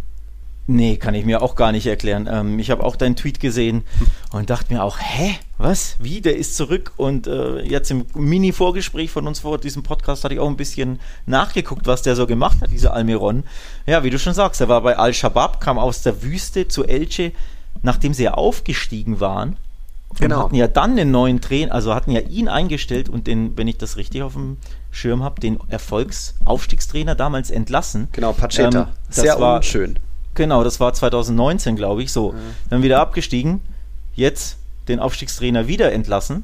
Nee, 0.66 0.96
kann 0.96 1.14
ich 1.14 1.26
mir 1.26 1.42
auch 1.42 1.56
gar 1.56 1.74
nicht 1.74 1.86
erklären. 1.88 2.28
Ähm, 2.32 2.58
ich 2.58 2.72
habe 2.72 2.84
auch 2.84 2.96
deinen 2.96 3.18
Tweet 3.18 3.42
gesehen 3.42 3.84
und 4.32 4.50
dachte 4.50 4.74
mir 4.74 4.82
auch, 4.82 4.98
hä, 4.98 5.36
was? 5.58 5.98
Wie? 6.00 6.22
Der 6.22 6.38
ist 6.38 6.56
zurück 6.56 6.94
und 6.96 7.28
äh, 7.28 7.62
jetzt 7.64 7.92
im 7.92 8.06
Mini-Vorgespräch 8.14 9.12
von 9.12 9.28
uns 9.28 9.40
vor 9.40 9.58
diesem 9.58 9.84
Podcast 9.84 10.24
hatte 10.24 10.36
ich 10.36 10.40
auch 10.40 10.48
ein 10.48 10.56
bisschen 10.56 11.00
nachgeguckt, 11.26 11.86
was 11.86 12.02
der 12.02 12.16
so 12.16 12.28
gemacht 12.28 12.62
hat, 12.62 12.72
dieser 12.72 12.94
Almiron. 12.94 13.44
Ja, 13.86 14.06
wie 14.06 14.10
du 14.10 14.18
schon 14.18 14.34
sagst, 14.34 14.62
er 14.62 14.70
war 14.70 14.82
bei 14.82 14.98
Al-Shabaab, 14.98 15.60
kam 15.60 15.78
aus 15.78 16.02
der 16.02 16.24
Wüste 16.24 16.70
zu 16.70 16.86
Elche, 16.86 17.34
nachdem 17.82 18.14
sie 18.14 18.24
ja 18.24 18.36
aufgestiegen 18.36 19.20
waren. 19.20 19.58
Genau. 20.20 20.36
Und 20.36 20.44
hatten 20.44 20.56
ja 20.56 20.68
dann 20.68 20.96
den 20.96 21.12
neuen 21.12 21.42
Trainer, 21.42 21.74
also 21.74 21.94
hatten 21.94 22.12
ja 22.12 22.22
ihn 22.22 22.48
eingestellt 22.48 23.10
und 23.10 23.28
den, 23.28 23.58
wenn 23.58 23.68
ich 23.68 23.78
das 23.78 23.98
richtig 23.98 24.22
auf 24.22 24.34
dem 24.34 24.58
Schirm 24.92 25.24
habe, 25.24 25.42
den 25.42 25.60
Erfolgsaufstiegstrainer 25.70 27.16
damals 27.16 27.52
entlassen. 27.52 28.08
Genau, 28.12 28.32
Pacheta. 28.32 28.82
Ähm, 28.82 28.88
Sehr 29.10 29.40
war, 29.40 29.58
unschön. 29.58 29.98
Genau, 30.36 30.64
das 30.64 30.80
war 30.80 30.94
2019, 30.94 31.76
glaube 31.76 32.04
ich. 32.04 32.12
So, 32.12 32.32
ja. 32.32 32.40
dann 32.70 32.84
wieder 32.84 33.00
abgestiegen. 33.00 33.62
Jetzt 34.16 34.58
den 34.88 35.00
Aufstiegstrainer 35.00 35.68
wieder 35.68 35.92
entlassen. 35.92 36.44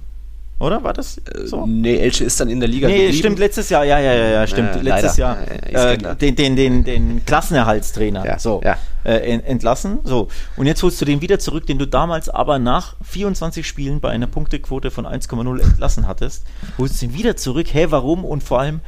Oder 0.60 0.84
war 0.84 0.94
das 0.94 1.18
äh, 1.18 1.48
so? 1.48 1.64
Äh, 1.64 1.68
nee, 1.68 1.98
Elche 1.98 2.26
ist 2.26 2.40
dann 2.40 2.50
in 2.50 2.60
der 2.60 2.68
Liga 2.68 2.88
Nee, 2.88 2.98
geblieben. 2.98 3.18
stimmt, 3.18 3.40
letztes 3.40 3.70
Jahr, 3.70 3.86
ja, 3.86 3.98
ja, 4.00 4.14
ja, 4.14 4.28
ja 4.28 4.48
stimmt. 4.48 4.76
Ja, 4.76 4.82
letztes 4.82 5.16
Jahr 5.18 5.38
ja, 5.72 5.92
äh, 5.94 6.16
den, 6.16 6.36
den, 6.36 6.56
den, 6.58 6.84
den 6.84 7.26
Klassenerhaltstrainer 7.26 8.26
ja, 8.26 8.40
so, 8.40 8.62
äh, 9.06 9.10
entlassen. 9.40 10.00
So. 10.04 10.28
Und 10.58 10.66
jetzt 10.66 10.84
holst 10.84 11.00
du 11.00 11.06
den 11.06 11.22
wieder 11.22 11.40
zurück, 11.40 11.66
den 11.66 11.80
du 11.80 11.88
damals 11.88 12.28
aber 12.28 12.60
nach 12.60 12.96
24 13.04 13.66
Spielen 13.66 14.02
bei 14.02 14.10
einer 14.10 14.28
Punktequote 14.28 14.92
von 14.92 15.06
1,0 15.06 15.62
entlassen 15.62 16.08
hattest. 16.08 16.46
Holst 16.78 17.02
den 17.02 17.14
wieder 17.14 17.38
zurück. 17.38 17.68
Hä, 17.72 17.88
warum? 17.90 18.26
Und 18.26 18.44
vor 18.44 18.60
allem, 18.60 18.82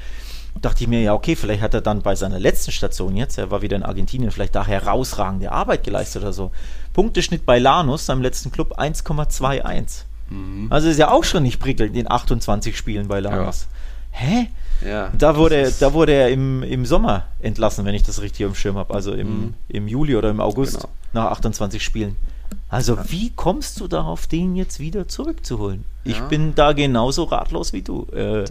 dachte 0.60 0.84
ich 0.84 0.90
mir, 0.90 1.02
ja, 1.02 1.14
okay, 1.14 1.36
vielleicht 1.36 1.62
hat 1.62 1.74
er 1.74 1.82
dann 1.82 2.02
bei 2.02 2.16
seiner 2.16 2.40
letzten 2.40 2.72
Station 2.72 3.16
jetzt, 3.16 3.38
er 3.38 3.52
war 3.52 3.62
wieder 3.62 3.78
in 3.78 3.84
Argentinien, 3.84 4.32
vielleicht 4.32 4.56
da 4.56 4.66
herausragende 4.66 5.52
Arbeit 5.52 5.84
geleistet 5.84 6.22
oder 6.22 6.34
so. 6.34 6.52
Punkteschnitt 6.94 7.46
bei 7.46 7.60
Lanus, 7.60 8.06
seinem 8.06 8.22
letzten 8.22 8.52
Club, 8.52 8.78
1,21. 8.78 10.04
Mhm. 10.30 10.68
Also 10.70 10.90
ist 10.90 10.98
ja 10.98 11.12
auch 11.12 11.24
schon 11.24 11.44
nicht 11.44 11.60
prickelnd 11.60 11.96
in 11.96 12.10
28 12.10 12.78
Spielen 12.78 13.08
bei 13.08 13.20
Lanus. 13.20 13.68
Ja. 13.72 14.20
Hä? 14.20 14.48
Ja, 14.86 15.12
da 15.18 15.38
wurde, 15.38 15.72
da 15.80 15.94
wurde 15.94 16.14
er 16.14 16.30
im, 16.30 16.64
im 16.64 16.86
Sommer 16.86 17.26
entlassen, 17.40 17.86
wenn 17.86 17.94
ich 17.94 18.04
das 18.04 18.22
richtig 18.22 18.46
im 18.46 18.56
Schirm 18.56 18.78
habe. 18.78 18.94
Also 18.94 19.14
im, 19.14 19.28
mhm. 19.28 19.54
im 19.70 19.88
Juli 19.88 20.16
oder 20.16 20.30
im 20.32 20.42
August 20.42 20.78
genau. 20.78 20.90
nach 21.14 21.32
28 21.32 21.84
Spielen. 21.84 22.16
Also 22.68 22.96
ja. 22.96 23.04
wie 23.10 23.32
kommst 23.36 23.80
du 23.80 23.88
darauf, 23.88 24.28
den 24.28 24.56
jetzt 24.56 24.80
wieder 24.80 25.08
zurückzuholen? 25.08 25.86
Ich 26.04 26.20
bin 26.22 26.56
da 26.56 26.74
genauso 26.74 27.26
ratlos 27.26 27.74
wie 27.74 27.84
du. 27.84 28.08
Äh, 28.12 28.46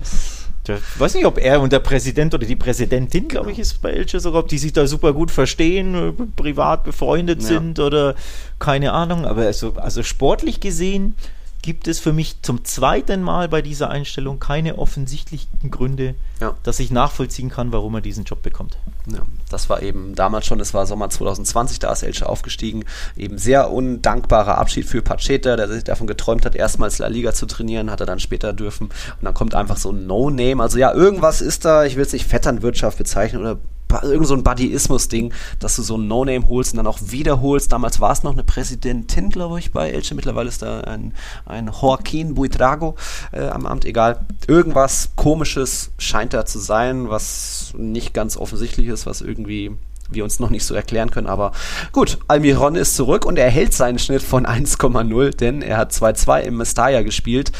ich 0.76 1.00
weiß 1.00 1.14
nicht, 1.14 1.26
ob 1.26 1.38
er 1.38 1.60
und 1.60 1.72
der 1.72 1.78
Präsident 1.80 2.34
oder 2.34 2.46
die 2.46 2.56
Präsidentin, 2.56 3.28
glaube 3.28 3.46
genau. 3.46 3.54
ich, 3.54 3.60
ist 3.60 3.82
bei 3.82 3.90
Elche 3.90 4.20
sogar, 4.20 4.42
ob 4.42 4.48
die 4.48 4.58
sich 4.58 4.72
da 4.72 4.86
super 4.86 5.12
gut 5.12 5.30
verstehen, 5.30 5.94
äh, 5.94 6.12
privat 6.36 6.84
befreundet 6.84 7.42
ja. 7.42 7.48
sind 7.48 7.78
oder 7.78 8.14
keine 8.58 8.92
Ahnung. 8.92 9.24
Aber 9.24 9.42
also, 9.42 9.74
also 9.76 10.02
sportlich 10.02 10.60
gesehen 10.60 11.14
gibt 11.62 11.88
es 11.88 11.98
für 11.98 12.12
mich 12.12 12.42
zum 12.42 12.64
zweiten 12.64 13.22
Mal 13.22 13.48
bei 13.48 13.62
dieser 13.62 13.90
Einstellung 13.90 14.38
keine 14.38 14.78
offensichtlichen 14.78 15.70
Gründe, 15.70 16.14
ja. 16.40 16.54
dass 16.62 16.80
ich 16.80 16.90
nachvollziehen 16.90 17.50
kann, 17.50 17.72
warum 17.72 17.94
er 17.94 18.00
diesen 18.00 18.24
Job 18.24 18.42
bekommt. 18.42 18.78
Ja, 19.06 19.20
das 19.48 19.68
war 19.68 19.82
eben 19.82 20.14
damals 20.14 20.46
schon, 20.46 20.60
es 20.60 20.74
war 20.74 20.86
Sommer 20.86 21.10
2020, 21.10 21.78
da 21.78 21.92
ist 21.92 22.02
Elche 22.02 22.28
aufgestiegen. 22.28 22.84
Eben 23.16 23.38
sehr 23.38 23.70
undankbarer 23.70 24.58
Abschied 24.58 24.86
für 24.86 25.02
Pacheta, 25.02 25.56
der 25.56 25.68
sich 25.68 25.84
davon 25.84 26.06
geträumt 26.06 26.46
hat, 26.46 26.54
erstmals 26.54 26.98
La 26.98 27.08
Liga 27.08 27.32
zu 27.32 27.46
trainieren, 27.46 27.90
hat 27.90 28.00
er 28.00 28.06
dann 28.06 28.20
später 28.20 28.52
dürfen. 28.52 28.86
Und 28.86 29.22
dann 29.22 29.34
kommt 29.34 29.54
einfach 29.54 29.76
so 29.76 29.90
ein 29.90 30.06
No-Name. 30.06 30.62
Also 30.62 30.78
ja, 30.78 30.92
irgendwas 30.94 31.40
ist 31.40 31.64
da, 31.64 31.84
ich 31.84 31.96
will 31.96 32.04
es 32.04 32.12
nicht 32.12 32.26
Vetternwirtschaft 32.26 32.98
bezeichnen 32.98 33.42
oder 33.42 33.58
irgend 34.02 34.26
so 34.26 34.34
ein 34.34 34.44
Buddyismus-Ding, 34.44 35.32
dass 35.58 35.76
du 35.76 35.82
so 35.82 35.96
ein 35.96 36.08
No-Name 36.08 36.46
holst 36.48 36.72
und 36.72 36.78
dann 36.78 36.86
auch 36.86 36.98
wiederholst. 37.02 37.72
Damals 37.72 38.00
war 38.00 38.12
es 38.12 38.22
noch 38.22 38.32
eine 38.32 38.44
Präsidentin, 38.44 39.30
glaube 39.30 39.58
ich, 39.58 39.72
bei 39.72 39.90
Elche. 39.90 40.14
Mittlerweile 40.14 40.48
ist 40.48 40.62
da 40.62 40.80
ein, 40.82 41.14
ein 41.46 41.70
Joaquin 41.80 42.34
Buitrago 42.34 42.96
äh, 43.32 43.48
am 43.48 43.66
Amt. 43.66 43.84
Egal. 43.84 44.24
Irgendwas 44.46 45.10
Komisches 45.16 45.90
scheint 45.98 46.32
da 46.32 46.46
zu 46.46 46.58
sein, 46.58 47.10
was 47.10 47.72
nicht 47.76 48.14
ganz 48.14 48.36
offensichtlich 48.36 48.88
ist, 48.88 49.06
was 49.06 49.20
irgendwie 49.20 49.76
wir 50.12 50.24
uns 50.24 50.40
noch 50.40 50.50
nicht 50.50 50.64
so 50.64 50.74
erklären 50.74 51.10
können. 51.10 51.26
Aber 51.26 51.52
gut, 51.92 52.18
Almiron 52.28 52.74
ist 52.74 52.96
zurück 52.96 53.24
und 53.24 53.38
er 53.38 53.50
hält 53.50 53.72
seinen 53.72 53.98
Schnitt 53.98 54.22
von 54.22 54.46
1,0, 54.46 55.36
denn 55.36 55.62
er 55.62 55.76
hat 55.76 55.92
2-2 55.92 56.40
im 56.40 56.56
Mestalla 56.56 57.02
gespielt 57.02 57.52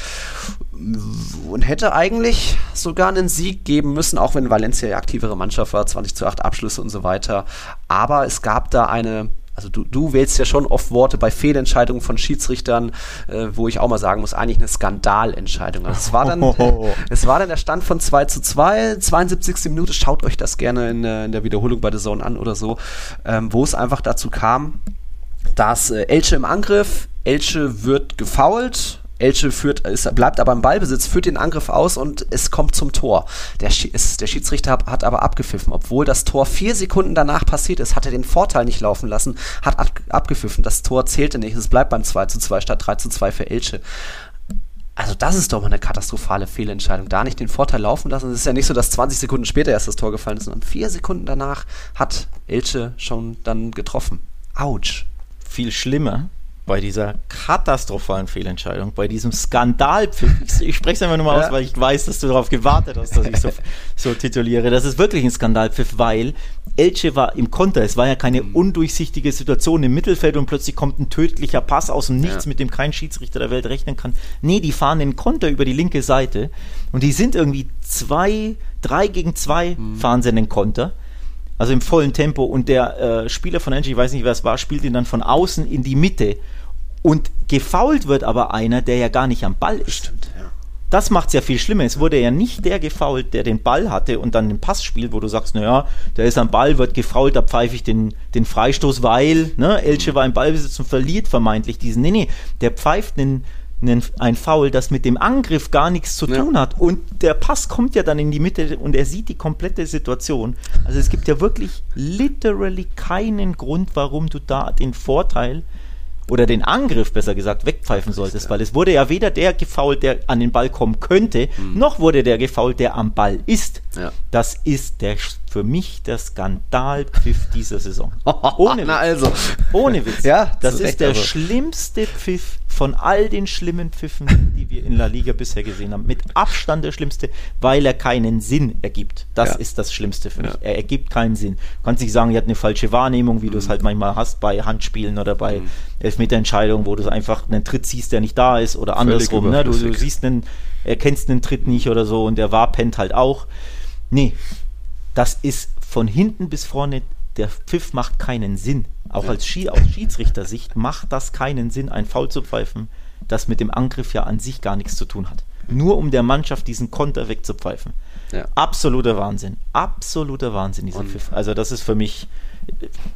und 1.49 1.63
hätte 1.63 1.93
eigentlich 1.93 2.57
sogar 2.75 3.09
einen 3.09 3.29
Sieg 3.29 3.65
geben 3.65 3.93
müssen, 3.93 4.19
auch 4.19 4.35
wenn 4.35 4.51
Valencia 4.51 4.89
ja 4.89 4.97
aktivere 4.97 5.37
Mannschaft 5.37 5.73
war, 5.73 5.87
20 5.87 6.15
zu 6.15 6.27
8 6.27 6.45
Abschlüsse 6.45 6.81
und 6.81 6.91
so 6.91 7.03
weiter. 7.03 7.45
Aber 7.89 8.25
es 8.25 8.43
gab 8.43 8.71
da 8.71 8.87
eine 8.87 9.29
also 9.57 9.69
du, 9.69 9.85
du 9.85 10.15
wählst 10.15 10.39
ja 10.39 10.47
schon 10.47 10.65
oft 10.65 10.91
Worte 10.91 11.19
bei 11.19 11.31
Fehlentscheidungen 11.31 12.01
von 12.01 12.17
Schiedsrichtern, 12.17 12.93
äh, 13.29 13.49
wo 13.53 13.69
ich 13.69 13.79
auch 13.79 13.89
mal 13.89 13.99
sagen 13.99 14.23
muss, 14.23 14.33
eigentlich 14.33 14.57
eine 14.57 14.69
Skandalentscheidung. 14.69 15.85
Also 15.85 15.99
es 15.99 16.13
war 16.15 16.25
dann, 16.25 16.43
oh. 16.43 16.89
es 17.11 17.27
war 17.27 17.41
dann 17.41 17.51
der 17.51 17.59
Stand 17.59 17.85
von 17.85 18.01
2 18.01 18.25
zu 18.25 18.41
2, 18.41 18.97
72. 18.97 19.67
Minute, 19.67 19.93
schaut 19.93 20.25
euch 20.25 20.39
das 20.39 20.57
gerne 20.57 20.89
in, 20.89 21.05
in 21.05 21.33
der 21.33 21.45
Wiederholung 21.45 21.83
bei 21.83 21.91
der 21.91 22.01
Zone 22.01 22.25
an 22.25 22.39
oder 22.39 22.55
so, 22.55 22.79
ähm, 23.27 23.53
wo 23.53 23.63
es 23.63 23.75
einfach 23.75 24.01
dazu 24.01 24.31
kam, 24.31 24.81
dass 25.57 25.91
äh, 25.91 26.05
Elche 26.05 26.37
im 26.37 26.47
Angriff, 26.47 27.09
Elche 27.25 27.85
wird 27.85 28.17
gefoult, 28.17 29.00
Elche 29.21 29.53
führt, 29.53 29.81
ist, 29.81 30.15
bleibt 30.15 30.41
aber 30.41 30.53
im 30.53 30.63
Ballbesitz, 30.63 31.07
führt 31.07 31.27
den 31.27 31.37
Angriff 31.37 31.69
aus 31.69 31.97
und 31.97 32.27
es 32.31 32.51
kommt 32.51 32.75
zum 32.75 32.93
Tor. 32.93 33.27
Der, 33.61 33.69
ist, 33.69 34.21
der 34.21 34.27
Schiedsrichter 34.27 34.73
hat, 34.73 34.87
hat, 34.87 35.05
aber 35.05 35.23
abgepfiffen. 35.23 35.73
Obwohl 35.73 36.05
das 36.05 36.25
Tor 36.25 36.47
vier 36.47 36.75
Sekunden 36.75 37.15
danach 37.15 37.45
passiert 37.45 37.81
ist, 37.81 37.97
hat 37.97 38.07
er 38.07 38.13
den 38.13 38.25
Vorteil 38.25 38.65
nicht 38.65 38.81
laufen 38.81 39.09
lassen, 39.09 39.37
hat 39.63 39.79
ab, 39.79 40.01
abgepfiffen. 40.09 40.65
Das 40.65 40.83
Tor 40.83 41.07
zählte 41.07 41.39
nicht. 41.39 41.57
Es 41.57 41.69
bleibt 41.69 41.91
beim 41.91 42.05
2 42.05 42.27
zu 42.27 42.39
2 42.39 42.61
statt 42.61 42.87
3 42.87 42.97
zu 42.97 43.09
2 43.09 43.33
für 43.33 43.51
Elche. 43.51 43.81
Also 44.95 45.15
das 45.15 45.35
ist 45.35 45.53
doch 45.53 45.61
mal 45.61 45.69
eine 45.69 45.79
katastrophale 45.79 46.47
Fehlentscheidung. 46.47 47.09
Da 47.09 47.25
nicht 47.25 47.41
den 47.41 47.49
Vorteil 47.49 47.81
laufen 47.81 48.11
lassen. 48.11 48.31
Es 48.31 48.41
ist 48.41 48.47
ja 48.47 48.53
nicht 48.53 48.67
so, 48.67 48.75
dass 48.75 48.91
20 48.91 49.19
Sekunden 49.19 49.47
später 49.47 49.71
erst 49.71 49.89
das 49.89 49.97
Tor 49.97 50.11
gefallen 50.11 50.37
ist, 50.37 50.45
sondern 50.45 50.63
vier 50.63 50.91
Sekunden 50.91 51.25
danach 51.25 51.65
hat 51.95 52.29
Elche 52.47 52.93
schon 52.97 53.37
dann 53.45 53.71
getroffen. 53.71 54.21
Autsch. 54.55 55.07
Viel 55.49 55.73
schlimmer 55.73 56.29
bei 56.71 56.81
dieser 56.81 57.17
katastrophalen 57.29 58.29
Fehlentscheidung, 58.29 58.93
bei 58.95 59.09
diesem 59.09 59.33
Skandalpfiff, 59.33 60.31
ich, 60.61 60.77
spreche 60.77 60.95
es 60.95 61.03
einfach 61.03 61.17
nur 61.17 61.27
mal 61.27 61.41
ja. 61.41 61.47
aus, 61.47 61.51
weil 61.53 61.65
ich 61.65 61.77
weiß, 61.77 62.05
dass 62.05 62.21
du 62.21 62.29
darauf 62.29 62.49
gewartet 62.49 62.97
hast, 62.97 63.17
dass 63.17 63.27
ich 63.27 63.39
so, 63.39 63.51
so 63.97 64.15
tituliere. 64.15 64.71
Das 64.71 64.85
ist 64.85 64.97
wirklich 64.97 65.25
ein 65.25 65.33
Skandalpfiff, 65.33 65.99
weil 65.99 66.33
Elche 66.77 67.17
war 67.17 67.35
im 67.35 67.51
Konter. 67.51 67.83
Es 67.83 67.97
war 67.97 68.07
ja 68.07 68.15
keine 68.15 68.45
mhm. 68.45 68.55
undurchsichtige 68.55 69.33
Situation 69.33 69.83
im 69.83 69.93
Mittelfeld 69.95 70.37
und 70.37 70.47
plötzlich 70.47 70.77
kommt 70.77 71.01
ein 71.01 71.11
tödlicher 71.11 71.61
Pass 71.61 71.91
aus 71.91 72.07
dem 72.07 72.21
Nichts, 72.21 72.45
ja. 72.45 72.51
mit 72.51 72.61
dem 72.61 72.71
kein 72.71 72.93
Schiedsrichter 72.93 73.41
der 73.41 73.51
Welt 73.51 73.67
rechnen 73.67 73.97
kann. 73.97 74.15
Nee, 74.41 74.61
die 74.61 74.71
fahren 74.71 75.01
den 75.01 75.17
Konter 75.17 75.49
über 75.49 75.65
die 75.65 75.73
linke 75.73 76.03
Seite 76.03 76.51
und 76.93 77.03
die 77.03 77.11
sind 77.11 77.35
irgendwie 77.35 77.69
zwei, 77.81 78.55
drei 78.81 79.09
gegen 79.09 79.35
zwei 79.35 79.75
mhm. 79.77 79.97
fahren 79.97 80.23
sie 80.23 80.29
in 80.29 80.37
den 80.37 80.49
Konter 80.49 80.93
also 81.61 81.75
im 81.75 81.83
vollen 81.83 82.15
Tempo. 82.15 82.45
Und 82.45 82.71
der 82.71 82.99
äh, 82.99 83.29
Spieler 83.29 83.61
von 83.61 83.75
Engie, 83.75 83.91
ich 83.91 83.97
weiß 83.97 84.15
nicht, 84.15 84.25
wer 84.25 84.33
es 84.33 84.45
war, 84.45 84.57
spielt 84.57 84.83
ihn 84.83 84.95
dann 84.95 85.05
von 85.05 85.23
außen 85.23 85.71
in 85.71 85.83
die 85.83 85.95
Mitte. 85.95 86.39
Und 87.03 87.31
gefault 87.49 88.07
wird 88.07 88.25
aber 88.25 88.53
einer, 88.55 88.83
der 88.83 88.99
ja 88.99 89.09
gar 89.09 89.27
nicht 89.27 89.45
am 89.45 89.57
Ball 89.57 89.79
ist. 89.79 90.07
Stimmt, 90.07 90.31
ja. 90.39 90.51
Das 90.91 91.11
macht 91.11 91.29
es 91.29 91.35
ja 91.35 91.41
viel 91.41 91.59
schlimmer. 91.59 91.85
Es 91.85 92.01
wurde 92.01 92.21
ja 92.21 92.33
nicht 92.33 92.65
der 92.65 92.81
gefault, 92.81 93.33
der 93.33 93.45
den 93.45 93.63
Ball 93.63 93.91
hatte 93.91 94.19
und 94.19 94.35
dann 94.35 94.49
den 94.49 94.59
Pass 94.59 94.83
spielt, 94.83 95.13
wo 95.13 95.21
du 95.21 95.29
sagst, 95.29 95.55
naja, 95.55 95.87
der 96.17 96.25
ist 96.25 96.37
am 96.37 96.51
Ball, 96.51 96.79
wird 96.79 96.95
gefault, 96.95 97.37
da 97.37 97.43
pfeife 97.43 97.77
ich 97.77 97.85
den, 97.85 98.13
den 98.35 98.45
Freistoß, 98.45 99.01
weil 99.03 99.53
ne, 99.57 99.81
Elche 99.83 100.17
war 100.17 100.27
im 100.27 100.33
Ballbesitz 100.33 100.81
und 100.81 100.89
verliert 100.89 101.29
vermeintlich 101.29 101.79
diesen. 101.79 102.03
Nee, 102.03 102.11
nee, 102.11 102.29
der 102.61 102.73
pfeift 102.73 103.19
einen, 103.19 103.45
einen, 103.81 104.03
ein 104.19 104.35
Foul, 104.35 104.73
das 104.73 104.91
mit 104.91 105.05
dem 105.05 105.17
Angriff 105.17 105.71
gar 105.71 105.91
nichts 105.91 106.17
zu 106.17 106.27
tun 106.27 106.55
ja. 106.55 106.63
hat. 106.63 106.81
Und 106.81 106.99
der 107.23 107.35
Pass 107.35 107.69
kommt 107.69 107.95
ja 107.95 108.03
dann 108.03 108.19
in 108.19 108.33
die 108.33 108.41
Mitte 108.41 108.77
und 108.77 108.97
er 108.97 109.07
sieht 109.07 109.29
die 109.29 109.37
komplette 109.37 109.87
Situation. 109.87 110.57
Also 110.85 110.99
es 110.99 111.09
gibt 111.09 111.29
ja 111.29 111.41
wirklich 111.41 111.85
literally 111.95 112.89
keinen 112.97 113.57
Grund, 113.57 113.91
warum 113.95 114.29
du 114.29 114.41
da 114.41 114.73
den 114.73 114.93
Vorteil 114.93 115.63
oder 116.31 116.47
den 116.47 116.63
Angriff 116.63 117.13
besser 117.13 117.35
gesagt 117.35 117.67
wegpfeifen 117.67 118.13
solltest, 118.13 118.49
weil 118.51 118.61
es 118.61 118.75
wurde 118.75 118.93
ja 118.93 119.09
weder 119.09 119.31
der 119.31 119.53
gefault, 119.53 120.03
der 120.03 120.21
an 120.27 120.41
den 120.41 120.53
Ball 120.53 120.71
kommen 120.71 121.01
könnte, 121.01 121.49
mhm. 121.59 121.79
noch 121.79 121.99
wurde 121.99 122.23
der 122.23 122.39
gefault, 122.39 122.81
der 122.81 122.95
am 122.95 123.13
Ball 123.13 123.41
ist. 123.47 123.83
Ja. 123.97 124.13
Das 124.31 124.61
ist 124.65 125.03
der 125.03 125.17
für 125.51 125.65
mich 125.65 126.03
der 126.05 126.17
Skandalpfiff 126.17 127.51
dieser 127.53 127.81
Saison. 127.81 128.13
Ohne 128.57 128.83
Witz. 128.83 128.87
Na 128.87 128.99
also. 128.99 129.33
Ohne 129.73 130.07
Witz. 130.07 130.23
Ja, 130.23 130.53
das 130.61 130.79
ist 130.79 131.01
der 131.01 131.09
aber. 131.09 131.19
schlimmste 131.19 132.07
Pfiff 132.07 132.61
von 132.69 132.95
all 132.95 133.29
den 133.29 133.49
schlimmen 133.49 133.91
Pfiffen, 133.91 134.55
die 134.57 134.71
wir 134.71 134.85
in 134.85 134.97
La 134.97 135.07
Liga 135.07 135.33
bisher 135.33 135.65
gesehen 135.65 135.93
haben. 135.93 136.07
Mit 136.07 136.23
Abstand 136.35 136.85
der 136.85 136.93
schlimmste, 136.93 137.31
weil 137.61 137.85
er 137.85 137.95
keinen 137.95 138.41
Sinn 138.41 138.77
ergibt. 138.83 139.27
Das 139.35 139.51
ja. 139.51 139.55
ist 139.57 139.77
das 139.77 139.93
Schlimmste 139.93 140.31
für 140.31 140.43
mich. 140.43 140.53
Ja. 140.53 140.59
Er 140.61 140.77
ergibt 140.77 141.11
keinen 141.11 141.35
Sinn. 141.35 141.55
Du 141.55 141.83
kannst 141.83 142.01
nicht 142.01 142.13
sagen, 142.13 142.31
er 142.31 142.37
hat 142.37 142.45
eine 142.45 142.55
falsche 142.55 142.93
Wahrnehmung, 142.93 143.43
wie 143.43 143.49
mhm. 143.49 143.53
du 143.53 143.59
es 143.59 143.65
mhm. 143.65 143.71
halt 143.71 143.83
manchmal 143.83 144.15
hast 144.15 144.39
bei 144.39 144.63
Handspielen 144.63 145.19
oder 145.19 145.35
bei 145.35 145.59
mhm. 145.59 145.69
Elfmeterentscheidungen, 145.99 146.87
wo 146.87 146.95
du 146.95 147.09
einfach 147.09 147.49
einen 147.49 147.65
Tritt 147.65 147.87
siehst, 147.87 148.13
der 148.13 148.21
nicht 148.21 148.39
da 148.39 148.61
ist 148.61 148.77
oder 148.77 148.97
andersrum. 148.97 149.51
Ne? 149.51 149.65
Du, 149.65 149.73
du 149.73 149.93
siehst 149.95 150.25
einen, 150.25 150.45
erkennst 150.85 151.29
einen 151.29 151.43
Tritt 151.43 151.67
nicht 151.67 151.89
oder 151.89 152.07
so 152.07 152.25
und 152.25 152.37
der 152.37 152.53
war 152.53 152.71
pennt 152.71 152.99
halt 152.99 153.13
auch. 153.13 153.49
Nee, 154.11 154.33
das 155.15 155.39
ist 155.43 155.71
von 155.81 156.07
hinten 156.07 156.49
bis 156.49 156.65
vorne, 156.65 157.03
der 157.37 157.49
Pfiff 157.49 157.93
macht 157.93 158.19
keinen 158.19 158.57
Sinn. 158.57 158.87
Auch 159.09 159.27
als 159.27 159.47
Schi 159.47 159.69
aus 159.69 159.81
Schiedsrichtersicht 159.93 160.77
macht 160.77 161.13
das 161.13 161.33
keinen 161.33 161.71
Sinn, 161.71 161.89
ein 161.89 162.07
Foul 162.07 162.29
zu 162.29 162.43
pfeifen, 162.43 162.89
das 163.27 163.49
mit 163.49 163.61
dem 163.61 163.71
Angriff 163.71 164.15
ja 164.15 164.23
an 164.23 164.39
sich 164.39 164.61
gar 164.61 164.77
nichts 164.77 164.97
zu 164.97 165.05
tun 165.05 165.31
hat. 165.31 165.45
Nur 165.69 165.99
um 165.99 166.11
der 166.11 166.23
Mannschaft 166.23 166.67
diesen 166.67 166.91
Konter 166.91 167.29
wegzupfeifen. 167.29 167.93
Ja. 168.33 168.47
Absoluter 168.55 169.17
Wahnsinn. 169.17 169.57
Absoluter 169.73 170.55
Wahnsinn, 170.55 170.87
dieser 170.87 171.01
Und 171.01 171.09
Pfiff. 171.11 171.33
Also 171.33 171.55
das 171.55 171.73
ist 171.73 171.83
für 171.83 171.95
mich, 171.95 172.29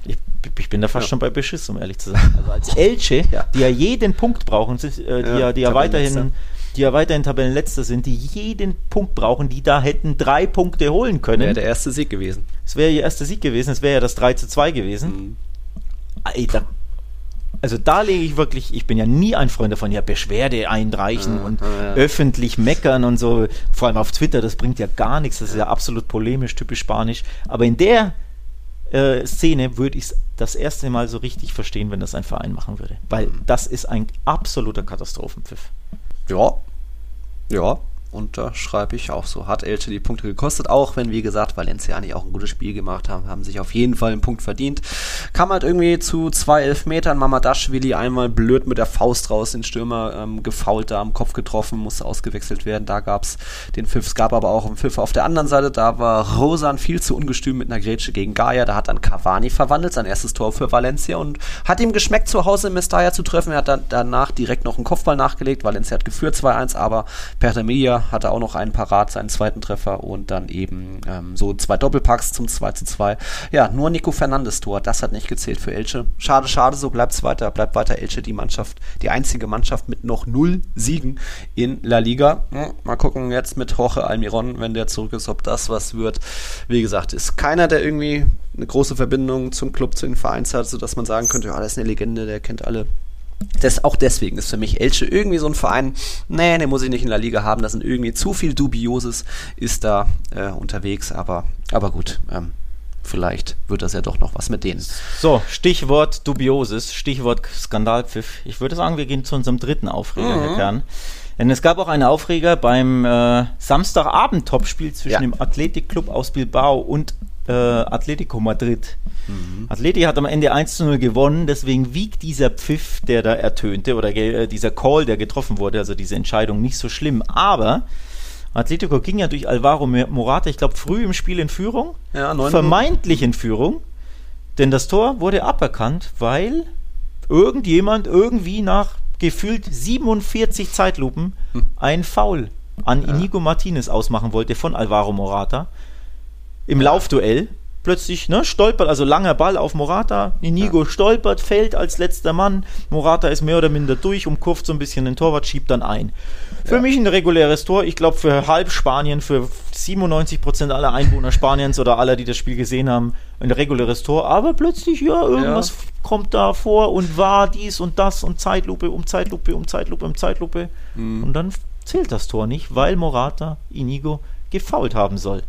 ich, 0.04 0.16
ich 0.58 0.68
bin 0.68 0.80
da 0.80 0.88
fast 0.88 1.06
ja. 1.06 1.08
schon 1.10 1.18
bei 1.18 1.30
Beschiss, 1.30 1.68
um 1.68 1.80
ehrlich 1.80 1.98
zu 1.98 2.10
sein. 2.10 2.34
Also 2.38 2.50
als 2.50 2.76
Elche, 2.76 3.24
ja. 3.30 3.44
die 3.54 3.60
ja 3.60 3.68
jeden 3.68 4.14
Punkt 4.14 4.46
brauchen, 4.46 4.78
äh, 4.78 4.90
die 5.22 5.40
ja, 5.40 5.52
die 5.52 5.60
ja 5.62 5.74
weiterhin 5.74 6.32
die 6.76 6.82
ja 6.82 6.92
weiterhin 6.92 7.22
Tabellenletzter 7.22 7.84
sind, 7.84 8.06
die 8.06 8.14
jeden 8.14 8.76
Punkt 8.90 9.14
brauchen, 9.14 9.48
die 9.48 9.62
da 9.62 9.80
hätten 9.80 10.16
drei 10.16 10.46
Punkte 10.46 10.92
holen 10.92 11.22
können. 11.22 11.42
Wäre 11.42 11.54
der 11.54 11.64
erste 11.64 11.92
Sieg 11.92 12.10
gewesen. 12.10 12.44
Es 12.64 12.76
wäre 12.76 12.90
ihr 12.90 13.02
erster 13.02 13.24
Sieg 13.24 13.40
gewesen, 13.40 13.70
es 13.70 13.82
wäre 13.82 13.94
ja 13.94 14.00
das 14.00 14.14
3 14.14 14.34
zu 14.34 14.48
2 14.48 14.72
gewesen. 14.72 15.10
Mhm. 15.10 15.36
Alter, 16.24 16.66
also 17.64 17.78
da 17.78 18.02
lege 18.02 18.24
ich 18.24 18.36
wirklich, 18.36 18.74
ich 18.74 18.86
bin 18.86 18.98
ja 18.98 19.06
nie 19.06 19.34
ein 19.34 19.48
Freund 19.48 19.72
davon, 19.72 19.90
ja, 19.90 20.00
Beschwerde 20.00 20.68
einreichen 20.68 21.36
ja, 21.36 21.44
und 21.44 21.60
ja. 21.60 21.94
öffentlich 21.94 22.58
meckern 22.58 23.04
und 23.04 23.18
so, 23.18 23.46
vor 23.72 23.88
allem 23.88 23.96
auf 23.96 24.12
Twitter, 24.12 24.40
das 24.40 24.56
bringt 24.56 24.78
ja 24.78 24.86
gar 24.86 25.20
nichts, 25.20 25.38
das 25.38 25.50
ist 25.50 25.56
ja 25.56 25.66
absolut 25.66 26.06
polemisch, 26.06 26.54
typisch 26.54 26.80
spanisch. 26.80 27.22
Aber 27.48 27.64
in 27.64 27.76
der 27.76 28.12
äh, 28.90 29.26
Szene 29.26 29.76
würde 29.78 29.98
ich 29.98 30.04
es 30.04 30.16
das 30.36 30.54
erste 30.56 30.90
Mal 30.90 31.08
so 31.08 31.18
richtig 31.18 31.52
verstehen, 31.52 31.90
wenn 31.90 32.00
das 32.00 32.14
ein 32.14 32.24
Verein 32.24 32.52
machen 32.52 32.78
würde. 32.78 32.96
Weil 33.08 33.28
mhm. 33.28 33.42
das 33.46 33.66
ist 33.66 33.86
ein 33.86 34.08
absoluter 34.24 34.82
Katastrophenpfiff. 34.82 35.70
Ja, 36.28 36.56
ja, 37.50 37.78
und 38.14 38.38
da 38.38 38.54
schreibe 38.54 38.96
ich 38.96 39.10
auch 39.10 39.26
so. 39.26 39.46
Hat 39.46 39.64
Elche 39.64 39.90
die 39.90 40.00
Punkte 40.00 40.28
gekostet, 40.28 40.70
auch 40.70 40.96
wenn, 40.96 41.10
wie 41.10 41.22
gesagt, 41.22 41.56
Valenciani 41.56 42.14
auch 42.14 42.24
ein 42.24 42.32
gutes 42.32 42.50
Spiel 42.50 42.72
gemacht 42.72 43.08
haben, 43.08 43.26
haben 43.26 43.42
sich 43.42 43.58
auf 43.58 43.74
jeden 43.74 43.96
Fall 43.96 44.12
einen 44.12 44.20
Punkt 44.20 44.40
verdient. 44.40 44.82
Kam 45.32 45.50
halt 45.50 45.64
irgendwie 45.64 45.98
zu 45.98 46.30
zwei 46.30 46.62
Elfmetern. 46.62 47.18
Mamadashvili 47.18 47.94
einmal 47.94 48.28
blöd 48.28 48.66
mit 48.66 48.78
der 48.78 48.86
Faust 48.86 49.30
raus, 49.30 49.52
den 49.52 49.64
Stürmer 49.64 50.14
ähm, 50.16 50.42
gefault, 50.42 50.90
da 50.90 51.00
am 51.00 51.12
Kopf 51.12 51.32
getroffen, 51.32 51.78
musste 51.78 52.04
ausgewechselt 52.04 52.64
werden. 52.64 52.86
Da 52.86 53.00
gab 53.00 53.24
es 53.24 53.36
den 53.76 53.86
Pfiff. 53.86 54.06
Es 54.06 54.14
gab 54.14 54.32
aber 54.32 54.48
auch 54.50 54.66
einen 54.66 54.76
Pfiff 54.76 54.98
auf 54.98 55.12
der 55.12 55.24
anderen 55.24 55.48
Seite. 55.48 55.70
Da 55.70 55.98
war 55.98 56.36
Rosan 56.36 56.78
viel 56.78 57.02
zu 57.02 57.16
ungestüm 57.16 57.58
mit 57.58 57.70
einer 57.70 57.80
Grätsche 57.80 58.12
gegen 58.12 58.34
Gaia. 58.34 58.64
Da 58.64 58.76
hat 58.76 58.88
dann 58.88 59.00
Cavani 59.00 59.50
verwandelt, 59.50 59.92
sein 59.92 60.06
erstes 60.06 60.34
Tor 60.34 60.52
für 60.52 60.70
Valencia 60.70 61.16
und 61.16 61.38
hat 61.64 61.80
ihm 61.80 61.92
geschmeckt, 61.92 62.28
zu 62.28 62.44
Hause 62.44 62.68
in 62.68 62.74
Mestalla 62.74 63.12
zu 63.12 63.22
treffen. 63.22 63.52
Er 63.52 63.58
hat 63.58 63.68
dann 63.68 63.84
danach 63.88 64.30
direkt 64.30 64.64
noch 64.64 64.76
einen 64.76 64.84
Kopfball 64.84 65.16
nachgelegt. 65.16 65.64
Valencia 65.64 65.96
hat 65.96 66.04
geführt 66.04 66.36
2-1, 66.36 66.76
aber 66.76 67.06
Pertamilla 67.38 68.03
hatte 68.10 68.30
auch 68.30 68.38
noch 68.38 68.54
einen 68.54 68.72
parat, 68.72 69.10
seinen 69.10 69.28
zweiten 69.28 69.60
Treffer 69.60 70.04
und 70.04 70.30
dann 70.30 70.48
eben 70.48 71.00
ähm, 71.06 71.36
so 71.36 71.54
zwei 71.54 71.76
Doppelpacks 71.76 72.32
zum 72.32 72.48
2 72.48 72.72
zu 72.72 72.84
2. 72.84 73.16
Ja, 73.52 73.68
nur 73.68 73.90
Nico 73.90 74.12
Fernandes 74.12 74.60
Tor, 74.60 74.80
das 74.80 75.02
hat 75.02 75.12
nicht 75.12 75.28
gezählt 75.28 75.60
für 75.60 75.74
Elche. 75.74 76.06
Schade, 76.18 76.48
schade, 76.48 76.76
so 76.76 76.90
bleibt 76.90 77.12
es 77.12 77.22
weiter, 77.22 77.50
bleibt 77.50 77.74
weiter 77.74 77.98
Elche 77.98 78.22
die 78.22 78.32
Mannschaft, 78.32 78.80
die 79.02 79.10
einzige 79.10 79.46
Mannschaft 79.46 79.88
mit 79.88 80.04
noch 80.04 80.26
null 80.26 80.62
Siegen 80.74 81.20
in 81.54 81.78
La 81.82 81.98
Liga. 81.98 82.44
Ja, 82.52 82.70
mal 82.84 82.96
gucken 82.96 83.30
jetzt 83.30 83.56
mit 83.56 83.72
Jorge 83.76 84.04
Almiron, 84.04 84.60
wenn 84.60 84.74
der 84.74 84.86
zurück 84.86 85.12
ist, 85.12 85.28
ob 85.28 85.42
das 85.42 85.68
was 85.68 85.94
wird. 85.94 86.20
Wie 86.68 86.82
gesagt, 86.82 87.12
ist 87.12 87.36
keiner, 87.36 87.68
der 87.68 87.84
irgendwie 87.84 88.26
eine 88.56 88.66
große 88.66 88.96
Verbindung 88.96 89.52
zum 89.52 89.72
Club, 89.72 89.96
zu 89.96 90.06
den 90.06 90.16
Vereins 90.16 90.54
hat, 90.54 90.66
sodass 90.66 90.96
man 90.96 91.06
sagen 91.06 91.28
könnte, 91.28 91.48
ja, 91.48 91.58
das 91.58 91.72
ist 91.72 91.78
eine 91.78 91.88
Legende, 91.88 92.26
der 92.26 92.40
kennt 92.40 92.64
alle 92.64 92.86
das, 93.60 93.84
auch 93.84 93.96
deswegen 93.96 94.38
ist 94.38 94.50
für 94.50 94.56
mich 94.56 94.80
Elche 94.80 95.06
irgendwie 95.06 95.38
so 95.38 95.46
ein 95.46 95.54
Verein, 95.54 95.94
nee, 96.28 96.58
den 96.58 96.68
muss 96.68 96.82
ich 96.82 96.90
nicht 96.90 97.02
in 97.02 97.10
der 97.10 97.18
Liga 97.18 97.42
haben, 97.42 97.62
da 97.62 97.68
sind 97.68 97.84
irgendwie 97.84 98.14
zu 98.14 98.32
viel 98.32 98.54
Dubioses 98.54 99.24
ist 99.56 99.84
da 99.84 100.06
äh, 100.34 100.48
unterwegs, 100.48 101.12
aber, 101.12 101.44
aber 101.72 101.90
gut, 101.90 102.20
ähm, 102.30 102.52
vielleicht 103.02 103.56
wird 103.68 103.82
das 103.82 103.92
ja 103.92 104.00
doch 104.00 104.18
noch 104.20 104.34
was 104.34 104.50
mit 104.50 104.64
denen. 104.64 104.84
So, 105.20 105.42
Stichwort 105.48 106.26
Dubioses, 106.26 106.92
Stichwort 106.94 107.42
Skandalpfiff. 107.52 108.40
Ich 108.44 108.60
würde 108.60 108.76
sagen, 108.76 108.96
wir 108.96 109.06
gehen 109.06 109.24
zu 109.24 109.34
unserem 109.34 109.58
dritten 109.58 109.88
Aufreger, 109.88 110.36
mhm. 110.36 110.40
Herr 110.40 110.56
Kern. 110.56 110.82
Denn 111.38 111.50
es 111.50 111.62
gab 111.62 111.78
auch 111.78 111.88
einen 111.88 112.04
Aufreger 112.04 112.56
beim 112.56 113.04
äh, 113.04 113.44
Samstagabend-Topspiel 113.58 114.92
zwischen 114.92 115.14
ja. 115.14 115.20
dem 115.20 115.34
Athletikclub 115.40 116.08
aus 116.08 116.30
Bilbao 116.30 116.78
und 116.78 117.14
äh, 117.48 117.52
Atletico 117.52 118.40
Madrid. 118.40 118.96
Mhm. 119.28 119.66
Atleti 119.68 120.02
hat 120.02 120.18
am 120.18 120.26
Ende 120.26 120.52
1 120.52 120.76
zu 120.76 120.84
0 120.84 120.98
gewonnen, 120.98 121.46
deswegen 121.46 121.94
wiegt 121.94 122.22
dieser 122.22 122.50
Pfiff, 122.50 123.00
der 123.00 123.22
da 123.22 123.34
ertönte, 123.34 123.96
oder 123.96 124.14
äh, 124.14 124.46
dieser 124.46 124.70
Call, 124.70 125.04
der 125.06 125.16
getroffen 125.16 125.58
wurde, 125.58 125.78
also 125.78 125.94
diese 125.94 126.14
Entscheidung, 126.14 126.60
nicht 126.60 126.76
so 126.76 126.88
schlimm. 126.88 127.22
Aber 127.22 127.82
Atletico 128.52 129.00
ging 129.00 129.18
ja 129.18 129.26
durch 129.26 129.48
Alvaro 129.48 129.86
Morata, 129.86 130.48
ich 130.48 130.56
glaube, 130.56 130.76
früh 130.76 131.04
im 131.04 131.12
Spiel 131.12 131.38
in 131.38 131.48
Führung, 131.48 131.94
ja, 132.12 132.34
vermeintlich 132.48 133.22
in 133.22 133.32
Führung. 133.32 133.82
Denn 134.58 134.70
das 134.70 134.86
Tor 134.86 135.20
wurde 135.20 135.42
aberkannt, 135.42 136.12
weil 136.18 136.64
irgendjemand 137.28 138.06
irgendwie 138.06 138.62
nach 138.62 138.96
gefühlt 139.18 139.64
47 139.64 140.70
Zeitlupen 140.70 141.32
hm. 141.52 141.66
ein 141.76 142.04
Foul 142.04 142.50
an 142.84 143.04
Inigo 143.04 143.40
Martinez 143.40 143.88
ausmachen 143.88 144.32
wollte 144.32 144.54
von 144.54 144.74
Alvaro 144.74 145.12
Morata 145.12 145.68
im 146.66 146.80
Laufduell 146.80 147.48
plötzlich 147.84 148.28
ne, 148.28 148.44
stolpert, 148.44 148.88
also 148.88 149.04
langer 149.04 149.34
Ball 149.34 149.56
auf 149.56 149.74
Morata. 149.74 150.32
Inigo 150.40 150.82
ja. 150.82 150.88
stolpert, 150.88 151.40
fällt 151.40 151.76
als 151.76 151.98
letzter 151.98 152.32
Mann. 152.32 152.66
Morata 152.90 153.28
ist 153.28 153.42
mehr 153.42 153.58
oder 153.58 153.68
minder 153.68 153.94
durch, 153.94 154.26
umkurvt 154.26 154.66
so 154.66 154.72
ein 154.72 154.80
bisschen 154.80 155.04
den 155.04 155.14
Torwart, 155.14 155.46
schiebt 155.46 155.70
dann 155.70 155.82
ein. 155.82 156.12
Für 156.64 156.76
ja. 156.76 156.80
mich 156.80 156.96
ein 156.96 157.06
reguläres 157.06 157.64
Tor. 157.64 157.84
Ich 157.84 157.94
glaube, 157.94 158.16
für 158.16 158.46
halb 158.48 158.72
Spanien, 158.72 159.20
für 159.20 159.48
97 159.72 160.40
Prozent 160.40 160.72
aller 160.72 160.92
Einwohner 160.92 161.30
Spaniens 161.30 161.78
oder 161.78 161.98
aller, 161.98 162.16
die 162.16 162.24
das 162.24 162.38
Spiel 162.38 162.56
gesehen 162.56 162.88
haben, 162.88 163.12
ein 163.38 163.50
reguläres 163.50 164.02
Tor. 164.02 164.26
Aber 164.26 164.54
plötzlich, 164.54 165.02
ja, 165.02 165.22
irgendwas 165.22 165.68
ja. 165.68 165.74
kommt 166.02 166.32
da 166.32 166.54
vor 166.54 166.92
und 166.92 167.18
war 167.18 167.48
dies 167.48 167.80
und 167.80 167.98
das 167.98 168.24
und 168.24 168.40
Zeitlupe 168.40 168.90
um 168.90 169.06
Zeitlupe 169.06 169.54
um 169.54 169.68
Zeitlupe 169.68 170.06
um 170.06 170.16
Zeitlupe. 170.16 170.70
Mhm. 170.94 171.22
Und 171.22 171.32
dann 171.34 171.52
zählt 171.84 172.10
das 172.10 172.28
Tor 172.28 172.46
nicht, 172.46 172.74
weil 172.74 172.96
Morata 172.96 173.58
Inigo 173.70 174.20
gefault 174.50 174.94
haben 174.94 175.18
soll. 175.18 175.42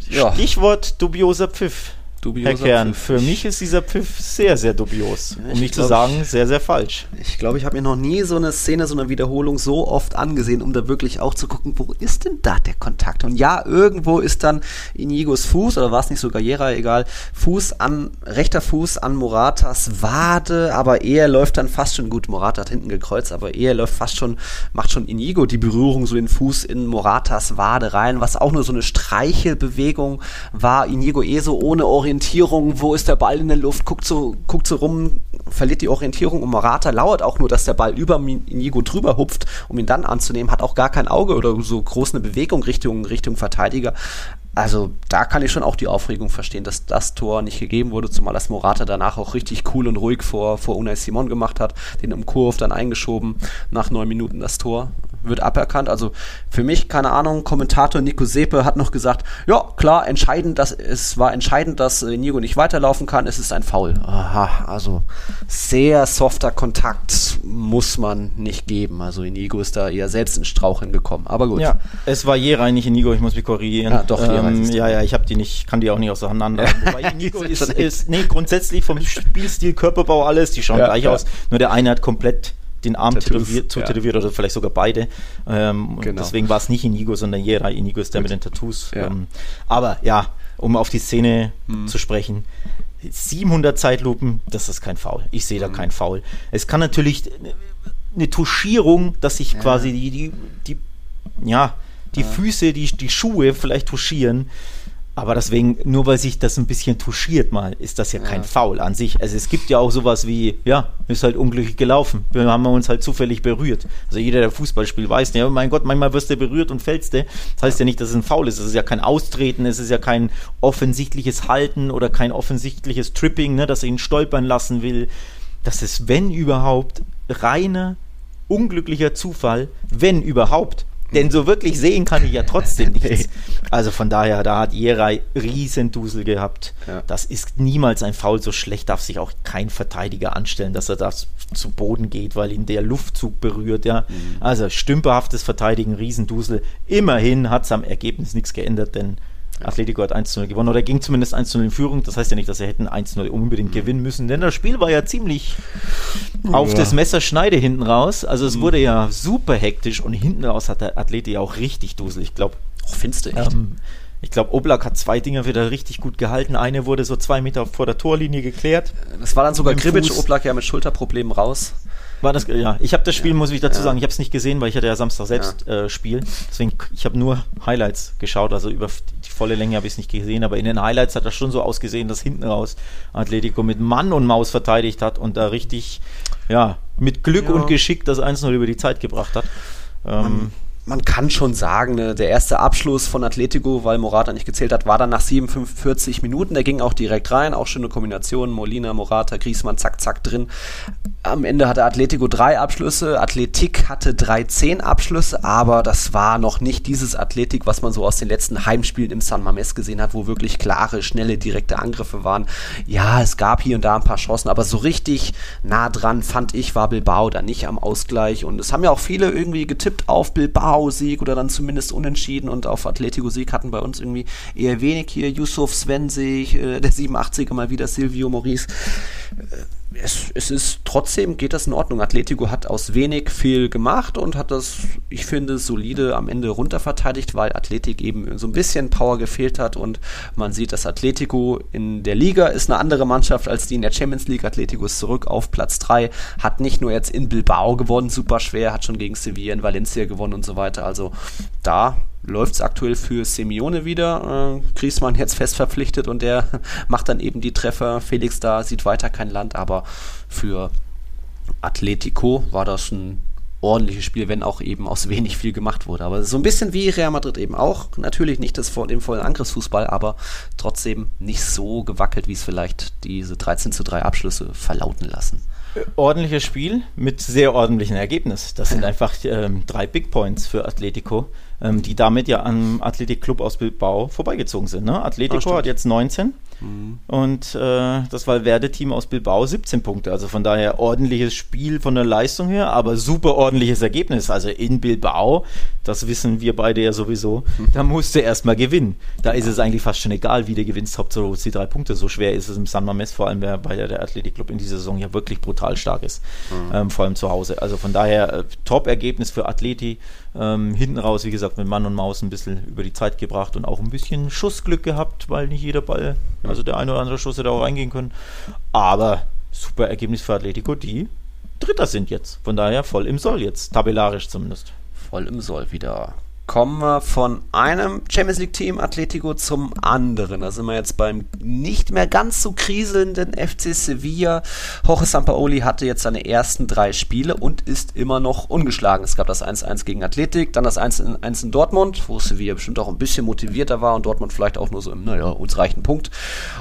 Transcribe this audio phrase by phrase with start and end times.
[0.00, 1.92] Stichwort dubioser Pfiff.
[2.20, 3.02] Dubioser Herr Kern, Pfiff.
[3.04, 5.36] für mich ist dieser Pfiff sehr, sehr dubios.
[5.36, 7.06] Um nicht glaub, zu sagen, sehr, sehr falsch.
[7.20, 10.16] Ich glaube, ich habe mir noch nie so eine Szene, so eine Wiederholung so oft
[10.16, 13.22] angesehen, um da wirklich auch zu gucken, wo ist denn da der Kontakt?
[13.22, 14.62] Und ja, irgendwo ist dann
[14.94, 17.04] Inigos Fuß, oder war es nicht so Gallera, egal,
[17.34, 22.62] Fuß an, rechter Fuß an Moratas Wade, aber er läuft dann fast schon, gut, Morata
[22.62, 24.38] hat hinten gekreuzt, aber er läuft fast schon,
[24.72, 28.64] macht schon Inigo die Berührung, so den Fuß in Moratas Wade rein, was auch nur
[28.64, 30.20] so eine Streichelbewegung
[30.52, 30.86] war.
[30.88, 34.34] Inigo eh so ohne Orientierung Orientierung, wo ist der Ball in der Luft, guckt so,
[34.46, 36.42] guckt so rum, verliert die Orientierung.
[36.42, 40.06] Und Morata lauert auch nur, dass der Ball über Inigo drüber hupft, um ihn dann
[40.06, 43.92] anzunehmen, hat auch gar kein Auge oder so groß eine Bewegung Richtung, Richtung Verteidiger.
[44.54, 48.08] Also da kann ich schon auch die Aufregung verstehen, dass das Tor nicht gegeben wurde,
[48.08, 51.74] zumal das Morata danach auch richtig cool und ruhig vor, vor Unai Simon gemacht hat,
[52.00, 53.36] den im Kurve dann eingeschoben,
[53.70, 54.88] nach neun Minuten das Tor
[55.22, 55.88] wird aberkannt.
[55.88, 56.12] Also
[56.50, 61.18] für mich, keine Ahnung, Kommentator Nico Sepe hat noch gesagt, ja, klar, entscheidend, dass es
[61.18, 63.94] war entscheidend, dass äh, Nigo nicht weiterlaufen kann, es ist ein Foul.
[64.04, 65.02] Aha, also
[65.46, 69.00] sehr softer Kontakt muss man nicht geben.
[69.02, 71.26] Also Inigo ist da eher selbst in Straucheln gekommen.
[71.26, 71.60] Aber gut.
[71.60, 73.92] Ja, es war je rein, nicht Inigo, ich muss mich korrigieren.
[73.92, 76.64] Ja, doch, ähm, ja, ja, ich habe die nicht, kann die auch nicht auseinander.
[76.64, 76.70] Ja.
[76.84, 81.24] Wobei Inigo ist, ist, nee, grundsätzlich vom Spielstil, Körperbau, alles, die schauen ja, gleich aus.
[81.50, 82.54] Nur der eine hat komplett
[82.84, 83.82] den Arm tätowiert, ja.
[83.82, 85.08] tätowiert oder vielleicht sogar beide.
[85.46, 86.22] Ähm, genau.
[86.22, 87.70] Deswegen war es nicht Inigo, sondern Jera.
[87.70, 88.30] Inigo ist der Gut.
[88.30, 88.90] mit den Tattoos.
[88.94, 89.06] Ja.
[89.06, 89.26] Ähm,
[89.66, 91.88] aber ja, um auf die Szene hm.
[91.88, 92.44] zu sprechen.
[93.08, 95.24] 700 Zeitlupen, das ist kein Foul.
[95.30, 95.72] Ich sehe da hm.
[95.72, 96.22] kein Foul.
[96.50, 97.24] Es kann natürlich
[98.14, 99.60] eine Tuschierung, dass sich ja.
[99.60, 100.32] quasi die, die,
[100.66, 100.78] die,
[101.44, 101.74] ja,
[102.14, 104.50] die Füße, die, die Schuhe vielleicht tuschieren.
[105.18, 108.44] Aber deswegen, nur weil sich das ein bisschen touchiert mal, ist das ja, ja, kein
[108.44, 109.20] Foul an sich.
[109.20, 112.24] Also es gibt ja auch sowas wie, ja, ist halt unglücklich gelaufen.
[112.30, 113.88] Wir haben uns halt zufällig berührt.
[114.06, 117.14] Also jeder, der Fußball spielt, weiß, ja, mein Gott, manchmal wirst du berührt und fällst
[117.14, 117.24] du.
[117.56, 117.84] Das heißt ja.
[117.84, 118.60] nicht, dass es ein Foul ist.
[118.60, 123.56] Es ist ja kein Austreten, es ist ja kein offensichtliches Halten oder kein offensichtliches Tripping,
[123.56, 125.08] ne, dass er ihn stolpern lassen will.
[125.64, 127.96] Das ist, wenn überhaupt, reiner,
[128.46, 130.86] unglücklicher Zufall, wenn überhaupt.
[131.14, 133.28] Denn so wirklich sehen kann ich ja trotzdem nichts.
[133.70, 136.74] Also von daher, da hat Jerai Riesendusel gehabt.
[136.86, 137.02] Ja.
[137.06, 138.42] Das ist niemals ein Foul.
[138.42, 142.52] So schlecht darf sich auch kein Verteidiger anstellen, dass er da zu Boden geht, weil
[142.52, 143.84] ihn der Luftzug berührt.
[143.84, 144.04] Ja.
[144.08, 144.36] Mhm.
[144.40, 146.62] Also stümperhaftes Verteidigen, Riesendusel.
[146.86, 149.16] Immerhin hat es am Ergebnis nichts geändert, denn
[149.62, 152.02] Atletico hat 1-0 gewonnen oder ging zumindest 1-0 in Führung.
[152.02, 154.90] Das heißt ja nicht, dass sie hätten 1-0 unbedingt gewinnen müssen, denn das Spiel war
[154.90, 155.56] ja ziemlich
[156.52, 158.24] auf das Messer Schneide hinten raus.
[158.24, 158.60] Also es mhm.
[158.62, 162.22] wurde ja super hektisch und hinten raus hat der Atleti ja auch richtig Dusel.
[162.22, 163.52] Ich glaube, oh, findest du echt?
[163.52, 163.76] Ähm,
[164.20, 166.56] ich glaube, Oblak hat zwei Dinger wieder richtig gut gehalten.
[166.56, 168.92] Eine wurde so zwei Meter vor der Torlinie geklärt.
[169.20, 171.74] Das war dann sogar Kribic, Oblak ja mit Schulterproblemen raus.
[172.20, 172.76] War das, ja.
[172.80, 173.36] Ich habe das Spiel, ja.
[173.36, 175.64] muss ich dazu sagen, ich habe es nicht gesehen, weil ich hatte ja Samstag selbst
[175.66, 175.84] ja.
[175.84, 176.20] äh, Spiel.
[176.50, 178.88] Deswegen, ich habe nur Highlights geschaut, also über
[179.24, 181.50] die volle Länge habe ich es nicht gesehen, aber in den Highlights hat das schon
[181.50, 182.76] so ausgesehen, dass hinten raus
[183.12, 186.00] Atletico mit Mann und Maus verteidigt hat und da richtig,
[186.48, 187.54] ja, mit Glück ja.
[187.54, 189.44] und Geschick das 1-0 über die Zeit gebracht hat.
[190.04, 190.50] Ähm,
[190.88, 194.86] man kann schon sagen, ne, der erste Abschluss von Atletico, weil Morata nicht gezählt hat,
[194.86, 196.54] war dann nach 47 Minuten.
[196.54, 198.50] Der ging auch direkt rein, auch schöne Kombination.
[198.50, 200.48] Molina, Morata, Griezmann, zack, zack drin.
[201.22, 206.86] Am Ende hatte Atletico drei Abschlüsse, Athletik hatte 13 Abschlüsse, aber das war noch nicht
[206.86, 210.26] dieses Athletik, was man so aus den letzten Heimspielen im San Mames gesehen hat, wo
[210.26, 212.46] wirklich klare, schnelle, direkte Angriffe waren.
[212.86, 216.54] Ja, es gab hier und da ein paar Chancen, aber so richtig nah dran, fand
[216.54, 218.46] ich, war Bilbao da nicht am Ausgleich.
[218.46, 220.32] Und es haben ja auch viele irgendwie getippt auf
[220.78, 224.24] Bilbao-Sieg oder dann zumindest unentschieden und auf Atletico-Sieg hatten bei uns irgendwie
[224.54, 225.30] eher wenig hier.
[225.30, 228.66] Yusuf Svensig, äh, der 87er mal wieder, Silvio Maurice.
[229.36, 232.00] Äh, es, es ist trotzdem geht das in Ordnung.
[232.00, 234.78] Atletico hat aus wenig viel gemacht und hat das,
[235.08, 239.76] ich finde, solide am Ende runterverteidigt, weil Athletik eben so ein bisschen Power gefehlt hat
[239.76, 240.00] und
[240.36, 243.92] man sieht, dass Atletico in der Liga ist eine andere Mannschaft als die in der
[243.92, 244.44] Champions League.
[244.44, 248.72] Atletico ist zurück auf Platz 3, hat nicht nur jetzt in Bilbao gewonnen, super schwer,
[248.72, 250.84] hat schon gegen Sevilla in Valencia gewonnen und so weiter.
[250.84, 251.12] Also
[251.62, 254.60] da läuft es aktuell für Simeone wieder.
[254.60, 256.48] Äh, Griezmann jetzt fest verpflichtet und der
[256.88, 258.00] macht dann eben die Treffer.
[258.00, 259.84] Felix da sieht weiter kein Land, aber
[260.28, 260.70] für
[261.60, 263.22] Atletico war das ein
[263.60, 266.04] ordentliches Spiel, wenn auch eben aus wenig viel gemacht wurde.
[266.04, 267.88] Aber so ein bisschen wie Real Madrid eben auch.
[267.96, 270.16] Natürlich nicht das vor dem vollen Angriffsfußball, aber
[270.56, 275.40] trotzdem nicht so gewackelt, wie es vielleicht diese 13 zu 3 Abschlüsse verlauten lassen.
[275.96, 278.54] Ordentliches Spiel mit sehr ordentlichem Ergebnis.
[278.54, 281.28] Das sind einfach ähm, drei Big Points für Atletico
[281.60, 284.84] ähm, die damit ja am Athletic Club aus Bilbao vorbeigezogen sind.
[284.84, 285.02] Ne?
[285.02, 286.98] Atletico ah, hat jetzt 19 mhm.
[287.08, 290.12] und äh, das Valverde-Team aus Bilbao 17 Punkte.
[290.12, 294.30] Also von daher ordentliches Spiel von der Leistung her, aber super ordentliches Ergebnis.
[294.30, 295.44] Also in Bilbao,
[295.82, 297.68] das wissen wir beide ja sowieso, mhm.
[297.72, 298.94] da musst du erstmal gewinnen.
[299.22, 300.96] Da ist es eigentlich fast schon egal, wie du gewinnst.
[300.98, 301.96] Hauptsache die drei Punkte.
[301.96, 304.76] So schwer ist es im San Mamés, vor allem weil der Athletic Club in dieser
[304.76, 306.22] Saison ja wirklich brutal stark ist.
[306.50, 306.74] Mhm.
[306.74, 307.60] Ähm, vor allem zu Hause.
[307.60, 309.98] Also von daher äh, Top-Ergebnis für Atleti.
[310.34, 313.56] Ähm, hinten raus, wie gesagt, mit Mann und Maus ein bisschen über die Zeit gebracht
[313.56, 317.18] und auch ein bisschen Schussglück gehabt, weil nicht jeder Ball, also der eine oder andere
[317.18, 318.12] Schuss hätte auch reingehen können.
[318.72, 321.08] Aber super Ergebnis für Atletico, die
[321.60, 322.38] Dritter sind jetzt.
[322.44, 324.72] Von daher voll im Soll jetzt, tabellarisch zumindest.
[325.10, 326.14] Voll im Soll wieder
[326.48, 330.40] kommen wir von einem Champions League Team Atletico zum anderen.
[330.40, 334.42] Da sind wir jetzt beim nicht mehr ganz so kriselnden FC Sevilla.
[334.84, 339.04] Jorge Sampaoli hatte jetzt seine ersten drei Spiele und ist immer noch ungeschlagen.
[339.04, 342.88] Es gab das 1-1 gegen Athletik, dann das 1-1 in Dortmund, wo Sevilla bestimmt auch
[342.88, 346.10] ein bisschen motivierter war und Dortmund vielleicht auch nur so im, naja, uns reicht Punkt.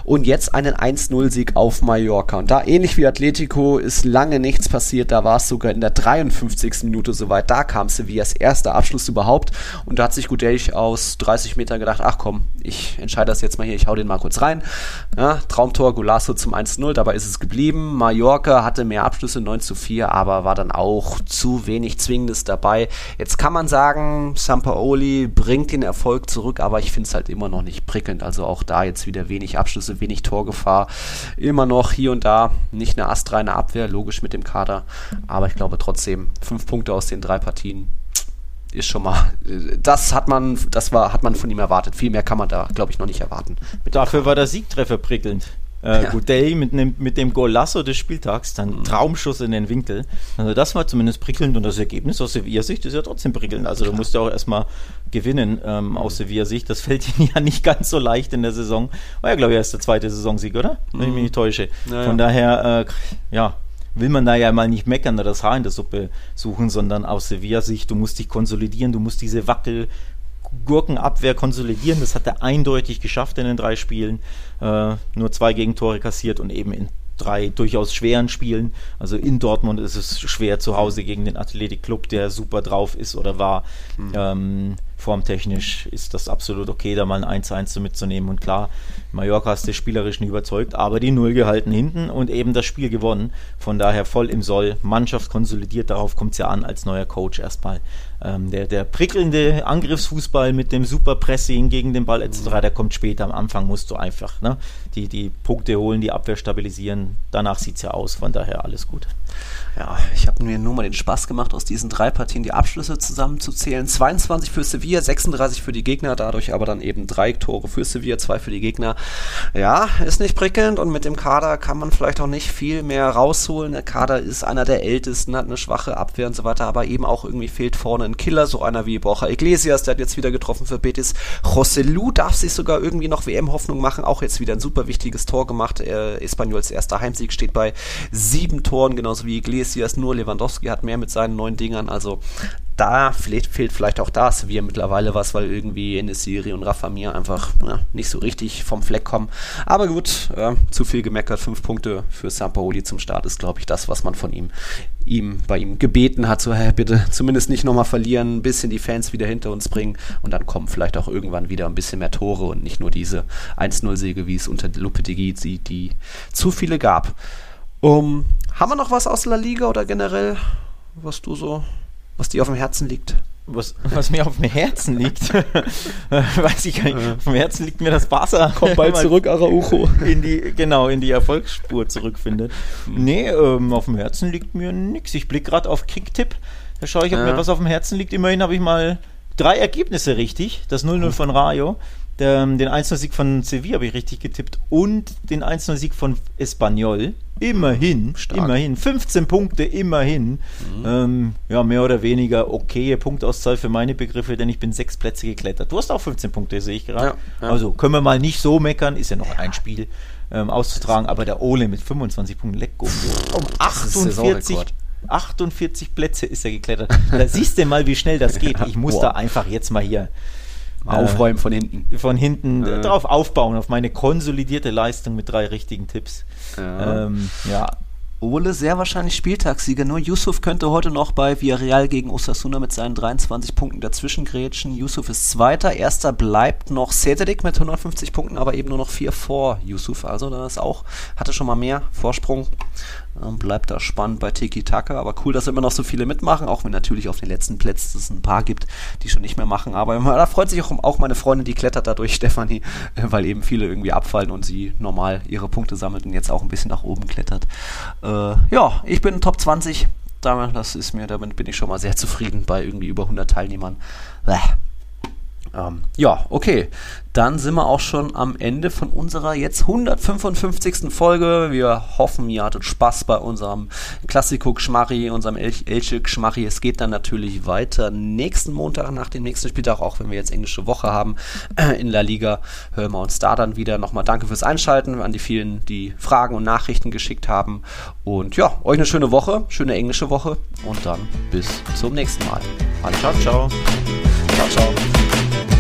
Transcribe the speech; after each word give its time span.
Und 0.04 0.28
jetzt 0.28 0.54
einen 0.54 0.76
1-0-Sieg 0.76 1.56
auf 1.56 1.82
Mallorca. 1.82 2.38
Und 2.38 2.52
da 2.52 2.64
ähnlich 2.64 2.98
wie 2.98 3.08
Atletico 3.08 3.78
ist 3.78 4.04
lange 4.04 4.40
nichts 4.40 4.68
passiert. 4.68 5.12
Da 5.12 5.24
war 5.24 5.38
es 5.38 5.48
sogar 5.48 5.72
in 5.72 5.80
der 5.80 5.92
53. 5.92 6.84
Minute 6.84 7.14
soweit. 7.14 7.50
Da 7.50 7.64
kam 7.64 7.88
Sevillas 7.88 8.34
erster 8.34 8.76
Abschluss 8.76 9.08
überhaupt. 9.08 9.52
Und 9.86 10.00
da 10.00 10.04
hat 10.04 10.14
sich 10.14 10.28
Gudelch 10.28 10.74
aus 10.74 11.18
30 11.18 11.58
Metern 11.58 11.80
gedacht, 11.80 12.02
ach 12.02 12.18
komm, 12.18 12.44
ich 12.62 12.98
entscheide 13.00 13.32
das 13.32 13.42
jetzt 13.42 13.58
mal 13.58 13.66
hier, 13.66 13.76
ich 13.76 13.88
hau 13.88 13.96
den 13.96 14.08
mal 14.08 14.20
kurz 14.20 14.42
rein. 14.42 14.64
Ja, 15.18 15.40
Traumtor 15.48 15.96
Golasso 15.96 16.34
zum 16.34 16.54
1-0, 16.54 16.94
dabei 16.94 17.16
ist 17.16 17.26
es 17.26 17.40
geblieben. 17.40 17.96
Mallorca 17.96 18.64
hatte 18.64 18.86
mehr 18.86 19.04
Abschlüsse, 19.04 19.42
9 19.42 19.60
zu 19.60 19.76
4, 19.76 20.12
aber 20.12 20.44
war 20.44 20.56
dann 20.56 20.72
auch 20.72 21.20
zu 21.22 21.68
wenig 21.68 22.00
Zwingendes 22.00 22.44
dabei. 22.44 22.90
Jetzt 23.18 23.38
kann 23.38 23.54
man 23.54 23.68
sagen, 23.68 24.34
Sampaoli 24.36 25.28
bringt 25.28 25.72
den 25.72 25.84
Erfolg 25.84 26.30
zurück, 26.30 26.60
aber 26.60 26.80
ich 26.80 26.92
finde 26.92 27.08
es 27.08 27.14
halt 27.14 27.30
immer 27.30 27.50
noch 27.50 27.62
nicht 27.62 27.86
prickelnd. 27.86 28.24
Also 28.24 28.46
auch 28.46 28.64
da 28.64 28.84
jetzt 28.84 29.08
wieder 29.08 29.30
wenig 29.30 29.58
Abschlüsse, 29.58 30.02
wenig 30.02 30.24
Torgefahr. 30.24 30.88
Immer 31.38 31.66
noch 31.66 31.92
hier 31.92 32.12
und 32.12 32.26
da 32.26 32.52
nicht 32.72 33.00
eine 33.00 33.10
astreine 33.10 33.54
Abwehr, 33.54 33.88
logisch 33.88 34.22
mit 34.22 34.34
dem 34.34 34.44
Kader. 34.44 34.84
Aber 35.28 35.48
ich 35.48 35.56
glaube 35.56 35.78
trotzdem, 35.78 36.30
fünf 36.42 36.66
Punkte 36.66 36.94
aus 36.94 37.08
den 37.08 37.22
drei 37.22 37.40
Partien 37.40 37.88
ist 38.78 38.86
schon 38.88 39.04
mal, 39.04 39.34
das 39.82 40.14
hat 40.14 40.28
man, 40.28 40.58
das 40.72 40.92
war, 40.92 41.14
hat 41.14 41.24
man 41.24 41.36
von 41.36 41.50
ihm 41.50 41.60
erwartet. 41.60 41.96
Viel 41.96 42.10
mehr 42.10 42.24
kann 42.24 42.38
man 42.38 42.50
da, 42.50 42.68
glaube 42.74 42.92
ich, 42.92 43.00
noch 43.00 43.08
nicht 43.08 43.22
erwarten. 43.22 43.58
Dafür 43.92 44.26
war 44.26 44.36
der 44.36 44.48
Siegtreffer 44.48 44.98
prickelnd. 44.98 45.48
Äh, 45.84 46.04
ja. 46.04 46.10
Gudey 46.10 46.56
mit, 46.56 46.74
ne, 46.74 46.94
mit 46.98 47.18
dem 47.18 47.34
Golasso 47.34 47.84
des 47.84 47.98
Spieltags, 47.98 48.56
dann 48.56 48.80
mhm. 48.80 48.84
Traumschuss 48.84 49.42
in 49.42 49.52
den 49.52 49.70
Winkel. 49.70 50.06
Also 50.36 50.54
das 50.54 50.74
war 50.74 50.88
zumindest 50.88 51.22
prickelnd 51.22 51.56
und 51.56 51.64
das 51.64 51.78
Ergebnis 51.78 52.20
aus 52.20 52.34
Sevilla-Sicht 52.34 52.86
ist 52.86 52.94
ja 52.94 53.04
trotzdem 53.04 53.32
prickelnd. 53.32 53.68
Also 53.68 53.86
du 53.86 53.94
musst 53.94 54.14
ja 54.14 54.22
auch 54.22 54.30
erstmal 54.30 54.66
gewinnen 55.12 55.62
ähm, 55.64 55.96
aus 55.96 56.18
Sevilla-Sicht. 56.18 56.70
Das 56.70 56.82
fällt 56.82 57.08
ihnen 57.20 57.30
ja 57.34 57.42
nicht 57.42 57.64
ganz 57.64 57.92
so 57.92 58.00
leicht 58.00 58.34
in 58.34 58.42
der 58.42 58.54
Saison. 58.54 58.90
War 59.22 59.30
ja, 59.30 59.36
glaube 59.36 59.54
ich, 59.54 59.58
erst 59.58 59.74
der 59.74 59.80
zweite 59.80 60.10
Saisonsieg, 60.10 60.56
oder? 60.56 60.80
Wenn 60.94 61.10
ich 61.10 61.14
mich 61.14 61.24
nicht 61.24 61.36
täusche. 61.36 61.70
Ja, 61.90 62.04
Von 62.04 62.18
daher, 62.18 62.86
äh, 62.88 63.36
ja, 63.36 63.56
will 64.00 64.10
man 64.10 64.26
da 64.26 64.36
ja 64.36 64.52
mal 64.52 64.68
nicht 64.68 64.88
meckern 64.88 65.16
oder 65.16 65.26
das 65.26 65.44
Haar 65.44 65.58
in 65.58 65.64
der 65.64 65.72
Suppe 65.72 66.10
suchen, 66.36 66.70
sondern 66.70 67.06
aus 67.06 67.28
Sevilla-Sicht, 67.28 67.90
du 67.90 67.96
musst 67.96 68.20
dich 68.20 68.30
konsolidieren, 68.30 68.92
du 68.92 69.00
musst 69.00 69.22
diese 69.22 69.48
Wackel 69.48 69.88
Gurkenabwehr 70.66 71.34
konsolidieren. 71.34 72.00
Das 72.00 72.16
hat 72.16 72.28
er 72.28 72.42
eindeutig 72.42 73.02
geschafft 73.02 73.38
in 73.38 73.46
den 73.46 73.58
drei 73.58 73.76
Spielen. 73.76 74.20
Äh, 74.62 74.96
nur 75.16 75.32
zwei 75.32 75.54
Gegentore 75.54 76.00
kassiert 76.00 76.40
und 76.40 76.52
eben 76.52 76.72
in 76.72 76.90
drei 77.18 77.50
durchaus 77.50 77.94
schweren 77.94 78.30
Spielen. 78.30 78.74
Also 79.00 79.18
in 79.18 79.40
Dortmund 79.40 79.80
ist 79.80 79.96
es 79.96 80.20
schwer 80.20 80.60
zu 80.60 80.78
Hause 80.78 81.04
gegen 81.04 81.26
den 81.26 81.36
Athletic 81.36 81.84
Club, 81.84 82.08
der 82.10 82.30
super 82.30 82.62
drauf 82.62 82.96
ist 82.96 83.16
oder 83.16 83.40
war. 83.40 83.64
Mhm. 83.98 84.12
Ähm, 84.16 84.76
formtechnisch 84.96 85.88
ist 85.88 86.14
das 86.14 86.30
absolut 86.30 86.70
okay, 86.70 86.96
da 86.96 87.06
mal 87.06 87.24
ein 87.24 87.44
1-1 87.44 87.80
mitzunehmen. 87.80 88.30
Und 88.30 88.42
klar, 88.42 88.70
Mallorca 89.12 89.52
hast 89.52 89.68
du 89.68 89.74
spielerisch 89.74 90.20
nie 90.20 90.28
überzeugt, 90.28 90.76
aber 90.76 91.00
die 91.00 91.12
Null 91.12 91.34
gehalten 91.34 91.72
hinten 91.72 92.10
und 92.10 92.30
eben 92.30 92.54
das 92.54 92.66
Spiel 92.66 92.90
gewonnen. 92.90 93.32
Von 93.58 93.80
daher 93.80 94.06
voll 94.06 94.30
im 94.30 94.42
Soll. 94.42 94.78
Mannschaft 94.84 95.30
konsolidiert, 95.30 95.90
darauf 95.90 96.16
kommt 96.16 96.34
es 96.34 96.38
ja 96.40 96.48
an 96.48 96.64
als 96.64 96.86
neuer 96.86 97.06
Coach 97.06 97.40
erstmal. 97.40 97.80
Ähm, 98.22 98.52
der, 98.52 98.68
der 98.68 98.84
prickelnde 98.84 99.66
Angriffsfußball 99.66 100.52
mit 100.54 100.72
dem 100.72 100.86
Superpressing 100.86 101.70
gegen 101.70 101.94
den 101.94 102.06
Ball 102.06 102.22
etc., 102.22 102.62
der 102.62 102.72
kommt 102.72 102.94
später. 102.94 103.26
Am 103.26 103.32
Anfang 103.32 103.68
musst 103.68 103.92
du 103.92 103.96
einfach 103.96 104.42
ne, 104.42 104.58
die, 104.96 105.08
die 105.08 105.32
Punkte 105.44 105.78
holen, 105.78 106.02
die 106.02 106.12
Abwehr 106.12 106.36
stabilisieren. 106.36 107.18
Danach 107.32 107.60
sieht 107.60 107.76
es 107.76 107.84
ja 107.84 107.92
aus, 107.92 108.16
von 108.16 108.32
daher 108.32 108.66
alles 108.66 108.88
gut. 108.88 109.08
Ja, 109.78 109.96
ich 110.16 110.26
habe 110.26 110.44
mir 110.44 110.58
nur 110.58 110.74
mal 110.74 110.84
den 110.84 110.94
Spaß 110.94 111.28
gemacht, 111.28 111.54
aus 111.54 111.64
diesen 111.64 111.90
drei 111.90 112.10
Partien 112.10 112.42
die 112.42 112.52
Abschlüsse 112.52 112.98
zusammenzuzählen. 112.98 113.86
22 113.86 114.50
für 114.50 114.64
Sevilla, 114.64 115.02
36 115.02 115.62
für 115.62 115.72
die 115.72 115.84
Gegner, 115.84 116.16
dadurch 116.16 116.52
aber 116.52 116.66
dann 116.66 116.82
eben 116.82 117.06
drei 117.06 117.32
Tore 117.32 117.68
für 117.68 117.86
Sevilla, 117.86 118.18
zwei 118.18 118.40
für 118.40 118.50
die 118.50 118.60
Gegner. 118.60 118.96
Ja, 119.54 119.88
ist 120.04 120.20
nicht 120.20 120.36
prickelnd 120.36 120.80
und 120.80 120.90
mit 120.90 121.06
dem 121.06 121.16
Kader 121.16 121.58
kann 121.58 121.78
man 121.78 121.92
vielleicht 121.92 122.20
auch 122.20 122.28
nicht 122.28 122.52
viel 122.52 122.82
mehr 122.82 123.08
rausholen. 123.10 123.74
Der 123.74 123.84
Kader 123.84 124.20
ist 124.20 124.44
einer 124.44 124.66
der 124.66 124.84
ältesten, 124.84 125.36
hat 125.36 125.46
eine 125.46 125.58
schwache 125.58 125.96
Abwehr 125.96 126.26
und 126.26 126.36
so 126.36 126.44
weiter, 126.44 126.66
aber 126.66 126.86
eben 126.86 127.06
auch 127.06 127.24
irgendwie 127.24 127.48
fehlt 127.48 127.76
vorne 127.76 128.06
ein 128.06 128.18
Killer, 128.18 128.48
so 128.48 128.64
einer 128.64 128.88
wie 128.88 128.98
Borja 128.98 129.28
Iglesias, 129.28 129.84
der 129.84 129.92
hat 129.92 130.00
jetzt 130.00 130.18
wieder 130.18 130.32
getroffen 130.32 130.66
für 130.66 130.80
Betis. 130.80 131.14
Joselu 131.46 132.12
darf 132.12 132.34
sich 132.34 132.52
sogar 132.52 132.82
irgendwie 132.82 133.10
noch 133.10 133.28
WM-Hoffnung 133.28 133.80
machen, 133.80 134.04
auch 134.04 134.24
jetzt 134.24 134.40
wieder 134.40 134.54
ein 134.54 134.60
super 134.60 134.88
wichtiges 134.88 135.28
Tor 135.28 135.46
gemacht. 135.46 135.82
Er, 135.82 136.20
Espanyols 136.20 136.72
erster 136.72 137.00
Heimsieg 137.00 137.32
steht 137.32 137.54
bei 137.54 137.74
sieben 138.12 138.64
Toren, 138.64 138.96
genauso 138.96 139.26
wie 139.26 139.27
Iglesias 139.36 139.68
Messias, 139.68 139.98
nur 139.98 140.16
Lewandowski 140.16 140.68
hat 140.68 140.84
mehr 140.84 140.98
mit 140.98 141.12
seinen 141.12 141.36
neuen 141.36 141.56
Dingern. 141.56 141.90
Also 141.90 142.20
da 142.78 143.12
fehlt, 143.12 143.46
fehlt 143.48 143.72
vielleicht 143.72 144.00
auch 144.00 144.10
das, 144.10 144.48
wie 144.48 144.60
mittlerweile 144.62 145.14
was, 145.14 145.34
weil 145.34 145.52
irgendwie 145.52 146.00
in 146.00 146.12
Serie 146.14 146.56
und 146.56 146.64
Rafa 146.64 146.90
Mir 146.90 147.14
einfach 147.14 147.50
ja, 147.66 147.82
nicht 147.94 148.10
so 148.10 148.18
richtig 148.18 148.64
vom 148.64 148.82
Fleck 148.82 149.04
kommen. 149.04 149.30
Aber 149.66 149.88
gut, 149.88 150.30
äh, 150.36 150.56
zu 150.72 150.84
viel 150.84 151.04
gemeckert. 151.04 151.40
Fünf 151.40 151.62
Punkte 151.62 152.06
für 152.10 152.30
Sampaoli 152.30 152.82
zum 152.84 152.98
Start 152.98 153.26
ist, 153.26 153.38
glaube 153.38 153.60
ich, 153.60 153.66
das, 153.68 153.88
was 153.88 154.04
man 154.04 154.16
von 154.16 154.34
ihm, 154.34 154.50
ihm 155.06 155.40
bei 155.48 155.58
ihm 155.60 155.78
gebeten 155.78 156.28
hat. 156.28 156.42
So, 156.42 156.54
hey, 156.54 156.72
bitte 156.72 157.06
zumindest 157.12 157.50
nicht 157.50 157.64
nochmal 157.64 157.86
verlieren, 157.86 158.38
ein 158.38 158.42
bisschen 158.42 158.72
die 158.72 158.80
Fans 158.80 159.14
wieder 159.14 159.28
hinter 159.28 159.52
uns 159.52 159.70
bringen 159.70 159.98
und 160.24 160.32
dann 160.32 160.46
kommen 160.46 160.68
vielleicht 160.68 160.98
auch 160.98 161.08
irgendwann 161.08 161.50
wieder 161.50 161.68
ein 161.68 161.76
bisschen 161.76 162.00
mehr 162.00 162.12
Tore 162.12 162.46
und 162.46 162.64
nicht 162.64 162.80
nur 162.80 162.90
diese 162.90 163.26
1-0-Siege, 163.58 164.26
wie 164.26 164.36
es 164.36 164.48
unter 164.48 164.70
Lopetegui 164.70 165.34
die, 165.34 165.60
die 165.60 165.92
zu 166.32 166.52
viele 166.52 166.80
gab. 166.80 167.16
Um, 167.80 168.26
haben 168.60 168.72
wir 168.72 168.76
noch 168.76 168.92
was 168.92 169.08
aus 169.08 169.26
La 169.26 169.36
Liga 169.36 169.68
oder 169.68 169.86
generell, 169.86 170.38
was 170.96 171.22
du 171.22 171.36
so, 171.36 171.64
was 172.18 172.30
dir 172.30 172.42
auf 172.42 172.48
dem 172.48 172.56
Herzen 172.56 172.90
liegt? 172.90 173.16
Was, 173.50 173.76
was 173.84 174.10
mir 174.10 174.28
auf 174.28 174.36
dem 174.36 174.50
Herzen 174.50 174.98
liegt, 174.98 175.34
weiß 176.10 176.66
ich 176.66 176.84
gar 176.84 176.94
nicht. 176.94 177.18
Auf 177.18 177.24
dem 177.24 177.36
Herzen 177.36 177.66
liegt 177.66 177.80
mir 177.80 177.92
das 177.92 178.06
Barca. 178.08 178.52
Kommt 178.54 178.76
bald 178.76 178.98
zurück, 178.98 179.26
Araujo. 179.26 179.88
In 180.04 180.22
die, 180.22 180.54
genau, 180.54 180.90
in 180.90 181.00
die 181.00 181.12
Erfolgsspur 181.12 181.88
zurückfindet. 181.88 182.52
Hm. 182.86 183.06
Nee, 183.06 183.30
ähm, 183.30 183.72
auf 183.72 183.86
dem 183.86 183.96
Herzen 183.96 184.34
liegt 184.34 184.54
mir 184.54 184.74
nichts. 184.74 185.14
Ich 185.14 185.30
blicke 185.30 185.52
gerade 185.52 185.70
auf 185.70 185.88
Kicktipp. 185.88 186.36
Da 186.82 186.88
schaue 186.88 187.08
ich, 187.08 187.14
ob 187.14 187.20
ja. 187.20 187.26
mir 187.26 187.38
was 187.38 187.48
auf 187.48 187.60
dem 187.60 187.68
Herzen 187.68 187.98
liegt. 187.98 188.12
Immerhin 188.12 188.44
habe 188.44 188.54
ich 188.54 188.60
mal 188.60 188.98
drei 189.38 189.56
Ergebnisse 189.56 190.18
richtig. 190.18 190.64
Das 190.68 190.84
0-0 190.84 191.12
von 191.12 191.30
Rayo 191.30 191.78
den 192.58 192.70
1-0-Sieg 192.70 193.14
von 193.14 193.44
Sevilla 193.44 193.76
habe 193.76 193.86
ich 193.86 193.94
richtig 193.94 194.20
getippt 194.20 194.60
und 194.70 195.14
den 195.30 195.44
1-0-Sieg 195.44 195.94
von 195.94 196.18
Espanyol. 196.38 197.14
Immerhin, 197.40 198.16
Stark. 198.16 198.40
immerhin. 198.40 198.76
15 198.76 199.28
Punkte, 199.28 199.64
immerhin. 199.64 200.40
Mhm. 200.80 200.86
Ähm, 200.86 201.36
ja, 201.50 201.62
mehr 201.62 201.84
oder 201.84 202.02
weniger 202.02 202.52
okaye 202.52 202.98
Punktauszahl 202.98 203.58
für 203.58 203.70
meine 203.70 203.94
Begriffe, 203.94 204.36
denn 204.36 204.50
ich 204.50 204.58
bin 204.58 204.74
sechs 204.74 204.98
Plätze 204.98 205.28
geklettert. 205.28 205.72
Du 205.72 205.78
hast 205.78 205.92
auch 205.92 206.02
15 206.02 206.32
Punkte, 206.32 206.60
sehe 206.62 206.78
ich 206.78 206.88
gerade. 206.88 207.06
Ja, 207.06 207.16
ja. 207.42 207.50
Also 207.52 207.72
können 207.72 207.94
wir 207.94 208.02
mal 208.02 208.20
nicht 208.20 208.40
so 208.40 208.60
meckern, 208.60 208.98
ist 208.98 209.12
ja 209.12 209.18
noch 209.18 209.38
ein 209.38 209.54
Spiel 209.54 209.88
ähm, 210.32 210.50
auszutragen, 210.50 211.08
aber 211.08 211.26
der 211.26 211.42
Ole 211.42 211.68
mit 211.68 211.82
25 211.82 212.38
Punkten, 212.38 212.60
leck 212.60 212.74
um, 212.78 212.90
um 213.34 213.44
ist 213.44 213.62
48, 213.62 214.16
Saisonrekord. 214.16 214.74
48 215.08 215.94
Plätze 215.94 216.26
ist 216.26 216.44
er 216.44 216.52
geklettert. 216.52 216.92
Da 217.12 217.28
siehst 217.28 217.58
du 217.58 217.66
mal, 217.66 217.86
wie 217.86 217.96
schnell 217.96 218.18
das 218.18 218.40
geht. 218.40 218.60
Ich 218.66 218.76
muss 218.76 218.94
Boah. 218.96 219.02
da 219.02 219.10
einfach 219.12 219.48
jetzt 219.48 219.70
mal 219.70 219.84
hier 219.84 220.10
Aufräumen 220.88 221.38
von 221.38 221.52
hinten. 221.52 221.98
von 221.98 222.18
hinten 222.18 222.64
Äh. 222.64 222.82
drauf 222.82 223.06
aufbauen, 223.06 223.56
auf 223.56 223.70
meine 223.70 223.90
konsolidierte 223.90 224.72
Leistung 224.72 225.16
mit 225.16 225.30
drei 225.30 225.48
richtigen 225.48 225.88
Tipps. 225.88 226.26
Ja. 226.58 227.06
Ähm, 227.06 227.30
ja, 227.50 227.68
Ole 228.20 228.56
sehr 228.56 228.80
wahrscheinlich 228.80 229.16
Spieltagssieger. 229.16 229.86
Nur 229.86 230.00
Yusuf 230.00 230.42
könnte 230.42 230.72
heute 230.72 230.90
noch 230.90 231.12
bei 231.12 231.40
Villarreal 231.40 231.88
gegen 231.88 232.10
Osasuna 232.10 232.58
mit 232.58 232.72
seinen 232.74 232.96
23 232.96 233.54
Punkten 233.54 233.80
dazwischen 233.80 234.26
grätschen. 234.26 234.76
Yusuf 234.76 235.10
ist 235.10 235.30
Zweiter. 235.30 235.74
Erster 235.74 236.14
bleibt 236.14 236.72
noch 236.72 236.94
Cedric 236.94 237.44
mit 237.44 237.54
150 237.58 238.14
Punkten, 238.14 238.40
aber 238.40 238.56
eben 238.56 238.70
nur 238.70 238.80
noch 238.80 238.90
vier 238.90 239.12
vor 239.12 239.60
Yusuf. 239.64 240.04
Also 240.04 240.32
da 240.32 240.48
ist 240.48 240.58
auch, 240.58 240.84
hatte 241.16 241.32
schon 241.32 241.46
mal 241.46 241.56
mehr 241.56 241.84
Vorsprung. 241.92 242.48
Ähm, 243.24 243.38
bleibt 243.38 243.72
da 243.72 243.80
spannend 243.80 244.20
bei 244.20 244.32
Tiki 244.32 244.64
Taka. 244.64 245.00
Aber 245.00 245.16
cool, 245.26 245.34
dass 245.34 245.48
immer 245.48 245.62
noch 245.62 245.72
so 245.72 245.84
viele 245.84 246.06
mitmachen, 246.06 246.48
auch 246.48 246.64
wenn 246.64 246.72
natürlich 246.72 247.10
auf 247.10 247.20
den 247.20 247.30
letzten 247.30 247.58
Plätzen 247.58 247.98
es 247.98 248.10
ein 248.10 248.22
paar 248.22 248.44
gibt, 248.44 248.68
die 249.04 249.10
schon 249.10 249.22
nicht 249.22 249.38
mehr 249.38 249.46
machen. 249.46 249.76
Aber 249.76 249.98
da 250.00 250.26
freut 250.26 250.50
sich 250.50 250.62
auch, 250.62 250.72
auch 250.84 251.00
meine 251.00 251.16
Freundin, 251.16 251.46
die 251.46 251.54
klettert 251.54 251.88
dadurch, 251.88 252.16
Stefanie, 252.16 252.62
äh, 252.96 253.04
weil 253.04 253.26
eben 253.26 253.44
viele 253.44 253.66
irgendwie 253.66 253.94
abfallen 253.94 254.32
und 254.32 254.46
sie 254.46 254.74
normal 254.80 255.22
ihre 255.28 255.50
Punkte 255.50 255.76
sammelt 255.76 256.06
und 256.06 256.14
jetzt 256.14 256.32
auch 256.32 256.42
ein 256.42 256.50
bisschen 256.50 256.70
nach 256.70 256.84
oben 256.84 257.08
klettert. 257.08 257.48
Äh, 258.04 258.08
ja, 258.08 258.82
ich 258.86 259.02
bin 259.02 259.22
Top 259.22 259.40
20. 259.40 259.88
Damit, 260.22 260.56
das 260.56 260.76
ist 260.76 260.94
mir, 260.94 261.06
damit 261.06 261.36
bin 261.36 261.46
ich 261.46 261.56
schon 261.56 261.70
mal 261.70 261.78
sehr 261.78 261.96
zufrieden 261.96 262.44
bei 262.46 262.64
irgendwie 262.64 262.88
über 262.88 263.04
100 263.04 263.30
Teilnehmern. 263.30 263.78
Bäh. 264.26 264.34
Ähm, 265.58 265.84
ja, 265.98 266.26
okay. 266.30 266.70
Dann 267.14 267.40
sind 267.40 267.56
wir 267.56 267.66
auch 267.66 267.80
schon 267.80 268.16
am 268.16 268.36
Ende 268.38 268.70
von 268.70 268.90
unserer 268.90 269.34
jetzt 269.34 269.62
155. 269.62 270.94
Folge. 270.94 271.48
Wir 271.50 271.98
hoffen, 271.98 272.30
ihr 272.30 272.44
hattet 272.44 272.64
Spaß 272.64 273.06
bei 273.06 273.18
unserem 273.18 273.70
Klassiko 274.06 274.54
Gschmarri, 274.54 275.10
unserem 275.10 275.36
El 275.36 275.52
Elche 275.66 276.00
Gschmarri. 276.00 276.46
Es 276.46 276.62
geht 276.62 276.80
dann 276.80 276.92
natürlich 276.92 277.48
weiter 277.48 277.90
nächsten 277.90 278.54
Montag 278.54 278.92
nach 278.92 279.10
dem 279.10 279.24
nächsten 279.24 279.50
Spieltag, 279.50 279.80
auch 279.80 280.00
wenn 280.00 280.12
wir 280.12 280.18
jetzt 280.18 280.32
englische 280.32 280.68
Woche 280.68 280.92
haben 280.92 281.16
in 281.80 281.88
La 281.88 282.02
Liga, 282.02 282.40
hören 282.74 282.92
wir 282.92 283.00
uns 283.00 283.18
da 283.18 283.36
dann 283.36 283.56
wieder. 283.56 283.80
Nochmal 283.80 284.04
danke 284.04 284.28
fürs 284.28 284.44
Einschalten 284.44 285.02
an 285.02 285.12
die 285.12 285.20
vielen, 285.20 285.66
die 285.66 285.96
Fragen 285.98 286.36
und 286.36 286.44
Nachrichten 286.44 286.92
geschickt 286.92 287.28
haben. 287.28 287.64
Und 288.04 288.38
ja, 288.38 288.60
euch 288.64 288.78
eine 288.78 288.86
schöne 288.86 289.10
Woche, 289.10 289.46
schöne 289.48 289.74
englische 289.74 290.12
Woche 290.12 290.38
und 290.68 290.86
dann 290.86 291.00
bis 291.32 291.48
zum 291.74 291.96
nächsten 291.96 292.28
Mal. 292.28 292.42
Ciao, 293.00 293.14
ciao. 293.22 293.50
Ciao, 294.36 294.50
ciao. 294.50 294.97
you 295.18 295.57